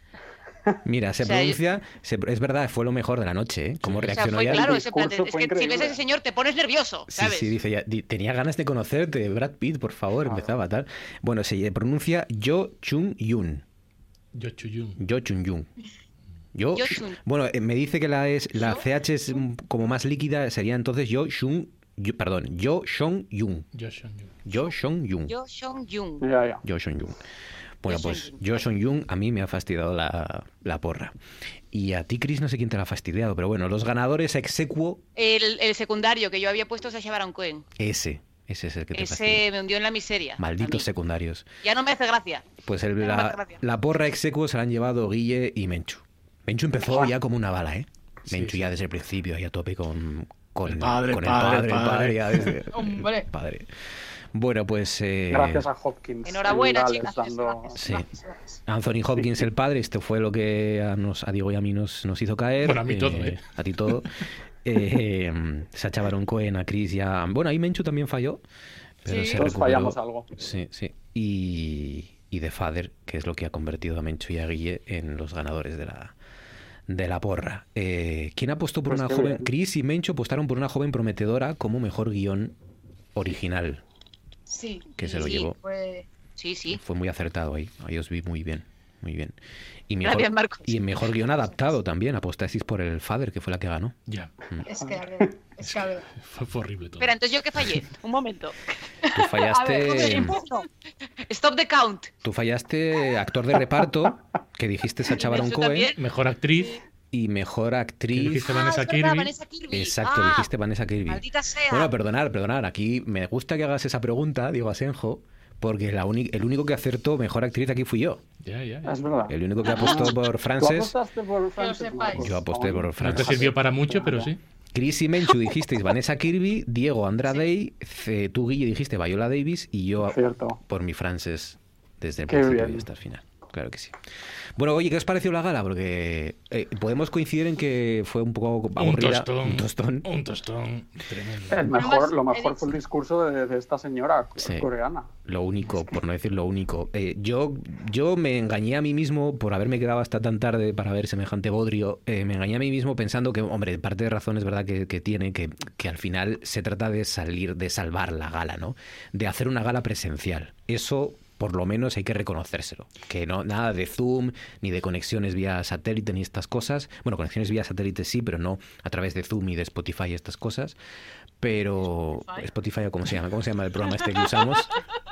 [0.86, 3.78] Mira, se O sea, pronuncia, se- es verdad, fue lo mejor de la noche, ¿eh?
[3.82, 4.52] Cómo O sea, reaccionó fue ya.
[4.54, 7.38] claro, ese es que si ves a ese señor te pones nervioso, Sí, ¿sabes?
[7.38, 10.86] sí, dice ya, di- tenía ganas de conocerte, Brad Pitt, por favor, empezaba tal.
[11.22, 13.64] Bueno, se pronuncia Yo Chung Yun.
[14.34, 14.96] Yo Chuyun.
[15.00, 15.66] Yo Chung Yun.
[16.54, 17.16] Yo, Yo Chun.
[17.26, 19.34] bueno, eh, me dice que la es la CH es
[19.68, 23.66] como más líquida, sería entonces Yo Shun, Yu- perdón, Yo Shong Yun.
[23.74, 24.14] Yo Chuyun.
[24.46, 25.28] Yo Shong Yun.
[25.28, 26.20] Yo Seong Jung.
[26.64, 27.10] Yo Shong Yun.
[27.86, 31.14] Bueno, pues Yo Shong Yun a mí me ha fastidiado la, la porra.
[31.72, 34.36] Y a ti, Chris, no sé quién te la ha fastidiado, pero bueno, los ganadores
[34.36, 37.64] exequo, El, el secundario que yo había puesto es Sacha Baron Cohen.
[37.78, 39.32] ese, ese es el que te fastidia.
[39.48, 40.36] Ese me hundió en la miseria.
[40.38, 41.46] Malditos secundarios.
[41.64, 42.44] Ya no me hace gracia.
[42.66, 43.58] Pues el- no la, gracia.
[43.62, 46.00] la porra execuo se la han llevado Guille y Menchu.
[46.46, 47.86] Menchu empezó ya como una bala, ¿eh?
[48.32, 51.74] Menchu ya desde el principio, ahí a tope con, con El padre, con padre, el
[51.74, 52.14] padre, padre.
[52.14, 53.18] ya desde- Hombre.
[53.20, 53.66] el padre.
[54.38, 55.00] Bueno, pues...
[55.02, 56.28] eh, Gracias a Hopkins.
[56.28, 57.94] Enhorabuena, Gales chicas, dando- Sí.
[58.66, 61.72] Anthony Hopkins, el padre, esto fue lo que a, nos, a Diego y a mí
[61.72, 62.66] nos, nos hizo caer.
[62.68, 63.40] Bueno, a mí todo, ¿eh?
[63.56, 64.04] A ti todo.
[64.68, 65.32] Eh,
[65.70, 67.24] Sacha Baron Cohen, a Chris ya...
[67.30, 68.42] Bueno, ahí Menchu también falló.
[69.04, 69.28] Pero Sí.
[69.28, 69.60] se Todos recuperó.
[69.60, 70.26] fallamos algo.
[70.38, 70.92] Sí, sí.
[71.14, 74.82] Y, y The Father, que es lo que ha convertido a Menchu y a Guille
[74.88, 76.16] en los ganadores de la,
[76.88, 77.68] de la porra.
[77.76, 79.34] Eh, ¿Quién apostó por Pues una joven?
[79.34, 79.44] bien.
[79.44, 82.54] Chris y Menchu apostaron por una joven prometedora como mejor guion
[83.14, 83.84] original.
[84.56, 84.82] Sí.
[84.96, 85.54] Que se lo sí, llevó.
[85.62, 86.06] Fue...
[86.34, 86.80] Sí, sí.
[86.82, 87.70] Fue muy acertado ahí.
[87.86, 88.64] Ahí os vi muy bien.
[89.02, 89.34] Muy bien.
[89.88, 90.60] Y mejor, Gracias, Marcos.
[90.66, 92.16] y mejor guion adaptado también.
[92.16, 93.94] Apostasteis por el Father, que fue la que ganó.
[94.06, 94.32] Ya.
[94.68, 96.04] Es que, a ver, es que, a ver.
[96.24, 97.00] Fue, horrible todo.
[97.00, 97.84] Espera, entonces yo que fallé.
[98.02, 98.52] Un momento.
[99.02, 100.16] Tú fallaste.
[100.16, 100.64] Impugno.
[101.30, 102.08] Stop the count.
[102.22, 104.18] Tú fallaste actor de reparto,
[104.58, 105.94] que dijiste Sacha Baron Menchu Cohen.
[105.98, 106.82] Mejor actriz.
[107.12, 108.22] Y mejor actriz.
[108.30, 109.18] dijiste Ah, Vanessa Kirby.
[109.18, 109.78] Vanessa Kirby.
[109.78, 111.06] Exacto, Ah, dijiste Vanessa Kirby.
[111.10, 111.70] Maldita sea.
[111.72, 112.66] Bueno, perdonar, perdonar.
[112.66, 115.22] Aquí me gusta que hagas esa pregunta, Diego Asenjo,
[115.60, 118.20] porque la el único que acertó mejor actriz aquí fui yo.
[118.44, 118.80] Ya, ya.
[118.92, 119.32] Es verdad.
[119.32, 120.72] El único que apostó por ¿Tú Frances.
[120.96, 121.92] apostaste por Frances?
[122.28, 123.28] Yo aposté por No te Frances.
[123.28, 124.38] sirvió para mucho, pero sí.
[124.74, 129.86] Chris y Menchu dijisteis Vanessa Kirby, Diego Andrade, C- tú Guille dijiste Viola Davis y
[129.86, 130.60] yo Cierto.
[130.68, 131.58] por mi Frances
[132.02, 132.76] desde el Qué principio bien.
[132.76, 133.22] y hasta el final.
[133.54, 133.90] Claro que sí.
[134.58, 135.62] Bueno, oye, ¿qué os pareció la gala?
[135.64, 139.24] Porque eh, podemos coincidir en que fue un poco Un aburrida.
[139.24, 139.50] tostón.
[139.50, 140.04] Un tostón.
[140.06, 141.56] Un tostón tremendo.
[141.58, 144.58] El mejor, lo mejor fue el discurso de, de esta señora Sí.
[144.60, 145.04] coreana.
[145.26, 146.90] Lo único, por no decir lo único.
[146.94, 147.54] Eh, yo,
[147.92, 151.50] yo me engañé a mí mismo por haberme quedado hasta tan tarde para ver semejante
[151.50, 152.00] bodrio.
[152.06, 154.88] eh, me engañé a mí mismo pensando que, hombre, parte de razón es verdad que,
[154.88, 158.76] que tiene, que, que al final se trata de salir, de salvar la gala, ¿no?
[159.12, 160.54] De hacer una gala presencial.
[160.68, 161.14] Eso
[161.46, 162.88] por lo menos hay que reconocérselo.
[163.08, 164.32] Que no, nada de Zoom,
[164.62, 166.90] ni de conexiones vía satélite, ni estas cosas.
[167.04, 170.14] Bueno, conexiones vía satélite sí, pero no a través de Zoom y de Spotify y
[170.16, 170.76] estas cosas.
[171.40, 173.30] Pero Spotify, ¿o cómo se llama?
[173.30, 174.58] ¿Cómo se llama el programa este que usamos?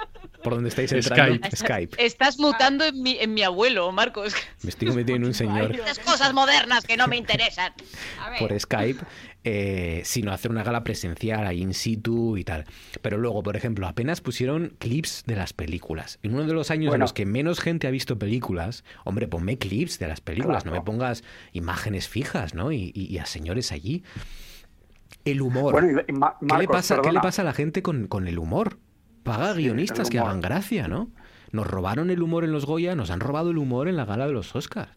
[0.44, 1.36] ¿Por dónde estáis entrando?
[1.36, 1.56] Skype.
[1.56, 2.06] Skype.
[2.06, 4.34] Estás mutando en mi, en mi abuelo, Marcos.
[4.62, 7.74] Me estoy convirtiendo en un señor Estas cosas modernas que no me interesan.
[8.22, 8.40] A ver.
[8.40, 9.00] por Skype,
[9.46, 12.66] eh, sino hacer una gala presencial ahí in situ y tal.
[13.02, 16.20] Pero luego, por ejemplo, apenas pusieron clips de las películas.
[16.24, 19.58] En uno de los años en los que menos gente ha visto películas, hombre, ponme
[19.58, 22.72] clips de las películas, no me pongas imágenes fijas, ¿no?
[22.72, 24.04] Y, y- y a señores allí.
[25.26, 25.72] El humor.
[25.72, 28.78] Bueno, ¿Qué, le pasa, ¿Qué le pasa a la gente con, con el humor?
[29.24, 31.10] Paga guionistas que hagan gracia, ¿no?
[31.52, 34.28] Nos robaron el humor en los Goya, nos han robado el humor en la gala
[34.28, 34.92] de los Oscars.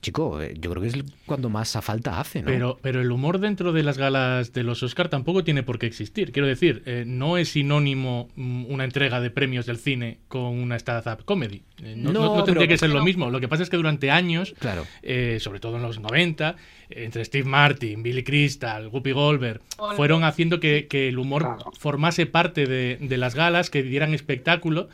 [0.00, 0.96] Chico, eh, yo creo que es
[1.26, 2.46] cuando más a falta hace, ¿no?
[2.46, 5.86] Pero, pero el humor dentro de las galas de los Oscar tampoco tiene por qué
[5.86, 6.32] existir.
[6.32, 10.76] Quiero decir, eh, no es sinónimo mm, una entrega de premios del cine con una
[10.76, 11.62] stand-up comedy.
[11.82, 13.30] Eh, no, No, no- no tendría pero- que ser lo mismo.
[13.30, 14.84] Lo que pasa es que durante años, Claro.
[15.02, 16.56] eh, sobre todo en los 90,
[16.90, 19.60] eh, entre Steve Martin, Billy Crystal, Whoopi Goldberg,
[19.96, 21.72] fueron haciendo que, que el humor Claro.
[21.78, 24.88] formase parte de, de las galas, que dieran espectáculo.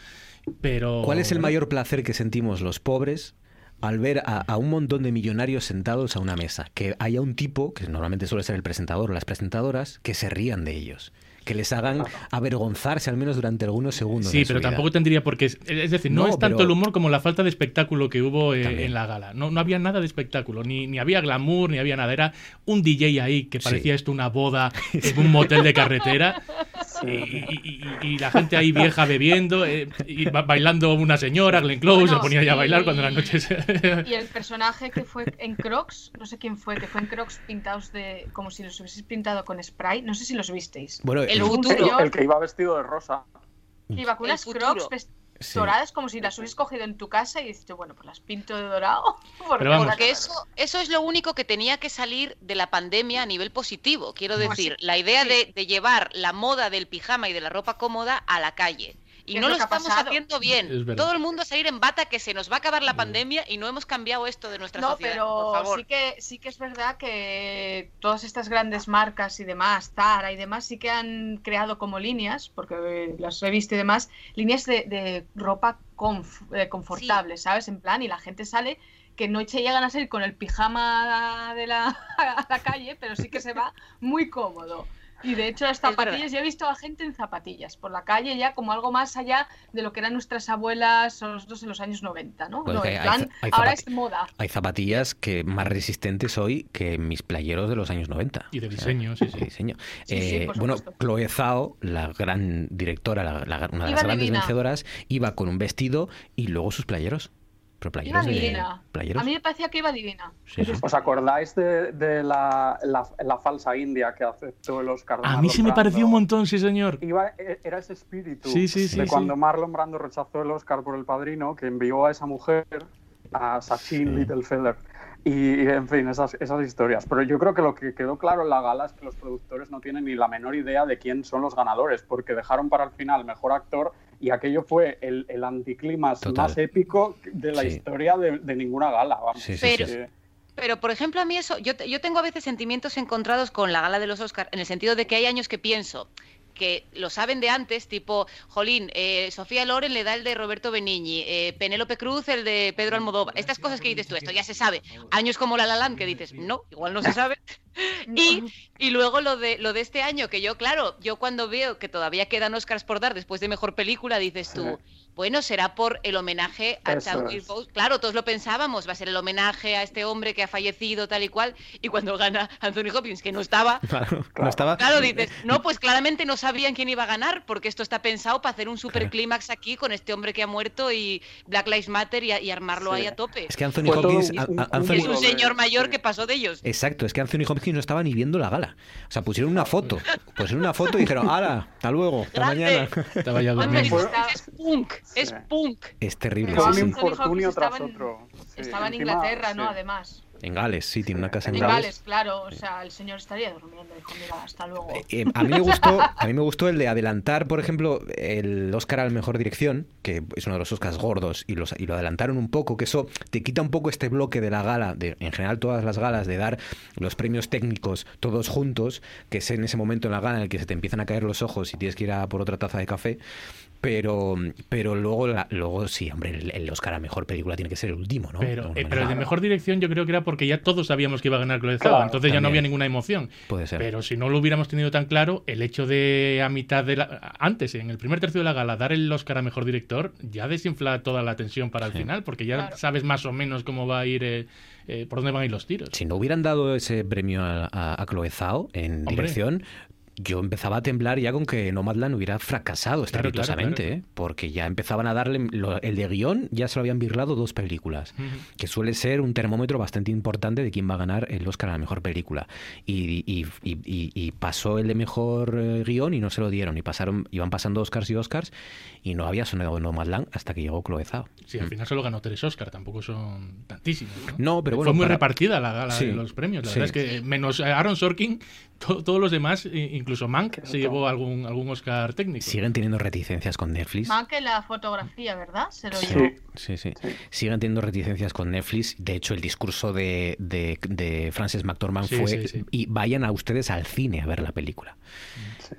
[0.60, 3.35] Pero ¿Cuál es el mayor placer que sentimos los pobres
[3.82, 7.34] al ver a, a un montón de millonarios sentados a una mesa, que haya un
[7.34, 11.12] tipo, que normalmente suele ser el presentador o las presentadoras, que se rían de ellos.
[11.44, 14.30] Que les hagan avergonzarse al menos durante algunos segundos.
[14.30, 14.68] Sí, de su pero vida.
[14.70, 15.46] tampoco tendría por qué.
[15.46, 18.22] Es decir, no, No, es tanto pero- el humor como la falta de espectáculo que
[18.22, 19.34] hubo eh, en la gala.
[19.34, 22.12] No, no había nada de espectáculo, ni, ni había glamour, ni había nada.
[22.12, 22.32] Era
[22.64, 23.64] un DJ ahí que Sí.
[23.64, 26.42] parecía esto una boda en un motel de carretera.
[27.08, 31.60] Y, y- y- y la gente ahí vieja bebiendo, eh, y ba- bailando una señora,
[31.60, 33.48] Glenn Close, Bueno, se ponía ya a y- bailar cuando las noches.
[34.06, 37.40] Y el personaje que fue en Crocs, no sé quién fue, que fue en Crocs
[37.46, 38.28] pintados de.
[38.32, 41.00] como si los hubieses pintado con spray, no sé si los visteis.
[41.04, 41.98] Bueno, El Un futuro.
[41.98, 43.22] El que iba vestido de rosa.
[43.88, 44.72] que iba con El unas futuro.
[44.74, 45.10] Crocs vest-
[45.43, 45.59] Sí.
[45.59, 48.56] doradas como si las hubieses cogido en tu casa y dices, bueno, pues las pinto
[48.56, 49.19] de dorado.
[49.48, 53.51] porque eso, eso es lo único que tenía que salir de la pandemia a nivel
[53.51, 54.14] positivo.
[54.14, 55.28] Quiero decir, sí, la idea sí.
[55.28, 58.97] de, de llevar la moda del pijama y de la ropa cómoda a la calle.
[59.24, 60.08] Y ¿Qué no es lo estamos pasado?
[60.08, 60.84] haciendo bien.
[60.96, 63.44] Todo el mundo a salir en bata que se nos va a acabar la pandemia
[63.48, 65.12] y no hemos cambiado esto de nuestra No, sociedad.
[65.12, 65.78] pero por favor.
[65.78, 70.36] sí que sí que es verdad que todas estas grandes marcas y demás, Zara y
[70.36, 74.84] demás, sí que han creado como líneas, porque las he visto y demás, líneas de,
[74.86, 77.68] de ropa conf- eh, confortable, ¿sabes?
[77.68, 78.78] En plan, y la gente sale
[79.14, 81.88] que no se llegan a salir con el pijama de la,
[82.18, 84.86] a la calle, pero sí que se va muy cómodo.
[85.22, 88.36] Y de hecho las zapatillas, yo he visto a gente en zapatillas por la calle
[88.36, 91.80] ya como algo más allá de lo que eran nuestras abuelas o nosotros en los
[91.80, 92.64] años 90, ¿no?
[92.64, 94.26] Pues No, hay plan, hay ahora es moda.
[94.38, 98.46] Hay zapatillas que más resistentes hoy que mis playeros de los años 90.
[98.50, 99.38] Y de O sea, diseño, sí, sí.
[99.38, 99.76] de diseño.
[100.04, 100.76] Sí, sí, Eh, por bueno.
[101.00, 104.40] Chloe Zhao, la gran directora, la- la- una de Iba las grandes divina.
[104.40, 107.30] vencedoras, iba con un vestido y luego sus playeros.
[107.90, 108.56] Pero Iba de...
[108.92, 109.22] Playeros.
[109.22, 110.32] A mí me parecía que iba divina.
[110.44, 110.72] Sí, sí.
[110.80, 115.20] ¿Os acordáis de, de la, la- la falsa india que aceptó el Oscar?
[115.20, 116.98] de A mí sí me pareció un montón, sí, señor.
[117.00, 119.10] Iba- e- era ese espíritu Sí, sí, sí, de sí.
[119.10, 122.66] cuando Marlon Brando rechazó el Oscar por El Padrino, que envió a esa mujer,
[123.32, 124.76] a Sachin Littlefeller.
[125.24, 127.06] Y, y, en fin, esas, esas historias.
[127.09, 129.70] Pero yo creo que lo que quedó claro en la gala es que los productores
[129.70, 132.90] no tienen ni la menor idea de quién son los ganadores, porque dejaron para el
[132.90, 133.92] final mejor actor
[134.22, 136.44] y aquello fue el, el anticlimax Total.
[136.48, 137.68] más épico de la Sí.
[137.68, 139.16] historia de, de ninguna gala.
[139.16, 139.42] Vamos.
[139.42, 139.98] Sí, sí, Pero- sí.
[140.54, 143.72] Pero, por ejemplo, a mí eso, yo, te- yo tengo a veces sentimientos encontrados con
[143.72, 146.08] la gala de los Oscars, en el sentido de que hay años que pienso
[146.54, 150.70] que lo saben de antes, tipo, Jolín, eh, Sofía Loren le da el de Roberto
[150.70, 154.44] Benigni, eh, Penélope Cruz el de Pedro Almodóvar, estas cosas que dices tú, esto ya
[154.44, 154.82] se sabe.
[155.10, 157.38] Años como La La Land que dices, no, igual no se sabe.
[158.14, 158.42] Y,
[158.78, 161.88] y luego lo de, lo de este año, que yo, claro, yo cuando veo que
[161.88, 164.78] todavía quedan Oscars por dar después de Mejor Película, dices tú,
[165.14, 167.46] bueno, será por el homenaje a Chadwick.
[167.46, 167.72] Boseman.
[167.74, 171.06] Claro, todos lo pensábamos, va a ser el homenaje a este hombre que ha fallecido
[171.06, 174.76] tal y cual, y cuando gana Anthony Hopkins, que no estaba, Claro, no estaba...
[174.78, 178.40] claro, dices, no, pues claramente no sabían quién iba a ganar, porque esto está pensado
[178.42, 181.88] para hacer un super clímax aquí con este hombre que ha muerto y Black Lives
[181.88, 183.02] Matter y, y armarlo Sí.
[183.02, 183.46] ahí a tope.
[183.48, 184.30] Es que Anthony Hopkins...
[184.30, 185.90] un- a- un- a- un Anthony- Es un señor mayor sí.
[185.92, 186.60] que pasó de ellos.
[186.64, 188.76] Exacto, es que Anthony Hopkins no estaba ni viendo la gala.
[189.09, 189.98] O sea, pusieron una foto.
[190.34, 191.68] Pusieron una foto y dijeron, ¡Hala!
[191.74, 192.89] Hasta luego, hasta mañana.
[193.14, 195.84] Estaba ya es punk, es punk.
[196.01, 196.56] Es terrible.
[196.56, 196.80] Sí, sí.
[196.80, 198.28] Infortunio tras estaba en- otro.
[198.55, 199.68] Sí, Estaba en encima, Inglaterra, ¿no?
[199.68, 200.21] Además.
[200.43, 201.77] En Gales, sí, tiene una casa en En Gales.
[201.77, 202.43] Gales, claro.
[202.43, 203.94] O sea, el señor estaría durmiendo.
[203.94, 204.89] Dijo, mira, hasta luego.
[205.09, 208.74] Eh, a mí me gustó, a mí me gustó el de adelantar, por ejemplo, el
[208.74, 211.94] Oscar al mejor dirección, que es uno de los Oscars gordos, y, los, y lo
[211.94, 215.16] adelantaron un poco, que eso te quita un poco este bloque de la gala, de,
[215.20, 216.59] en general todas las galas, de dar
[216.97, 219.01] los premios técnicos todos juntos,
[219.31, 221.06] que es en ese momento en la gala en el que se te empiezan a
[221.06, 223.19] caer los ojos y tienes que ir a por otra taza de café.
[223.82, 224.36] Pero,
[224.68, 227.90] pero luego, la- luego sí, hombre, el, el Oscar a mejor película tiene que ser
[227.90, 228.38] el último, ¿no?
[228.38, 231.20] Pero, eh, pero el de mejor dirección yo creo que era porque ya todos sabíamos
[231.20, 233.28] que iba a ganar Chloe Zhao, Claro, entonces ya no había ninguna emoción.
[233.48, 233.80] Puede ser.
[233.80, 237.34] Pero si no lo hubiéramos tenido tan claro, el hecho de a mitad de la,
[237.40, 240.46] antes, en el primer tercio de la gala, dar el Oscar a mejor director, ya
[240.46, 241.98] desinfla toda la tensión para el Sí.
[241.98, 242.76] final, porque ya Claro.
[242.76, 244.46] sabes más o menos cómo va a ir, eh,
[244.86, 245.88] eh, por dónde van a ir los tiros.
[245.92, 249.14] Si no hubieran dado ese premio a, a, a Chloe Zhao en Hombre.
[249.16, 249.62] dirección,
[250.16, 254.01] yo empezaba a temblar ya con que Nomadland hubiera fracasado Claro, claro, estrepitosamente, claro.
[254.01, 254.05] ¿eh?
[254.14, 257.52] porque ya empezaban a darle lo- el de guion, ya se lo habían birlado dos
[257.55, 258.14] películas,
[258.56, 261.72] que suele ser un termómetro bastante importante de quién va a ganar el Oscar a
[261.72, 262.47] la mejor película.
[262.84, 266.51] Y, y- y- y- y pasó el de mejor eh, guion y no se lo
[266.51, 268.52] dieron, y pasaron, iban pasando Oscars y Oscars,
[269.02, 271.26] y no había sonado Nomadland hasta que llegó Chloe Zhao.
[271.47, 274.14] Sí, al final solo ganó tres Oscar, tampoco son tantísimos.
[274.39, 274.56] ¿no?
[274.56, 276.64] No, pero bueno, Fue muy para- repartida la gala Sí, de los premios.
[276.66, 276.80] La sí.
[276.80, 278.40] verdad es que menos Aaron Sorkin,
[278.86, 282.44] to- todos los demás, incluso Mank, se llevó algún, algún Oscar técnico.
[282.44, 284.09] Siguen teniendo reticencias con Netflix.
[284.09, 285.70] Más que la fotografía, ¿verdad?
[285.70, 286.30] Se lo Sí, llevó.
[286.54, 286.92] sí, sí.
[287.30, 288.96] Siguen teniendo reticencias con Netflix.
[288.98, 292.64] De hecho, el discurso de, de, de Frances McDormand Sí, fue sí, sí.
[292.70, 294.96] y vayan a ustedes al cine a ver la película.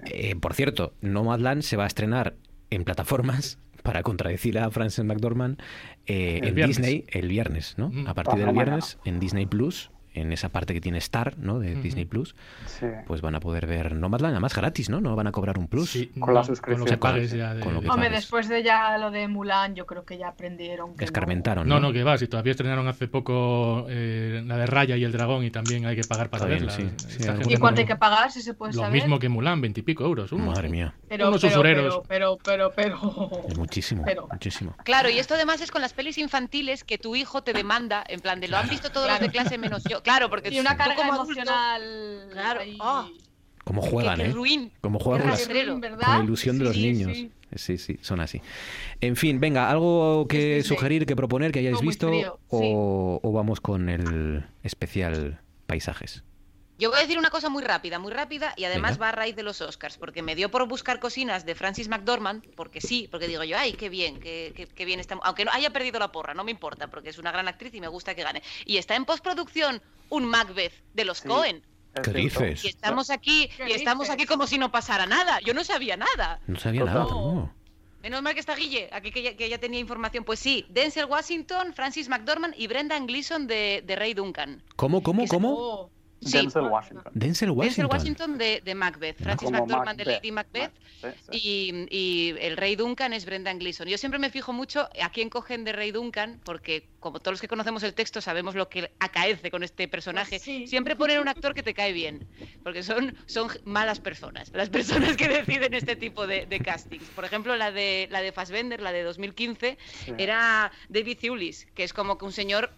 [0.05, 2.35] Eh, por cierto, Nomadland se va a estrenar
[2.69, 5.59] en plataformas, para contradecir a Frances McDormand,
[6.05, 6.77] eh, en viernes.
[6.77, 7.89] Disney el viernes, ¿no?
[7.89, 8.07] Mm.
[8.07, 11.59] A partir del viernes, en Disney Plus, en esa parte que tiene Star, ¿no?
[11.59, 11.73] De.
[11.75, 12.35] Disney Plus,
[12.65, 12.85] Sí.
[13.07, 15.01] pues van a poder ver Nomadland, además gratis, ¿no?
[15.01, 15.89] No van a cobrar un plus.
[15.91, 16.79] Sí, Con la no, suscripción.
[16.81, 18.21] Con lo que pagues ya de- Con lo que Hombre, pagues.
[18.23, 21.91] después de ya lo de Mulan, yo creo que ya aprendieron que Escarmentaron, No, no,
[21.91, 25.51] que va, si todavía estrenaron hace poco eh, la de Raya y el Dragón y
[25.51, 26.71] también hay que pagar para Está verla.
[27.07, 28.93] sí, ¿Y no- cuánto hay que pagar si se puede Lo saber?
[29.01, 30.31] mismo que Mulan, veintipico euros.
[30.31, 30.45] uno.
[30.45, 32.01] Madre mía, pero, unos pero, usureros.
[32.07, 34.75] pero, pero, pero, pero, es muchísimo, Pero- muchísimo.
[34.83, 38.19] Claro, y esto además es con las pelis infantiles que tu hijo te demanda, en
[38.19, 40.02] plan de lo han visto todos los de clase menos yo.
[40.03, 42.27] Claro, porque Y una tú carga como adulto- emocional.
[42.31, 42.77] Claro, ahí.
[42.81, 43.07] ah,
[43.63, 44.31] Cómo juegan, qué ¿eh?
[44.31, 44.71] ruin.
[44.81, 47.11] Cómo juegan con, la ilusión de los niños.
[47.13, 47.31] sí.
[47.55, 48.41] Sí, sí, son así.
[48.99, 50.75] En fin, venga, algo que Es Disney.
[50.77, 52.09] sugerir, que proponer, que hayáis visto,
[52.49, 56.23] o vamos con el especial paisajes.
[56.79, 59.01] Yo voy a decir una cosa muy rápida, muy rápida, y además Venga.
[59.05, 62.43] va a raíz de los Oscars, porque me dio por buscar cocinas de Francis McDormand,
[62.55, 65.17] porque sí, porque digo yo, ay, qué bien, qué, qué- qué bien está.
[65.23, 67.79] Aunque no haya perdido la porra, no me importa, porque es una gran actriz y
[67.81, 68.41] me gusta que gane.
[68.65, 71.27] Y está en postproducción un Macbeth de los Sí.
[71.27, 71.63] Cohen.
[72.03, 72.65] ¿Qué dices?
[72.65, 75.39] Y estamos aquí, ¿Qué y estamos aquí como si no pasara nada.
[75.45, 76.39] Yo no sabía nada.
[76.47, 77.03] No sabía nada.
[77.05, 77.53] no.
[78.01, 80.25] Menos mal que está Guille, aquí que ya, que ya tenía información.
[80.25, 84.61] Pues sí, Denzel Washington, Francis McDormand y Brendan Gleeson de, de Ray Duncan.
[84.75, 85.89] ¿Cómo, cómo, cómo?
[86.25, 86.37] Oh, Sí.
[86.37, 87.11] Denzel Washington.
[87.13, 87.89] Denzel Denzel Washington.
[87.91, 90.15] Washington de, de Macbeth, Francis Como McDormand de Macbeth.
[90.23, 90.71] Lady Macbeth
[91.01, 91.39] Sí, sí.
[91.89, 93.87] y, y el Rey Duncan es Brendan Gleeson.
[93.87, 97.41] Yo siempre me fijo mucho a quién cogen de Rey Duncan, porque como todos los
[97.41, 100.29] que conocemos el texto sabemos lo que acaece con este personaje.
[100.37, 100.67] Pues sí.
[100.67, 102.25] Siempre ponen un actor que te cae bien,
[102.63, 107.03] porque son, son malas personas, las personas que deciden este tipo de, de castings.
[107.09, 110.13] Por ejemplo, la de, la de Fassbender, la de 2015, Sí.
[110.17, 112.71] era David Thewlis, que es como que un señor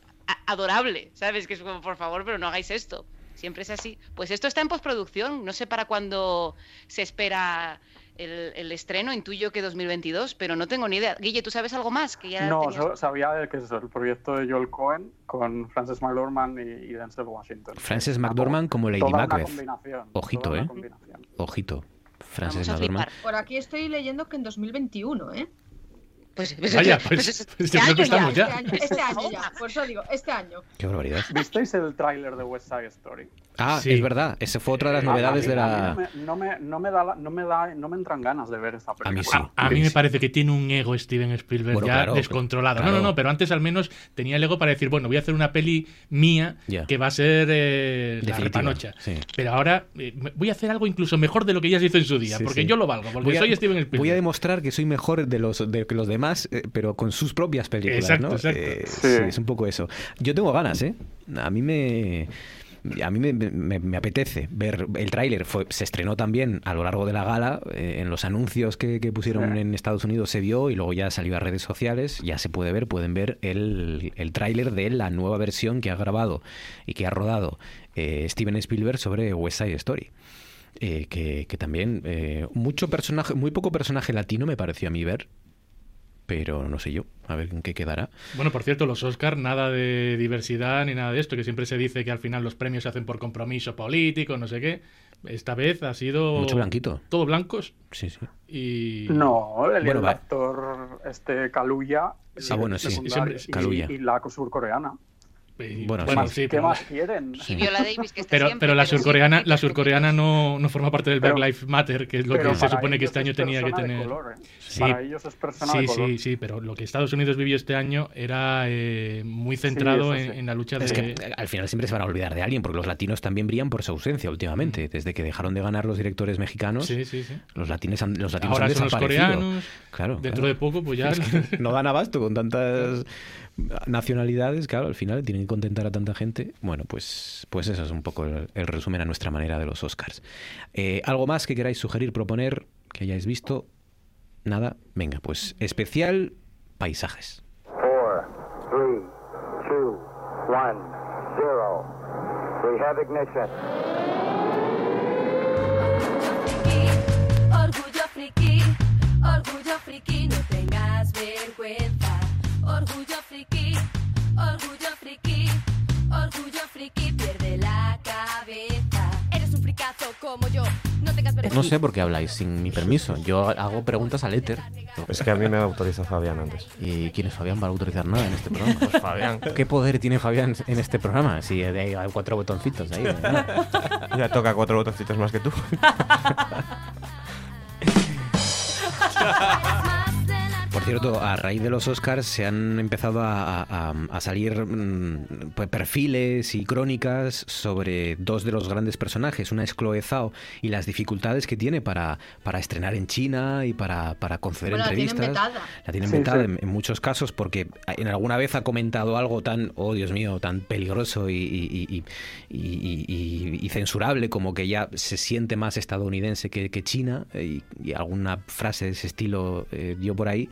[0.47, 1.47] adorable, ¿sabes?
[1.47, 3.05] Que es como, por favor, pero no hagáis esto.
[3.35, 3.97] Siempre es así.
[4.15, 5.45] Pues esto está en postproducción.
[5.45, 6.55] No sé para cuándo
[6.87, 7.79] se espera
[8.17, 9.13] el, el estreno.
[9.13, 11.15] Intuyo que 2022, pero no tengo ni idea.
[11.19, 12.15] Guille, ¿tú sabes algo más?
[12.17, 16.57] Que ya No, tenías- sabía que es el proyecto de Joel Cohen con Frances McDormand
[16.59, 17.75] y, y Denzel Washington.
[17.75, 19.45] Frances McDormand como Lady Toda una Macbeth.
[19.47, 20.67] combinación, Ojito, toda una ¿eh?
[20.67, 21.27] combinación.
[21.37, 21.83] Ojito.
[22.21, 23.07] Frances McDormand.
[23.21, 25.47] Por aquí estoy leyendo que en 2021, ¿eh?
[26.35, 28.57] Pues, pues- Vaya, pues- pues, pues pues este año estamos Este ya.
[28.57, 30.59] año, este año ya, por eso digo, este año.
[30.77, 31.21] Qué barbaridad.
[31.33, 33.27] ¿Visteis el tráiler de West Side Story?
[33.57, 33.93] Ah, Sí.
[33.93, 34.35] es verdad.
[34.41, 35.87] Esa fue otra de las A- a novedades mí- de a la.
[35.89, 38.49] No me, no me- no me da, la- no me da, no me entran ganas
[38.49, 39.39] de ver esa A película.
[39.39, 39.51] mí sí.
[39.55, 42.81] A mí Sí, me parece que tiene un ego Steven Spielberg Bueno, ya claro, descontrolado.
[42.81, 42.91] claro.
[42.91, 45.21] No, no, no, pero antes al menos tenía el ego para decir, bueno, voy a
[45.21, 46.57] hacer una peli mía
[46.87, 48.93] que va a ser eh, la repanocha.
[48.99, 49.13] sí.
[49.37, 51.85] Pero ahora eh, me- voy a hacer algo incluso mejor de lo que ya se
[51.85, 52.67] hizo en su día, Sí, porque sí.
[52.67, 53.99] yo lo valgo, porque Voy a- soy Steven Spielberg.
[53.99, 57.11] Voy a demostrar que soy mejor de los de que los demás, eh, pero con
[57.11, 58.33] sus propias películas, Exacto, ¿no?
[58.35, 58.59] exacto.
[58.59, 59.07] Eh, Sí.
[59.17, 59.87] sí, es un poco eso.
[60.19, 60.95] Yo tengo ganas, ¿eh?
[61.35, 62.27] A mí me
[63.01, 65.43] a mí me, me- me apetece ver el tráiler.
[65.69, 67.59] Se estrenó también a lo largo de la gala.
[67.73, 69.59] eh, en los anuncios que, que pusieron Sí.
[69.59, 72.19] en Estados Unidos se vio y luego ya salió a redes sociales.
[72.23, 75.95] Ya se puede ver, pueden ver el, el tráiler de la nueva versión que ha
[75.95, 76.43] grabado
[76.85, 77.57] y que ha rodado
[77.95, 80.11] eh, Steven Spielberg sobre West Side Story.
[80.79, 85.03] Eh, que, que también eh, mucho personaje, muy poco personaje latino me pareció a mí
[85.05, 85.27] ver,
[86.25, 88.09] pero no sé yo, a ver en qué quedará.
[88.35, 91.77] Bueno, por cierto, los Oscars, nada de diversidad ni nada de esto, que siempre se
[91.77, 94.81] dice que al final los premios se hacen por compromiso político, no sé qué.
[95.25, 96.39] Esta vez ha sido...
[96.39, 97.01] Mucho blanquito.
[97.09, 98.19] Todo blancos Sí, sí.
[98.47, 99.07] y...
[99.11, 102.91] No, el, Bueno, el actor este Kaluuya Sí, ah, bueno, sí.
[102.91, 103.37] Siempre-
[103.71, 104.93] y- y, la surcoreana.
[105.59, 106.15] Y- Bueno, ¿Qué, sí.
[106.15, 107.33] más, sí, qué pero- más quieren?
[107.47, 110.69] Y Viola Davis, que está Pero, siempre, pero la surcoreana, sí, la surcoreana no, no
[110.69, 113.31] forma parte del Black Lives Matter, que es lo que se supone que este año
[113.31, 114.03] es tenía que tener.
[114.03, 114.41] color, ¿eh?
[114.59, 116.09] Sí, Para ellos es persona sí, de color.
[116.09, 120.15] sí, sí, pero lo que Estados Unidos vivió este año era eh, muy centrado eso
[120.25, 120.39] en, sí.
[120.39, 121.15] en la lucha Es de...
[121.15, 123.47] que eh, al final siempre se van a olvidar de alguien, porque los latinos también
[123.47, 124.89] brillan por su ausencia últimamente.
[124.89, 127.35] Desde que dejaron de ganar los directores mexicanos, Sí, sí, sí.
[127.53, 129.25] los, latines han, los latinos Ahora han son los desaparecido.
[129.27, 129.63] coreanos.
[129.91, 130.47] Claro, Dentro claro.
[130.47, 131.09] de poco, pues ya...
[131.15, 133.05] Es que no dan abasto con tantas
[133.87, 136.53] nacionalidades, claro, al final tienen que contentar a tanta gente.
[136.61, 139.83] Bueno, pues, pues eso es un poco el, el resumen a nuestra manera de los
[139.83, 140.21] Oscars.
[140.73, 143.65] Eh, ¿Algo más que queráis sugerir, proponer, que hayáis visto?
[144.43, 144.77] Nada.
[144.93, 146.33] Venga, pues especial
[146.77, 147.43] paisajes.
[147.65, 148.27] Four,
[148.69, 149.01] three,
[149.67, 149.97] two,
[150.47, 150.79] one,
[151.37, 151.85] zero.
[152.63, 153.49] We have ignition.
[157.51, 158.61] Orgullo friki,
[159.23, 162.24] orgullo friki, no tengas vergüenza.
[162.75, 163.73] Orgullo friki,
[164.35, 165.49] orgullo friki,
[166.11, 169.11] orgullo friki, pierde la cabeza.
[169.31, 170.63] Eres un fricazo como yo,
[171.01, 171.55] no tengas vergüenza.
[171.55, 173.15] No sé por qué habláis sin mi permiso.
[173.15, 174.59] Yo hago preguntas al éter.
[175.07, 176.67] Es que a mí me autorizó Fabián antes.
[176.81, 178.79] ¿Y quién es Fabián para autorizar nada en este programa?
[178.91, 179.39] Pues Fabián.
[179.39, 181.41] ¿Qué poder tiene Fabián en este programa?
[181.41, 183.05] Si hay cuatro botoncitos ahí.
[183.05, 183.15] ¿eh?
[184.17, 185.49] Ya toca cuatro botoncitos más que tú.
[190.85, 195.67] Cierto, a raíz de los Oscars se han empezado a, a- a salir mm, pues,
[195.67, 199.51] perfiles y crónicas sobre dos de los grandes personajes.
[199.51, 200.31] Una es Chloe Zhao
[200.61, 204.85] y las dificultades que tiene para, para estrenar en China y para, para conceder Bueno,
[204.85, 205.47] la tienen entrevistas.
[205.53, 205.65] vetada.
[205.87, 206.51] La tienen Sí, vetada sí.
[206.51, 207.67] En, en muchos casos porque
[207.97, 212.03] en alguna vez ha comentado algo tan, oh Dios mío, tan peligroso y, y- y-
[212.47, 217.63] y- y- y censurable como que ya se siente más estadounidense que, que China y,
[217.83, 220.47] y alguna frase de ese estilo eh, dio por ahí.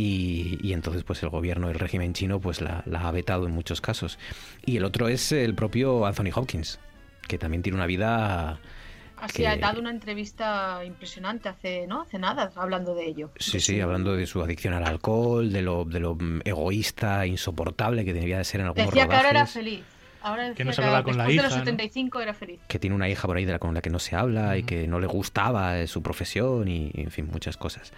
[0.00, 3.52] Y, y entonces pues el gobierno, el régimen chino pues la, la ha vetado en
[3.52, 4.18] muchos casos.
[4.64, 6.78] Y el otro es el propio Anthony Hopkins,
[7.28, 8.58] que también tiene una vida...
[9.18, 12.00] Así que- ha dado una entrevista impresionante hace, ¿no?
[12.00, 13.30] Hace nada, hablando de ello.
[13.38, 18.06] Sí, sí, hablando de su adicción al alcohol, de lo, de lo mm, egoísta, insoportable
[18.06, 19.54] que debía de ser en algunos Decía que ahora era rodajes.
[19.54, 19.82] feliz.
[20.22, 21.64] Ahora decía Que no se que hablaba con la después de hija, los ¿no?
[21.64, 22.60] 75 era feliz.
[22.68, 24.62] que tiene una hija por ahí de la, con la que no se habla y
[24.64, 27.92] que no le gustaba eh, su profesión y, en fin, muchas cosas.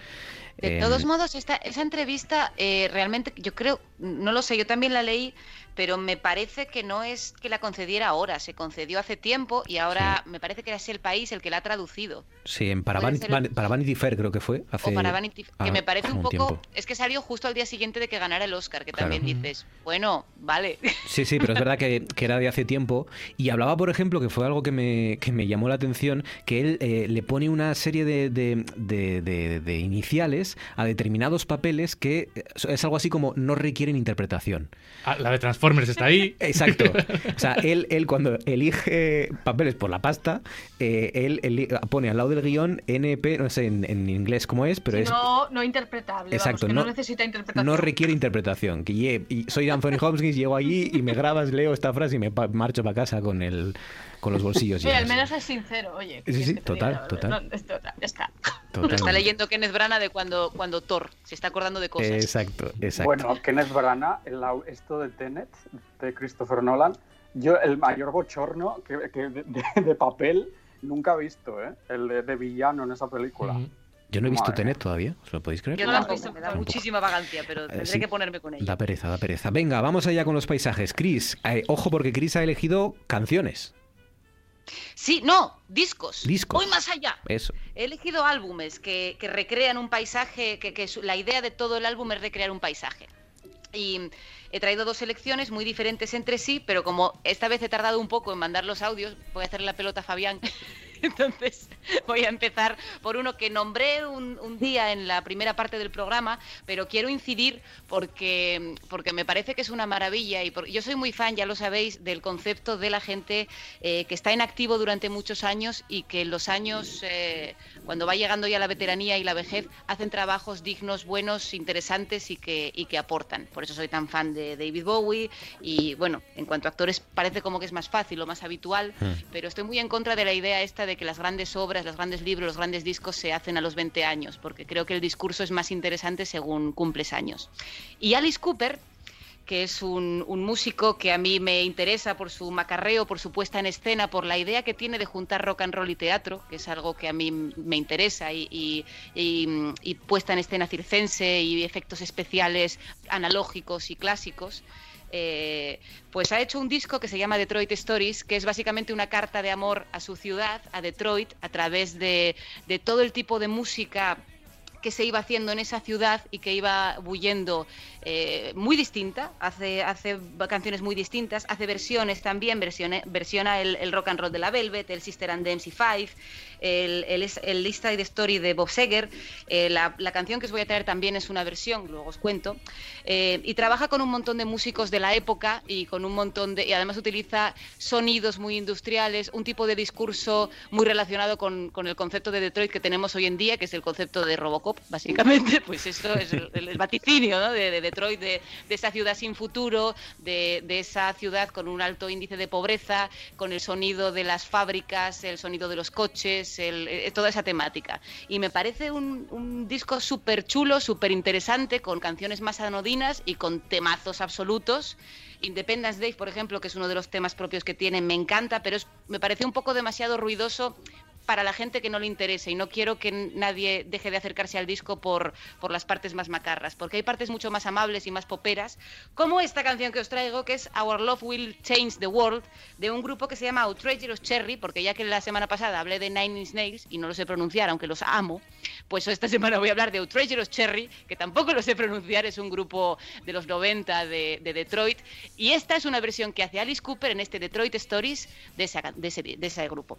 [0.59, 4.67] De Em, todos modos, esta, esa entrevista eh, realmente, yo creo, no lo sé, yo
[4.67, 5.35] también la leí,
[5.75, 9.79] pero me parece que no es que la concediera ahora, se concedió hace tiempo y
[9.79, 12.25] ahora me parece que es el país el que la ha traducido.
[12.45, 14.65] Sí, en para, Vanity, para Vanity Fair creo que fue.
[14.71, 16.63] Hace, o para Vanity, que ah, me parece un un poco, tiempo.
[16.75, 19.11] es que salió justo al día siguiente de que ganara el Oscar, que Claro.
[19.13, 20.79] también dices, bueno, vale.
[21.07, 23.07] Sí, sí, pero es verdad que, que era de hace tiempo.
[23.37, 26.61] Y hablaba, por ejemplo, que fue algo que me, que me llamó la atención, que
[26.61, 31.97] él eh, le pone una serie de, de- de- de- de iniciales a determinados papeles
[31.97, 34.69] que eh, es algo así como no requieren interpretación.
[35.05, 36.35] Ah, la de Transformers está ahí.
[36.41, 36.85] Exacto.
[37.37, 40.43] O sea, él, él cuando elige papeles por la pasta,
[40.81, 44.67] eh, él, eli- pone al lado del guion NP, no sé en, en inglés cómo
[44.67, 45.11] es, pero Si es...
[45.11, 47.67] no, no interpretable, Exacto, vamos, que no, no- necesita interpretación.
[47.67, 48.85] No requiere interpretación.
[48.85, 52.19] Que lle- y soy Anthony Hopkins, llego allí y me grabas, leo esta frase y
[52.19, 53.75] me pa- marcho para casa con el
[54.23, 55.17] con los bolsillos Mira, al llenos.
[55.17, 56.23] menos es sincero, oye.
[56.25, 57.31] Sí, ¿qué sí, total, total.
[57.31, 58.31] No, esto, ya está.
[58.75, 62.13] Lo está leyendo Kenneth Branagh de cuando, cuando Thor se está acordando de cosas.
[62.13, 63.05] Exacto, exacto.
[63.05, 64.21] Bueno, Kenneth Branagh,
[64.69, 65.49] esto de Tenet,
[66.01, 66.97] de Christopher Nolan,
[67.35, 70.49] yo el mayor bochorno que, que de, de- de papel
[70.83, 71.75] nunca he visto, ¿eh?
[71.89, 73.59] El de, de villano en esa película.
[74.11, 75.79] Yo no he visto Madre Tenet todavía, ¿os lo podéis creer?
[75.81, 77.99] Yo no la he visto, me da muchísima vagancia, pero tendré Eh, sí.
[77.99, 78.65] que ponerme con ella.
[78.65, 79.51] Da pereza, da pereza.
[79.51, 80.93] Venga, vamos allá con los paisajes.
[80.95, 83.75] Chris, eh, ojo porque Chris ha elegido canciones.
[84.95, 86.25] Sí, no, discos.
[86.25, 86.63] Discos.
[86.63, 87.19] Voy más allá.
[87.29, 87.53] Eso.
[87.75, 91.87] He elegido álbumes que, que recrean un paisaje, que, que la idea de todo el
[91.87, 93.09] álbum es recrear un paisaje.
[93.73, 94.11] Y
[94.51, 98.09] he traído dos selecciones muy diferentes entre sí, pero como esta vez he tardado un
[98.09, 100.41] poco en mandar los audios, voy a hacer la pelota a Fabián.
[101.03, 101.69] Entonces
[102.07, 105.91] voy a empezar por uno que nombré un, un día en la primera parte del
[105.91, 110.43] programa, pero quiero incidir porque, porque me parece que es una maravilla.
[110.45, 113.49] y por- Yo soy muy fan, ya lo sabéis, del concepto de la gente
[113.81, 118.07] eh, que está en activo durante muchos años y que en los años, eh, cuando
[118.07, 122.73] va llegando ya la veteranía y la vejez, hacen trabajos dignos, buenos, interesantes y que,
[122.75, 123.47] y que aportan.
[123.53, 125.31] Por eso soy tan fan de David Bowie
[125.61, 128.95] y bueno, en cuanto a actores parece como que es más fácil o más habitual,
[129.31, 131.97] pero estoy muy en contra de la idea esta de que las grandes obras, los
[131.97, 135.01] grandes libros, los grandes discos se hacen a los 20 años, porque creo que el
[135.01, 137.51] discurso es más interesante según cumples años.
[137.99, 138.79] Y Alice Cooper,
[139.53, 143.59] que es un, músico que a mí me interesa por su macarreo, por su puesta
[143.61, 146.57] en escena, por la idea que tiene de juntar rock and roll y teatro, que
[146.57, 148.87] es algo que a mí me interesa, y
[150.07, 152.79] puesta en escena circense y efectos especiales
[153.11, 154.63] analógicos y clásicos.
[155.15, 155.81] eh,
[156.11, 159.43] pues ha hecho un disco que se llama Detroit Stories, que es básicamente una carta
[159.43, 163.49] de amor a su ciudad, a Detroit, a través de, de todo el tipo de
[163.49, 164.17] música
[164.83, 167.67] que se iba haciendo en esa ciudad y que iba bullendo
[168.05, 170.19] eh, muy distinta, hace, hace
[170.49, 175.01] canciones muy distintas, hace versiones también, versiona el, rock and roll de la Velvet, el
[175.01, 176.09] Sister and the MC5,
[176.61, 179.09] el, el, el Side Story de Bob Seger,
[179.47, 182.19] eh, la, la canción que os voy a traer también es una versión, luego os
[182.19, 182.57] cuento,
[183.05, 186.55] eh, y trabaja con un montón de músicos de la época y con un montón
[186.57, 191.87] de, y además utiliza sonidos muy industriales, un tipo de discurso muy relacionado con, con
[191.87, 194.72] el concepto de Detroit que tenemos hoy en día, que es el concepto de Robocop,
[194.89, 200.63] básicamente, pues eso es el, vaticinio de, de Detroit, de, esa ciudad sin futuro, de,
[200.69, 205.39] esa ciudad con un alto índice de pobreza, con el sonido de las fábricas, el
[205.39, 208.01] sonido de los coches, eh, toda esa temática.
[208.29, 213.61] Y me parece un, disco súper chulo, súper interesante, con canciones más anodinas y con
[213.61, 214.97] temazos absolutos.
[215.41, 218.63] Independence Day, por ejemplo, que es uno de los temas propios que tiene, me encanta,
[218.63, 218.79] pero
[219.09, 220.77] me parece un poco demasiado ruidoso
[221.27, 224.59] para la gente que no le interese y no quiero que nadie deje de acercarse
[224.59, 228.11] al disco por, por las partes más macarras, porque hay partes mucho más amables y
[228.11, 228.79] más poperas,
[229.15, 232.43] como esta canción que os traigo, que es Our Love Will Change the World,
[232.79, 235.99] de un grupo que se llama Outrageous Cherry, porque ya que la semana pasada hablé
[235.99, 238.41] de Nine Inch Nails y no lo sé pronunciar, aunque los amo,
[238.89, 242.39] pues esta semana voy a hablar de Outrageous Cherry, que tampoco lo sé pronunciar, es
[242.39, 244.99] un grupo de los 90 de, de Detroit,
[245.37, 248.83] y esta es una versión que hace Alice Cooper en este Detroit Stories de ese-
[249.37, 249.99] de ese grupo.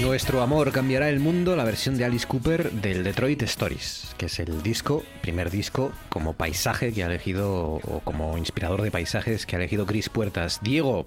[0.00, 4.38] Nuestro amor cambiará el mundo, la versión de Alice Cooper del Detroit Stories, que es
[4.38, 9.56] el disco, primer disco como paisaje que ha elegido, o como inspirador de paisajes que
[9.56, 10.60] ha elegido Chris Puertas.
[10.62, 11.04] Diego,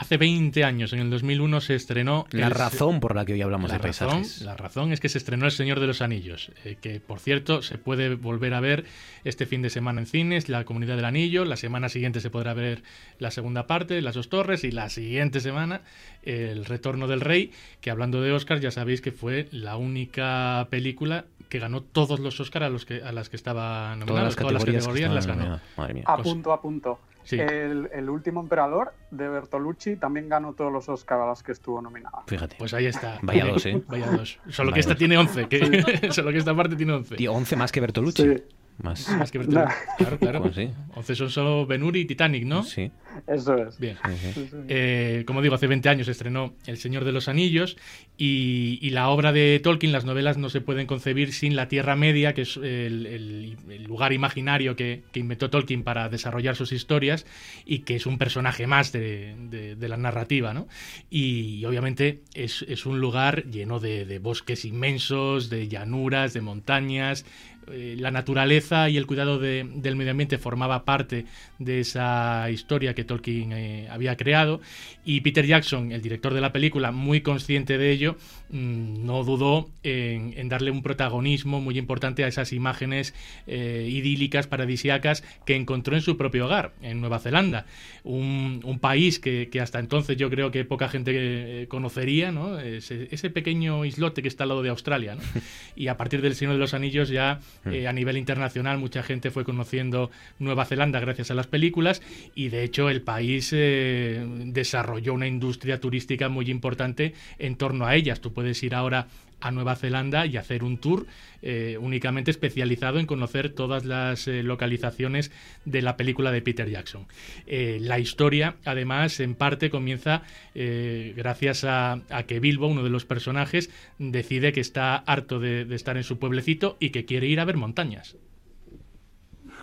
[0.00, 2.24] Hace 20 años, en el 2001, se estrenó...
[2.30, 4.42] la el- razón por la que hoy hablamos la de razón, paisajes.
[4.42, 7.62] la razón es que se estrenó El Señor de los Anillos, eh, que por cierto
[7.62, 8.84] se puede volver a ver
[9.24, 12.54] este fin de semana en cines, La Comunidad del Anillo, la semana siguiente se podrá
[12.54, 12.82] ver
[13.18, 15.80] la segunda parte, Las dos torres, y la siguiente semana
[16.22, 17.50] El Retorno del Rey,
[17.80, 22.38] que hablando de Oscar ya sabéis que fue la única película que ganó todos los
[22.40, 25.12] Oscars a, los que, a las que estaba nominada, las todas las categorías que categorías
[25.14, 25.60] las estaban ganó.
[25.76, 26.04] Madre mía.
[26.06, 27.00] A punto, a punto.
[27.28, 27.38] Sí.
[27.38, 31.82] El, el último emperador de Bertolucci también ganó todos los Oscars a los que estuvo
[31.82, 32.22] nominada.
[32.26, 32.56] Fíjate.
[32.58, 33.18] Pues ahí está.
[33.20, 33.82] Vaya dos, ¿eh?
[33.86, 34.40] Vaya dos.
[34.48, 34.98] Solo Vaya que esta dos.
[34.98, 37.16] tiene 11, que, solo que esta parte tiene 11.
[37.16, 38.22] Tío, 11 más que Bertolucci.
[38.22, 38.42] Sí.
[38.80, 39.08] Más.
[39.18, 39.40] Más que.
[39.40, 40.42] Claro, claro.
[40.42, 40.70] Pues sí.
[40.94, 42.62] 11 son solo Benuri y Titanic, ¿no?
[42.62, 42.90] Sí.
[43.26, 43.78] Eso es.
[43.80, 43.96] Bien.
[44.06, 44.30] sí.
[44.34, 44.56] Sí, sí.
[44.68, 47.76] Eh, como digo, hace 20 años estrenó El Señor de los Anillos
[48.16, 51.96] y, y la obra de Tolkien, las novelas no se pueden concebir sin la Tierra
[51.96, 56.70] Media, que es el, el- el lugar imaginario que, que inventó Tolkien para desarrollar sus
[56.72, 57.26] historias
[57.66, 60.54] y que es un personaje más de, de- de la narrativa.
[60.54, 60.68] ¿no?
[61.10, 67.24] Y, obviamente es, es un lugar lleno de, de bosques inmensos, de llanuras, de montañas.
[67.72, 71.24] Eh, la naturaleza y el cuidado de- del medio ambiente formaba parte
[71.58, 74.60] de esa historia que Tolkien eh, había creado
[75.04, 78.16] y Peter Jackson, el director de la película, muy consciente de ello,
[78.50, 83.14] mm, no dudó en, en darle un protagonismo muy importante a esas imágenes
[83.46, 87.66] eh, idílicas, paradisíacas que encontró en su propio hogar, en Nueva Zelanda,
[88.04, 92.58] un, un país que, que hasta entonces yo creo que poca gente conocería, ¿no?
[92.58, 95.14] ese, ese pequeño islote que está al lado de Australia.
[95.14, 95.20] ¿no?
[95.76, 99.30] Y a partir del Señor de los Anillos ya eh, a nivel internacional mucha gente
[99.30, 102.02] fue conociendo Nueva Zelanda gracias a las películas
[102.34, 107.94] y de hecho el país eh, desarrolló una industria turística muy importante en torno a
[107.94, 108.20] ellas.
[108.20, 109.08] Tú puedes ir ahora
[109.40, 111.06] a Nueva Zelanda y hacer un tour
[111.40, 115.30] eh, únicamente especializado en conocer todas las eh, localizaciones
[115.64, 117.06] de la película de Peter Jackson.
[117.46, 120.22] Eh, la historia, además, en parte comienza
[120.54, 126.02] gracias a, que Bilbo, uno de los personajes, decide que está harto de, estar en
[126.02, 128.16] su pueblecito y que quiere ir a ver montañas.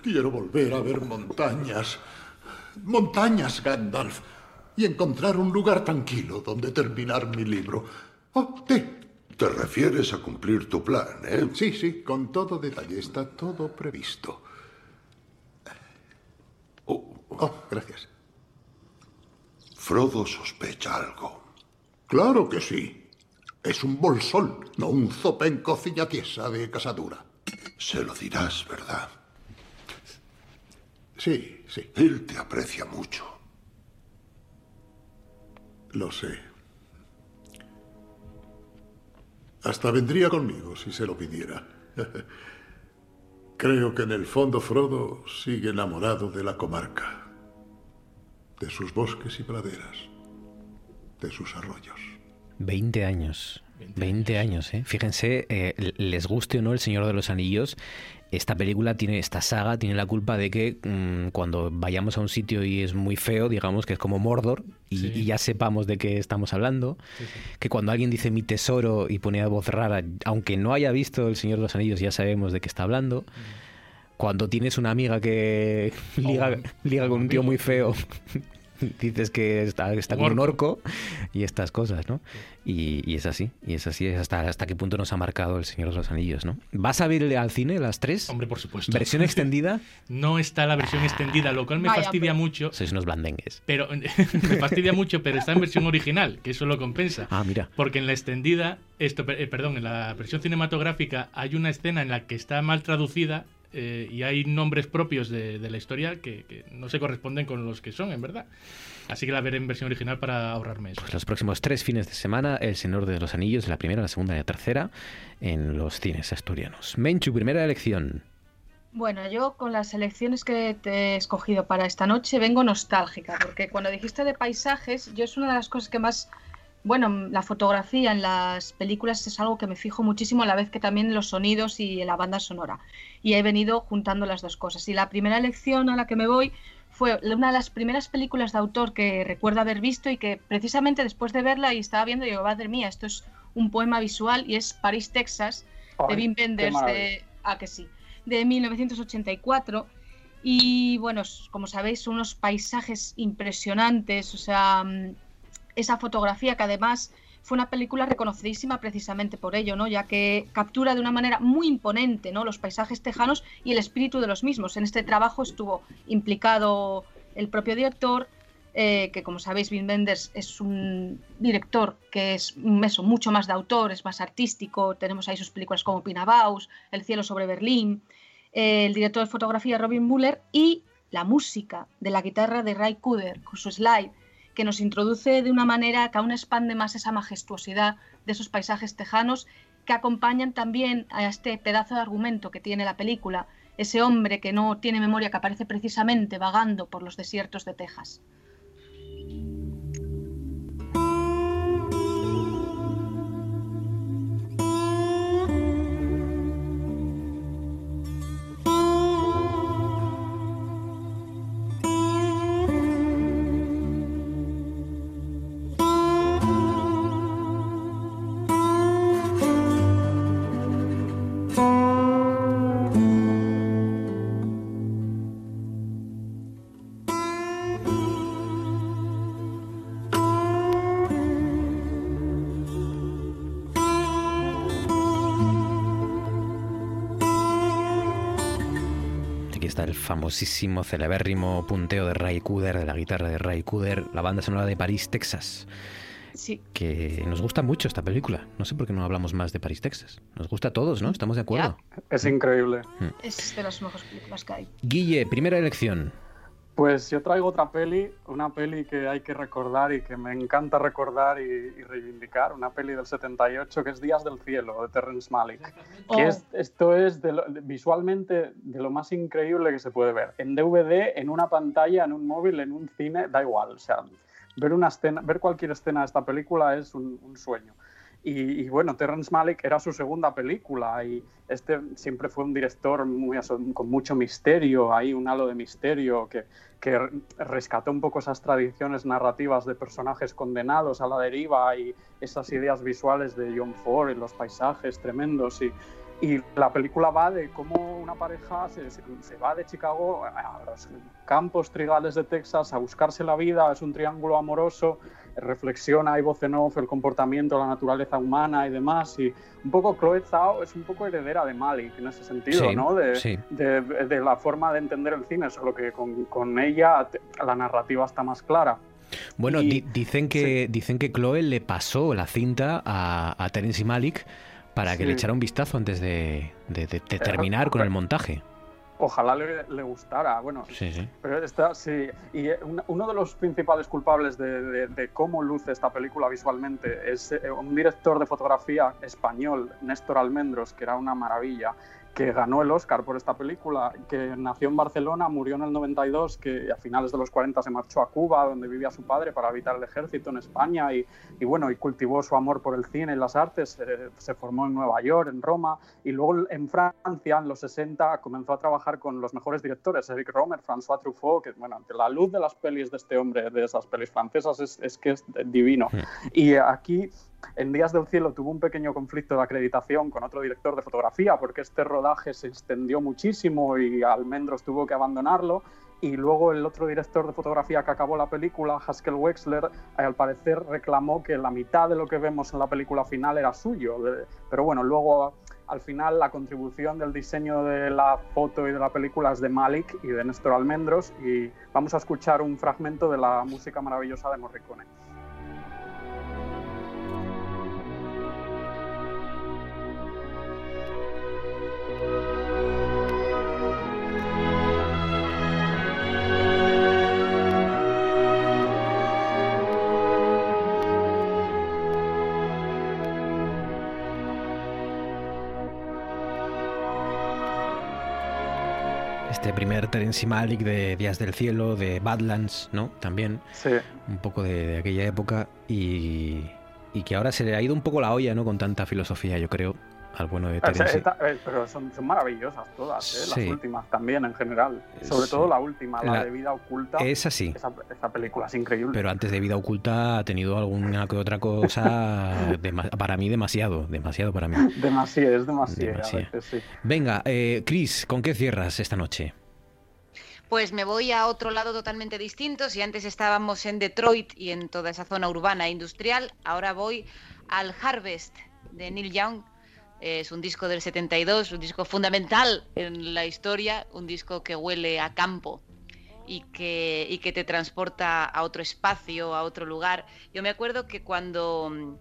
[0.02, 1.99] Quiero volver a ver montañas.
[2.84, 4.22] Montañas, Gandalf.
[4.77, 7.85] Y encontrar un lugar tranquilo donde terminar mi libro.
[8.34, 9.05] Oh, te.
[9.38, 11.49] Te refieres a cumplir tu plan, ¿eh?
[11.53, 12.99] Sí, sí, con todo detalle.
[12.99, 14.41] Está todo previsto.
[17.38, 18.07] Oh, gracias.
[19.76, 21.53] Frodo sospecha algo.
[22.07, 23.10] Claro que sí.
[23.62, 27.26] Es un bolsón, no un zopenco ciñatiesa de casadura.
[27.78, 29.10] Se lo dirás, ¿verdad?
[31.18, 31.91] Sí, sí.
[31.95, 33.26] Él te aprecia mucho.
[35.91, 36.40] Lo sé.
[39.66, 41.68] Hasta vendría conmigo si se lo pidiera.
[43.58, 47.26] Creo que en el fondo Frodo sigue enamorado de la comarca,
[48.60, 49.98] de sus bosques y praderas,
[51.20, 52.00] de sus arroyos.
[52.60, 53.64] 20 años.
[53.96, 54.84] 20 años, ¿eh?
[54.86, 57.76] Fíjense, eh, les guste o no El Señor de los Anillos,
[58.31, 62.27] esta película tiene, esta saga tiene la culpa de que mm, cuando vayamos a un
[62.30, 65.11] sitio y es muy feo, digamos que es como Mordor, y, Sí.
[65.15, 66.97] y ya sepamos de qué estamos hablando,
[67.60, 71.27] que cuando alguien dice mi tesoro y pone a voz rara, aunque no haya visto
[71.30, 73.26] El Señor de los Anillos, ya sabemos de qué está hablando.
[74.18, 77.93] Cuando tienes una amiga que liga, liga con un tío muy feo
[78.99, 80.80] dices que está, está Un con un orco.
[81.34, 82.22] y estas cosas, ¿no?
[82.65, 85.60] Y, y es así, y es así, es hasta, hasta qué punto nos ha marcado
[85.60, 86.57] el Señor de los Anillos, ¿no?
[86.72, 88.30] ¿Vas a ver al cine las tres?
[88.30, 88.91] Hombre, por supuesto.
[88.91, 89.81] ¿Versión extendida?
[90.10, 92.72] No está la versión extendida, lo cual me Vaya, fastidia mucho.
[92.73, 93.61] Sois unos blandengues.
[93.65, 93.88] Pero
[94.49, 97.27] me fastidia mucho, pero está en versión original, que eso lo compensa.
[97.30, 97.69] Ah, mira.
[97.76, 102.10] Porque en la extendida, esto, eh, perdón, en la versión cinematográfica hay una escena en
[102.10, 103.45] la que está mal traducida
[103.76, 107.65] eh, y hay nombres propios de, de la historia que, que no se corresponden con
[107.65, 108.45] los que son, en verdad.
[109.07, 111.02] Así que la veré en versión original para ahorrarme eso.
[111.02, 114.07] Pues los próximos tres fines de semana, El Señor de los Anillos, la primera, la
[114.07, 114.89] segunda y la tercera,
[115.41, 116.97] en los cines asturianos.
[116.97, 118.23] Menchu, primera elección.
[118.93, 123.68] Bueno, yo con las elecciones que te he escogido para esta noche vengo nostálgica, porque
[123.69, 126.30] cuando dijiste de paisajes, yo es una de las cosas que más,
[126.86, 130.70] bueno, la fotografía en las películas es algo que me fijo muchísimo a la vez
[130.70, 132.80] que también los sonidos y en la banda sonora.
[133.24, 134.88] Y he venido juntando las dos cosas.
[134.88, 136.53] Y la primera elección a la que me voy
[136.91, 141.02] fue una de las primeras películas de autor que recuerdo haber visto y que precisamente
[141.02, 143.26] después de verla y estaba viendo, digo, madre mía, esto es
[143.56, 145.66] un poema visual y es París, Texas,
[146.07, 147.88] de Wim Wenders, de, ah, que sí,
[148.28, 149.88] de 1984.
[150.44, 155.16] Y bueno, como sabéis, son unos paisajes impresionantes, o sea, mm,
[155.76, 157.11] esa fotografía que además
[157.41, 159.88] fue una película reconocidísima precisamente por ello, ¿no?
[159.88, 162.43] Ya que captura de una manera muy imponente, ¿no?
[162.43, 164.77] Los paisajes tejanos y el espíritu de los mismos.
[164.77, 168.27] En este trabajo estuvo implicado el propio director,
[168.73, 173.91] eh, que como sabéis, Wim Wenders es un director que es mucho más de autor,
[173.91, 174.95] es más artístico.
[174.95, 178.02] Tenemos ahí sus películas como Pinabaus, El cielo sobre Berlín,
[178.53, 180.81] el director de fotografía Robin Muller y
[181.11, 184.11] la música de la guitarra de Ray Cooder con su slide,
[184.56, 188.95] que nos introduce de una manera que aún expande más esa majestuosidad de esos paisajes
[188.95, 189.48] tejanos
[189.86, 194.53] que acompañan también a este pedazo de argumento que tiene la película, ese hombre que
[194.53, 198.22] no tiene memoria que aparece precisamente vagando por los desiertos de Texas.
[240.06, 244.65] Famosísimo, celebérrimo punteo de Ray Cooder, de la guitarra de Ray Cooder, la banda sonora
[244.65, 245.68] de París, Texas.
[246.34, 246.61] Sí.
[246.73, 248.45] Que nos gusta mucho esta película.
[248.57, 250.22] No sé por qué no hablamos más de París, Texas.
[250.36, 251.10] Nos gusta a todos, ¿no?
[251.10, 251.77] Estamos de acuerdo.
[252.10, 252.82] Es increíble.
[253.23, 254.68] Es de las mejores películas que hay.
[254.82, 256.11] Guille, primera elección.
[256.76, 260.77] Pues yo traigo otra peli, una peli que hay que recordar y que me encanta
[260.77, 265.30] recordar y, y reivindicar, una peli del 78 que es Días del Cielo, de Terrence
[265.31, 265.73] Malick.
[266.07, 266.18] Oh.
[266.18, 270.34] Que es- esto es de lo- visualmente de lo más increíble que se puede ver.
[270.38, 273.72] En DVD, en una pantalla, en un móvil, en un cine, da igual.
[273.72, 273.99] O sea,
[274.57, 277.73] ver, una escena, ver cualquier escena de esta película es un, un sueño.
[278.27, 283.06] Y, y bueno, Terrence Malick era su segunda película y este siempre fue un director
[283.06, 283.38] muy,
[283.72, 286.45] con mucho misterio, hay un halo de misterio que,
[286.80, 291.93] que re- rescató un poco esas tradiciones narrativas de personajes condenados a la deriva y
[292.19, 295.61] esas ideas visuales de John Ford y los paisajes tremendos.
[295.61, 295.72] Y,
[296.22, 300.88] y la película va de cómo una pareja se, va de Chicago a los
[301.26, 305.00] campos trigales de Texas a buscarse la vida, es un triángulo amoroso,
[305.36, 309.18] reflexiona y voz en off el comportamiento, la naturaleza humana y demás.
[309.20, 309.34] Y
[309.64, 312.94] un poco Chloe Zhao es un poco heredera de Malik en ese sentido, Sí, ¿no?
[312.96, 313.38] De, sí.
[313.50, 317.08] de, de la forma de entender el cine, solo que con, con ella
[317.46, 318.78] la narrativa está más clara.
[319.38, 323.84] Bueno, Y- di- dicen, que, dicen que Chloe le pasó la cinta a, a Terence
[323.86, 324.26] Malick
[324.76, 325.06] para que Sí.
[325.06, 328.43] le echara un vistazo antes de, de- de- de terminar con el montaje.
[328.97, 330.39] Ojalá le, le gustara.
[330.39, 331.10] Bueno, Sí, sí.
[331.22, 335.89] Pero está, sí, y eh, un- uno de los principales culpables de, cómo luce esta
[335.91, 341.73] película visualmente es eh, un director de fotografía español, Néstor Almendros, que era una maravilla,
[342.16, 346.38] que ganó el Oscar por esta película, que nació en Barcelona, murió en el 92,
[346.38, 349.50] que a finales de los 40 se marchó a Cuba, donde vivía su padre, para
[349.50, 351.06] evitar el ejército en España, y,
[351.42, 354.66] y bueno, y cultivó su amor por el cine y las artes, eh, se formó
[354.66, 358.98] en Nueva York, en Roma, y luego en Francia, en los 60, comenzó a trabajar
[358.98, 362.92] con los mejores directores, Eric Romer, François Truffaut, que bueno, la luz de las pelis
[362.92, 365.90] de este hombre, de esas pelis francesas, es, es que es divino.
[366.32, 367.10] Y aquí,
[367.55, 371.38] en Días del Cielo, tuvo un pequeño conflicto de acreditación con otro director de fotografía,
[371.38, 375.63] porque este rodaje se extendió muchísimo y Almendros tuvo que abandonarlo.
[376.01, 379.63] y luego el otro director de fotografía que acabó la película, Haskell Wexler,
[379.97, 383.38] eh, al parecer reclamó que la mitad de lo que vemos en la película final
[383.38, 383.97] era suyo.
[383.99, 385.34] De- pero bueno, luego
[385.67, 389.49] al final la contribución del diseño de la foto y de la película es de
[389.49, 394.30] Malik y de Néstor Almendros y vamos a escuchar un fragmento de la música maravillosa
[394.30, 394.84] de Morricone.
[419.45, 422.89] Este primer Terence Malick de Días del Cielo, de Badlands, ¿no?
[422.99, 423.41] También.
[423.53, 423.69] Sí.
[424.07, 426.49] Un poco de, de aquella época y,
[426.95, 428.43] y que ahora se le ha ido un poco la olla, ¿no?
[428.43, 429.76] Con tanta filosofía, yo creo,
[430.18, 430.98] al bueno de Eh, Terence.
[430.98, 433.18] esta- eh, pero son, son maravillosas todas, ¿eh?
[433.34, 433.42] Sí.
[433.42, 434.84] las últimas también en general.
[435.02, 435.32] Sobre Sí.
[435.32, 436.98] todo la última, la, La- de Vida Oculta.
[437.00, 437.54] Esa sí.
[437.56, 438.92] Esa, esa película es increíble.
[438.94, 441.84] Pero antes de Vida Oculta ha tenido alguna que otra cosa,
[442.62, 444.56] dema- para mí demasiado, demasiado para mí.
[444.78, 445.92] Demasiado, es demasiado.
[445.94, 446.26] Demasiado.
[446.28, 446.68] a veces, sí.
[446.84, 449.34] Venga, eh, Chris, ¿con qué cierras esta noche?
[450.50, 452.70] Pues me voy a otro lado totalmente distinto.
[452.70, 457.06] Si antes estábamos en Detroit y en toda esa zona urbana e industrial, ahora voy
[457.50, 458.36] al Harvest
[458.72, 459.42] de Neil Young.
[460.01, 464.99] Es un disco del 72, un disco fundamental en la historia, un disco que huele
[464.99, 465.61] a campo
[466.27, 470.05] y que, y que te transporta a otro espacio, a otro lugar.
[470.34, 471.97] Yo me acuerdo que cuando,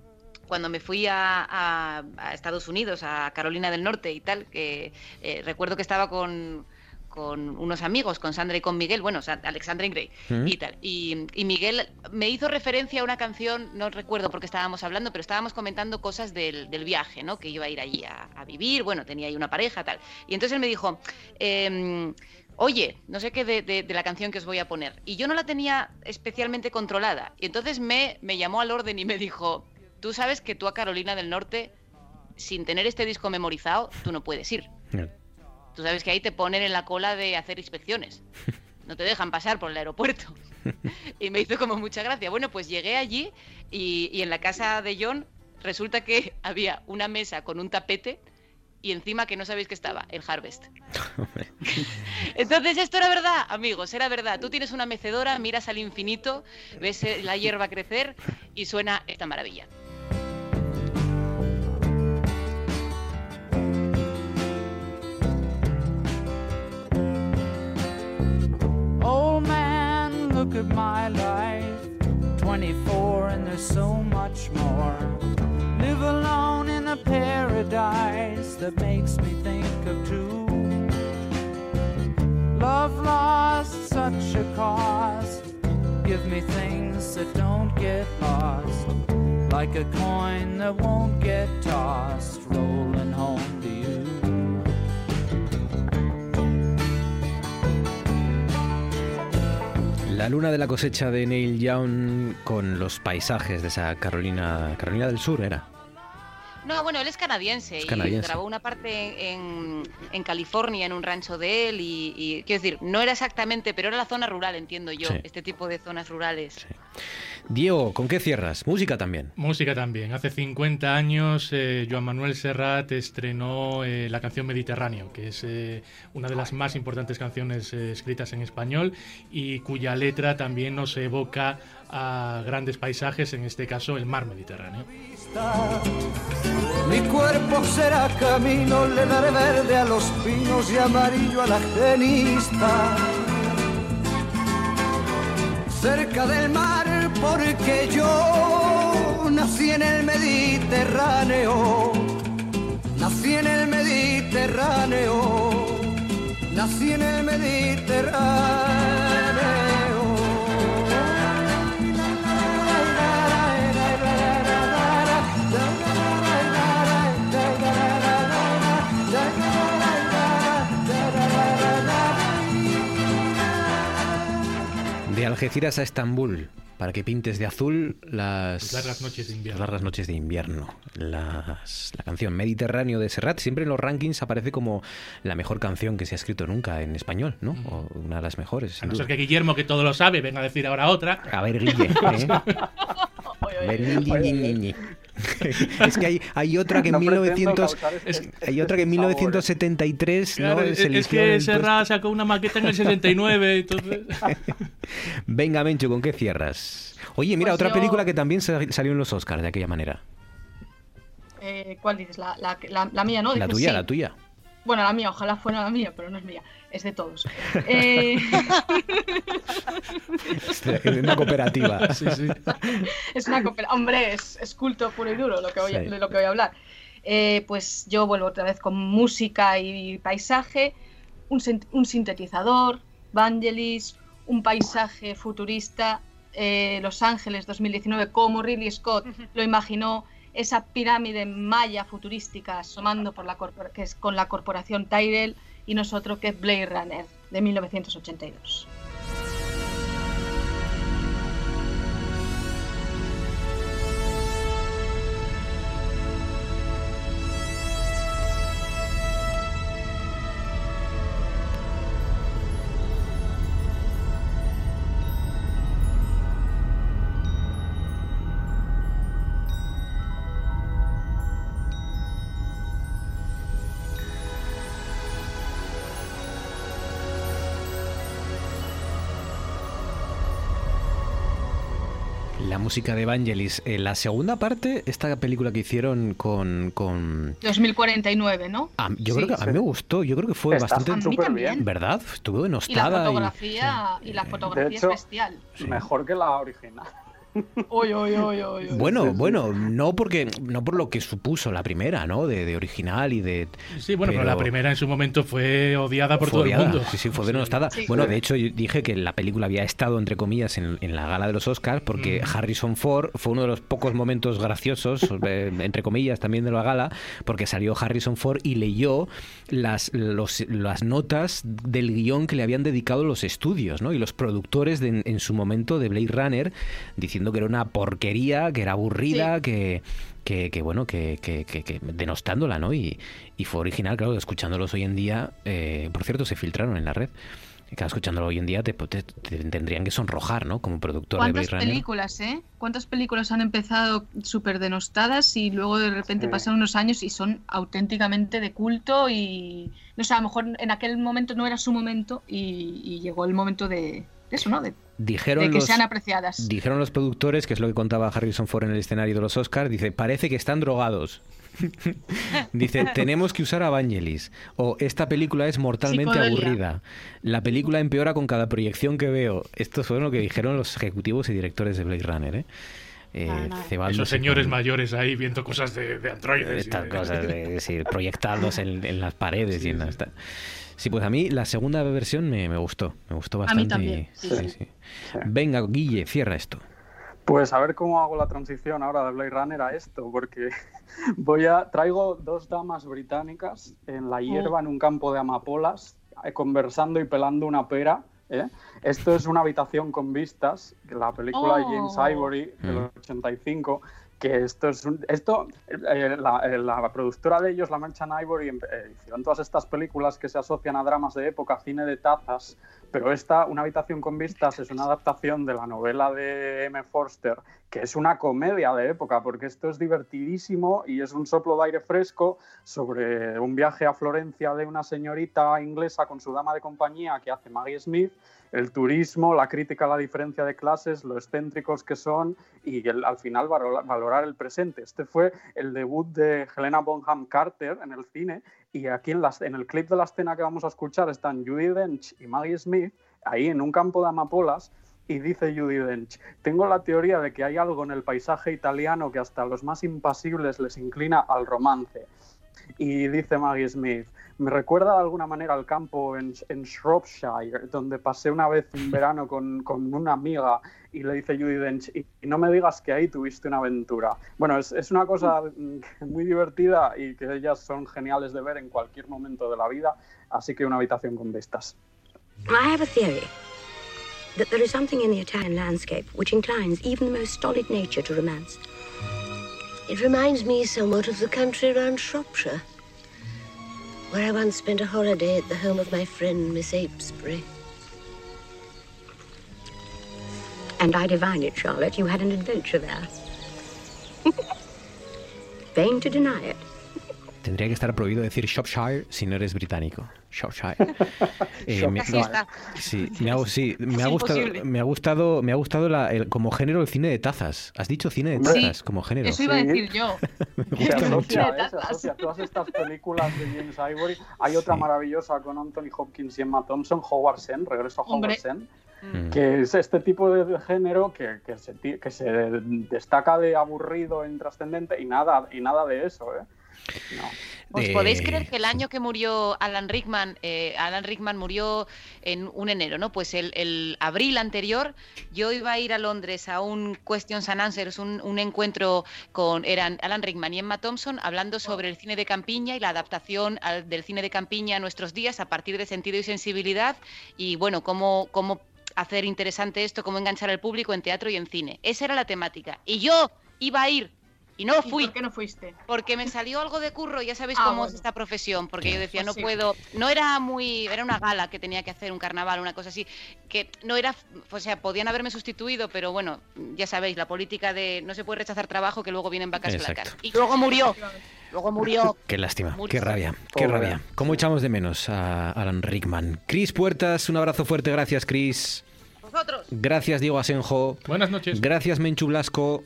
[0.49, 4.93] cuando me fui a, Estados Unidos, a Carolina del Norte y tal, que
[5.23, 6.67] eh, recuerdo que estaba con,
[7.15, 10.49] con unos amigos, con Sandra y con Miguel, bueno, Alexandra y Grey Mm.
[10.49, 10.77] y tal.
[10.83, 15.13] Y, y Miguel me hizo referencia a una canción, no recuerdo por qué estábamos hablando,
[15.13, 17.39] pero estábamos comentando cosas del, del viaje, ¿no?
[17.39, 20.01] Que iba a ir allí a, a vivir, bueno, tenía ahí una pareja, tal.
[20.27, 20.99] Y entonces él me dijo,
[21.39, 22.15] em,
[22.57, 25.01] oye, no sé qué de, de- de la canción que os voy a poner.
[25.05, 27.33] Y yo no la tenía especialmente controlada.
[27.39, 29.69] Y entonces me, me llamó al orden y me dijo,
[30.01, 31.73] tú sabes que tú a Carolina del Norte,
[32.37, 34.69] sin tener este disco memorizado, tú no puedes ir.
[35.75, 38.23] Tú sabes que ahí te ponen en la cola de hacer inspecciones.
[38.87, 40.35] No te dejan pasar por el aeropuerto.
[41.19, 42.29] Y me hizo como mucha gracia.
[42.29, 43.33] Bueno, pues llegué allí
[43.71, 45.27] y, y en la casa de John
[45.63, 48.21] resulta que había una mesa con un tapete
[48.85, 50.65] y encima que no sabéis que estaba, el Harvest.
[52.35, 54.39] Entonces esto era verdad, amigos, era verdad.
[54.39, 56.45] Tú tienes una mecedora, miras al infinito,
[56.79, 58.15] ves eh, la hierba crecer
[58.55, 59.67] y suena esta maravilla.
[69.05, 71.79] Old man, look at my life.
[72.39, 74.97] 24 and there's so much more.
[75.79, 80.47] Live alone in a paradise that makes me think of two.
[82.59, 85.53] Love lost such a cost.
[86.05, 88.89] Give me things that don't get lost.
[89.53, 93.61] Like a coin that won't get tossed, rolling home
[100.17, 105.07] La luna de la cosecha de Neil Young con los paisajes de esa Carolina, Carolina
[105.09, 105.65] del Sur era.
[106.67, 108.27] No, bueno, él es canadiense, Es y canadiense.
[108.29, 109.83] grabó una parte en,
[110.13, 113.89] en California, en un rancho de él, y, y, quiero decir, no era exactamente, pero
[113.89, 115.15] era la zona rural, entiendo yo, Sí.
[115.25, 116.67] este tipo de zonas rurales.
[117.49, 118.67] Diego, ¿con qué cierras?
[118.67, 119.33] Música también.
[119.37, 120.13] Música también.
[120.13, 125.83] Hace 50 años eh, Joan Manuel Serrat estrenó eh, la canción Mediterráneo, que es eh,
[126.15, 128.93] una de las más importantes canciones eh, escritas en español
[129.31, 131.59] y cuya letra también nos evoca
[131.91, 134.85] a grandes paisajes, en este caso el mar Mediterráneo.
[136.89, 142.97] Mi cuerpo será camino, le daré verde a los pinos y amarillo a la genista.
[145.85, 146.87] Cerca del mar,
[147.21, 151.93] porque yo nací en el Mediterráneo.
[152.99, 155.17] Nací en el Mediterráneo.
[156.55, 159.14] Nací en el Mediterráneo.
[175.45, 176.49] Algeciras a Estambul,
[176.79, 179.59] para que pintes de azul las, largas noches de invierno.
[179.61, 180.75] las largas noches de invierno.
[180.95, 184.83] Las- la canción Mediterráneo de Serrat siempre en los rankings aparece como
[185.23, 187.53] la mejor canción que se ha escrito nunca en español, ¿no?
[187.69, 189.05] O una de las mejores, A no duda.
[189.05, 191.23] ser que Guillermo, que todo lo sabe, venga a decir ahora otra.
[191.31, 191.85] A ver, Guille.
[191.85, 192.27] ¿eh?
[193.69, 194.75] Guille, Guille, Guille.
[195.87, 198.77] es que hay, hay otra que en No pretendo 1900 causar es- este- hay otra
[198.77, 199.11] que en este sabor.
[199.17, 200.63] 1973 Claro, ¿no?
[200.67, 201.41] es, se es que.
[201.41, 204.01] Serra sacó una maqueta en el 69, entonces...
[205.27, 206.97] Venga, Mencho, ¿con qué cierras?
[207.17, 209.67] Oye, mira, Pues otra yo- película que también sa- salió en los Oscars de aquella
[209.69, 210.01] manera.
[211.41, 212.19] Eh, ¿Cuál dices?
[212.19, 213.31] La, la- la- la mía, ¿no?
[213.35, 213.75] La Dices, tuya, sí.
[213.75, 214.15] la tuya.
[214.65, 216.43] Bueno, la mía, ojalá fuera la mía, pero no es mía,
[216.75, 217.27] es de todos.
[217.69, 218.17] Eh,
[220.49, 221.89] Es una cooperativa.
[221.95, 222.29] Sí, sí.
[223.15, 225.79] es una coopera- Hombre, es, es culto puro y duro lo que voy Sí.
[225.79, 226.53] de lo que voy a hablar.
[227.03, 230.75] Eh, pues yo vuelvo otra vez con música y paisaje,
[231.29, 232.81] un, sin- un sintetizador,
[233.13, 233.97] Vangelis,
[234.27, 236.01] un paisaje futurista,
[236.33, 243.25] eh, Los Ángeles 2019, como Ridley Scott lo imaginó, esa pirámide maya futurística asomando por
[243.25, 243.37] la
[243.73, 245.37] que es con la corporación Tyrell
[245.67, 248.67] y nosotros que es Blade Runner de 1982.
[282.75, 283.63] Música de Evangelis.
[283.67, 286.73] Eh, la segunda parte, esta película que hicieron con...
[286.75, 287.37] con...
[287.41, 288.71] 2049, ¿no?
[288.79, 289.23] Ah, yo Sí.
[289.25, 291.03] creo que a mí me gustó, yo creo que fue Está bastante...
[291.03, 291.65] súper bien.
[291.65, 292.03] ¿Verdad?
[292.13, 293.03] Estuvo Y la denostada.
[293.03, 295.39] y- fotografía, y, la fotografía hecho, es bestial.
[295.69, 296.89] Mejor que la original.
[297.69, 298.67] Uy, uy, uy, uy, uy.
[298.79, 302.27] Bueno, bueno, no porque no por lo que supuso la primera, ¿no?
[302.27, 303.49] De, de original y de
[303.79, 306.63] Sí, bueno, pero, la primera en su momento fue odiada por fue todo odiada.
[306.65, 306.85] el mundo.
[306.91, 307.71] Sí, sí, fue denostada.
[307.71, 307.85] Sí.
[307.89, 311.07] bueno, de hecho, yo dije que la película había estado, entre comillas, en, en la
[311.09, 312.37] gala de los Oscars porque Mm.
[312.37, 316.63] Harrison Ford fue uno de los pocos momentos graciosos, eh, entre comillas, también de la
[316.63, 316.91] gala,
[317.25, 319.09] porque salió Harrison Ford y leyó
[319.49, 323.93] las, los- las notas del guion que le habían dedicado los estudios, ¿no?
[323.93, 326.53] Y los productores de- en su momento de Blade Runner,
[326.97, 329.83] diciendo que era una porquería, que era aburrida, que
[330.25, 332.73] que, que, bueno, que, que, que- que denostándola, ¿no?
[332.73, 332.99] Y,
[333.37, 336.95] y fue original, claro, escuchándolos hoy en día, eh, por cierto, se filtraron en la
[336.95, 337.11] red.
[337.77, 340.61] Claro, escuchándolo hoy en día te, te- te tendrían que sonrojar, ¿no?
[340.61, 341.69] Como productor de ¿Cuántas Blade Runner.
[341.69, 342.41] películas, eh?
[342.57, 346.31] ¿Cuántas películas han empezado súper denostadas y luego de repente Sí.
[346.31, 349.73] pasan unos años y son auténticamente de culto y...
[349.97, 353.25] No sé, a lo mejor en aquel momento no era su momento y, y llegó
[353.25, 354.61] el momento de eso, ¿no?
[354.61, 356.49] De, Dijeron de que los, sean apreciadas.
[356.49, 359.37] dijeron los productores, que es lo que contaba Harrison Ford en el escenario de los
[359.37, 361.21] Oscars, dice, parece que están drogados.
[362.53, 364.33] dice, tenemos que usar a Vangelis.
[364.57, 366.39] O esta película es mortalmente Psicodelia.
[366.39, 366.83] aburrida.
[367.23, 369.45] La película empeora con cada proyección que veo.
[369.55, 372.45] Esto fue lo que dijeron los ejecutivos y directores de Blade Runner, ¿eh?
[373.17, 373.29] Eh,
[373.69, 376.67] cebándose Esos señores con- mayores ahí viendo cosas de, de androides.
[376.67, 379.95] estas de- cosas de decir, proyectados en, en las paredes y en las...
[379.97, 380.05] Sí,
[380.91, 383.63] pues a mí la segunda versión me, me gustó, me gustó A bastante.
[383.63, 384.69] mí también, y- sí, sí, sí.
[385.27, 386.59] Venga, Guille, cierra esto.
[387.25, 390.51] Pues a ver cómo hago la transición ahora de Blade Runner a esto, porque
[391.17, 396.33] voy a traigo dos damas británicas en la hierba en un campo de amapolas, eh,
[396.33, 398.03] conversando y pelando una pera.
[398.29, 398.49] ¿eh?
[398.83, 402.09] Esto es una habitación con vistas, la película de James Oh.
[402.11, 402.91] Ivory del Mm.
[402.99, 403.81] 85,
[404.25, 408.49] que esto es un, esto eh, la, eh, la productora de ellos, la Merchant Ivory,
[408.49, 411.99] em- eh, hicieron todas estas películas que se asocian a dramas de época, cine de
[411.99, 412.57] tazas,
[412.91, 416.83] pero esta, Una habitación con vistas, es una adaptación de la novela de M.
[416.85, 417.39] Forster,
[417.75, 421.65] que es una comedia de época, porque esto es divertidísimo y es un soplo de
[421.65, 426.61] aire fresco sobre un viaje a Florencia de una señorita inglesa con su dama de
[426.61, 428.13] compañía que hace Maggie Smith,
[428.53, 433.19] el turismo, la crítica a la diferencia de clases, lo excéntricos que son y al
[433.19, 434.83] final valorar, el presente.
[434.83, 439.55] Este fue el debut de Helena Bonham Carter en el cine y aquí en, en
[439.57, 442.95] el clip de la escena que vamos a escuchar están Judy Dench y Maggie Smith
[443.25, 444.71] ahí en un campo de amapolas
[445.07, 449.13] y dice Judy Dench, tengo la teoría de que hay algo en el paisaje italiano
[449.13, 452.07] que hasta los más impasibles les inclina al romance.
[452.79, 454.07] Y dice Maggie Smith,
[454.39, 458.91] me recuerda de alguna manera al campo en, en Shropshire, donde pasé una vez un
[458.91, 460.61] verano con, con una amiga
[460.91, 464.17] y le dice Judy Dench, y, y no me digas que ahí tuviste una aventura.
[464.39, 465.43] Bueno, es, es una cosa
[466.01, 469.95] muy divertida y que ellas son geniales de ver en cualquier momento de la vida,
[470.31, 471.77] así que una habitación con vistas.
[472.49, 473.23] I have a theory
[474.37, 478.03] that there is something in the Italian landscape which inclines even the most stolid nature
[478.03, 478.59] to romance.
[479.89, 482.63] It reminds me somewhat of the country around Shropshire,
[484.11, 487.45] where I once spent a holiday at the home of my friend Miss Apesbury.
[490.81, 491.99] And I divine it, Charlotte.
[491.99, 493.09] You had an adventure there.
[495.75, 496.57] vain to deny it.
[497.45, 500.09] Tendría que estar prohibido decir Shropshire si no eres británico.
[500.31, 500.77] Shropshire.
[501.67, 502.47] Eh, me- Así está.
[502.75, 504.65] Sí, me ha, sí, me ha gustado, imposible.
[504.65, 507.73] me ha gustado, me ha gustado la- el- como género el cine de tazas.
[507.77, 509.29] Has dicho cine de Sí, tazas como género.
[509.29, 510.17] Eso iba a decir yo.
[510.57, 511.41] Se gusta mucho.
[511.41, 511.69] asocia, ¿eh?
[511.71, 514.17] se asocia a todas estas películas de James Ivory.
[514.41, 518.37] Hay otra maravillosa con Anthony Hopkins y Emma Thompson, Howard Zen, Regreso a Howard Hombre.
[518.37, 518.69] Zen,
[519.05, 519.29] Mm.
[519.31, 522.25] que es este tipo de, género que, que se, que se
[522.91, 526.27] destaca de aburrido, intrascendente y nada, y nada de eso.
[526.35, 526.45] ¿eh?
[527.73, 531.89] ¿Os Eh, podéis creer que el año que murió Alan Rickman, eh, Alan Rickman murió
[532.23, 533.11] en un enero, ¿no?
[533.11, 534.95] Pues el, el abril anterior
[535.31, 539.65] yo iba a ir a Londres a un Questions and Answers, un, un encuentro con
[539.65, 543.59] eran Alan Rickman y Emma Thompson hablando sobre el cine de campiña y la adaptación
[543.63, 546.97] al- del cine de campiña a nuestros días a partir de sentido y sensibilidad
[547.37, 548.61] y bueno, cómo, cómo
[548.95, 551.81] hacer interesante esto, cómo enganchar al público en teatro y en cine.
[551.83, 552.81] Esa era la temática.
[552.85, 554.14] Y yo iba a ir
[554.57, 555.05] y no ¿Y fui.
[555.07, 555.75] ¿Por qué no fuiste?
[555.87, 557.89] Porque me salió algo de curro, ya sabéis Ah, cómo bueno.
[557.91, 559.43] es esta profesión, porque yo decía, Pues no sí.
[559.43, 562.89] puedo, no era muy, era una gala que tenía que hacer, un carnaval, una cosa
[562.91, 563.07] así,
[563.49, 564.15] que no era,
[564.51, 566.41] o sea, podían haberme sustituido, pero bueno,
[566.77, 570.03] ya sabéis, la política de no se puede rechazar trabajo que luego vienen vacas Exacto.
[570.03, 570.17] flacas.
[570.23, 570.95] Y luego murió,
[571.53, 572.17] luego murió.
[572.27, 573.01] Qué lástima, Murió.
[573.01, 573.69] qué rabia, qué Pobre.
[573.69, 574.01] rabia.
[574.15, 576.41] ¿Cómo echamos de menos a Alan Rickman?
[576.47, 578.85] Chris Puertas, un abrazo fuerte, gracias Chris.
[579.21, 579.67] Vosotros.
[579.71, 580.97] Gracias Diego Asenjo.
[581.09, 581.61] Buenas noches.
[581.61, 582.85] Gracias Menchu Blasco.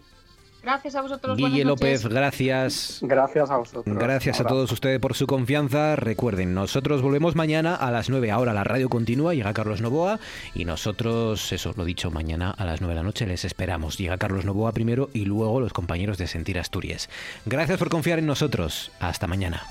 [0.69, 1.39] Gracias a vosotros.
[1.39, 1.65] Guille.
[1.65, 2.99] López, gracias.
[3.01, 3.97] Gracias a vosotros.
[3.97, 5.97] Gracias a todos ustedes por su confianza.
[5.97, 8.31] Recuerden, nosotros volvemos mañana a las 9.
[8.31, 10.21] Ahora la radio continúa, llega Carlos Novoa
[10.55, 13.97] y nosotros, eso lo dicho, mañana a las 9 de la noche les esperamos.
[13.97, 17.09] Llega Carlos Novoa primero y luego los compañeros de Sentir Asturias.
[17.47, 18.93] Gracias por confiar en nosotros.
[19.01, 19.63] Hasta mañana.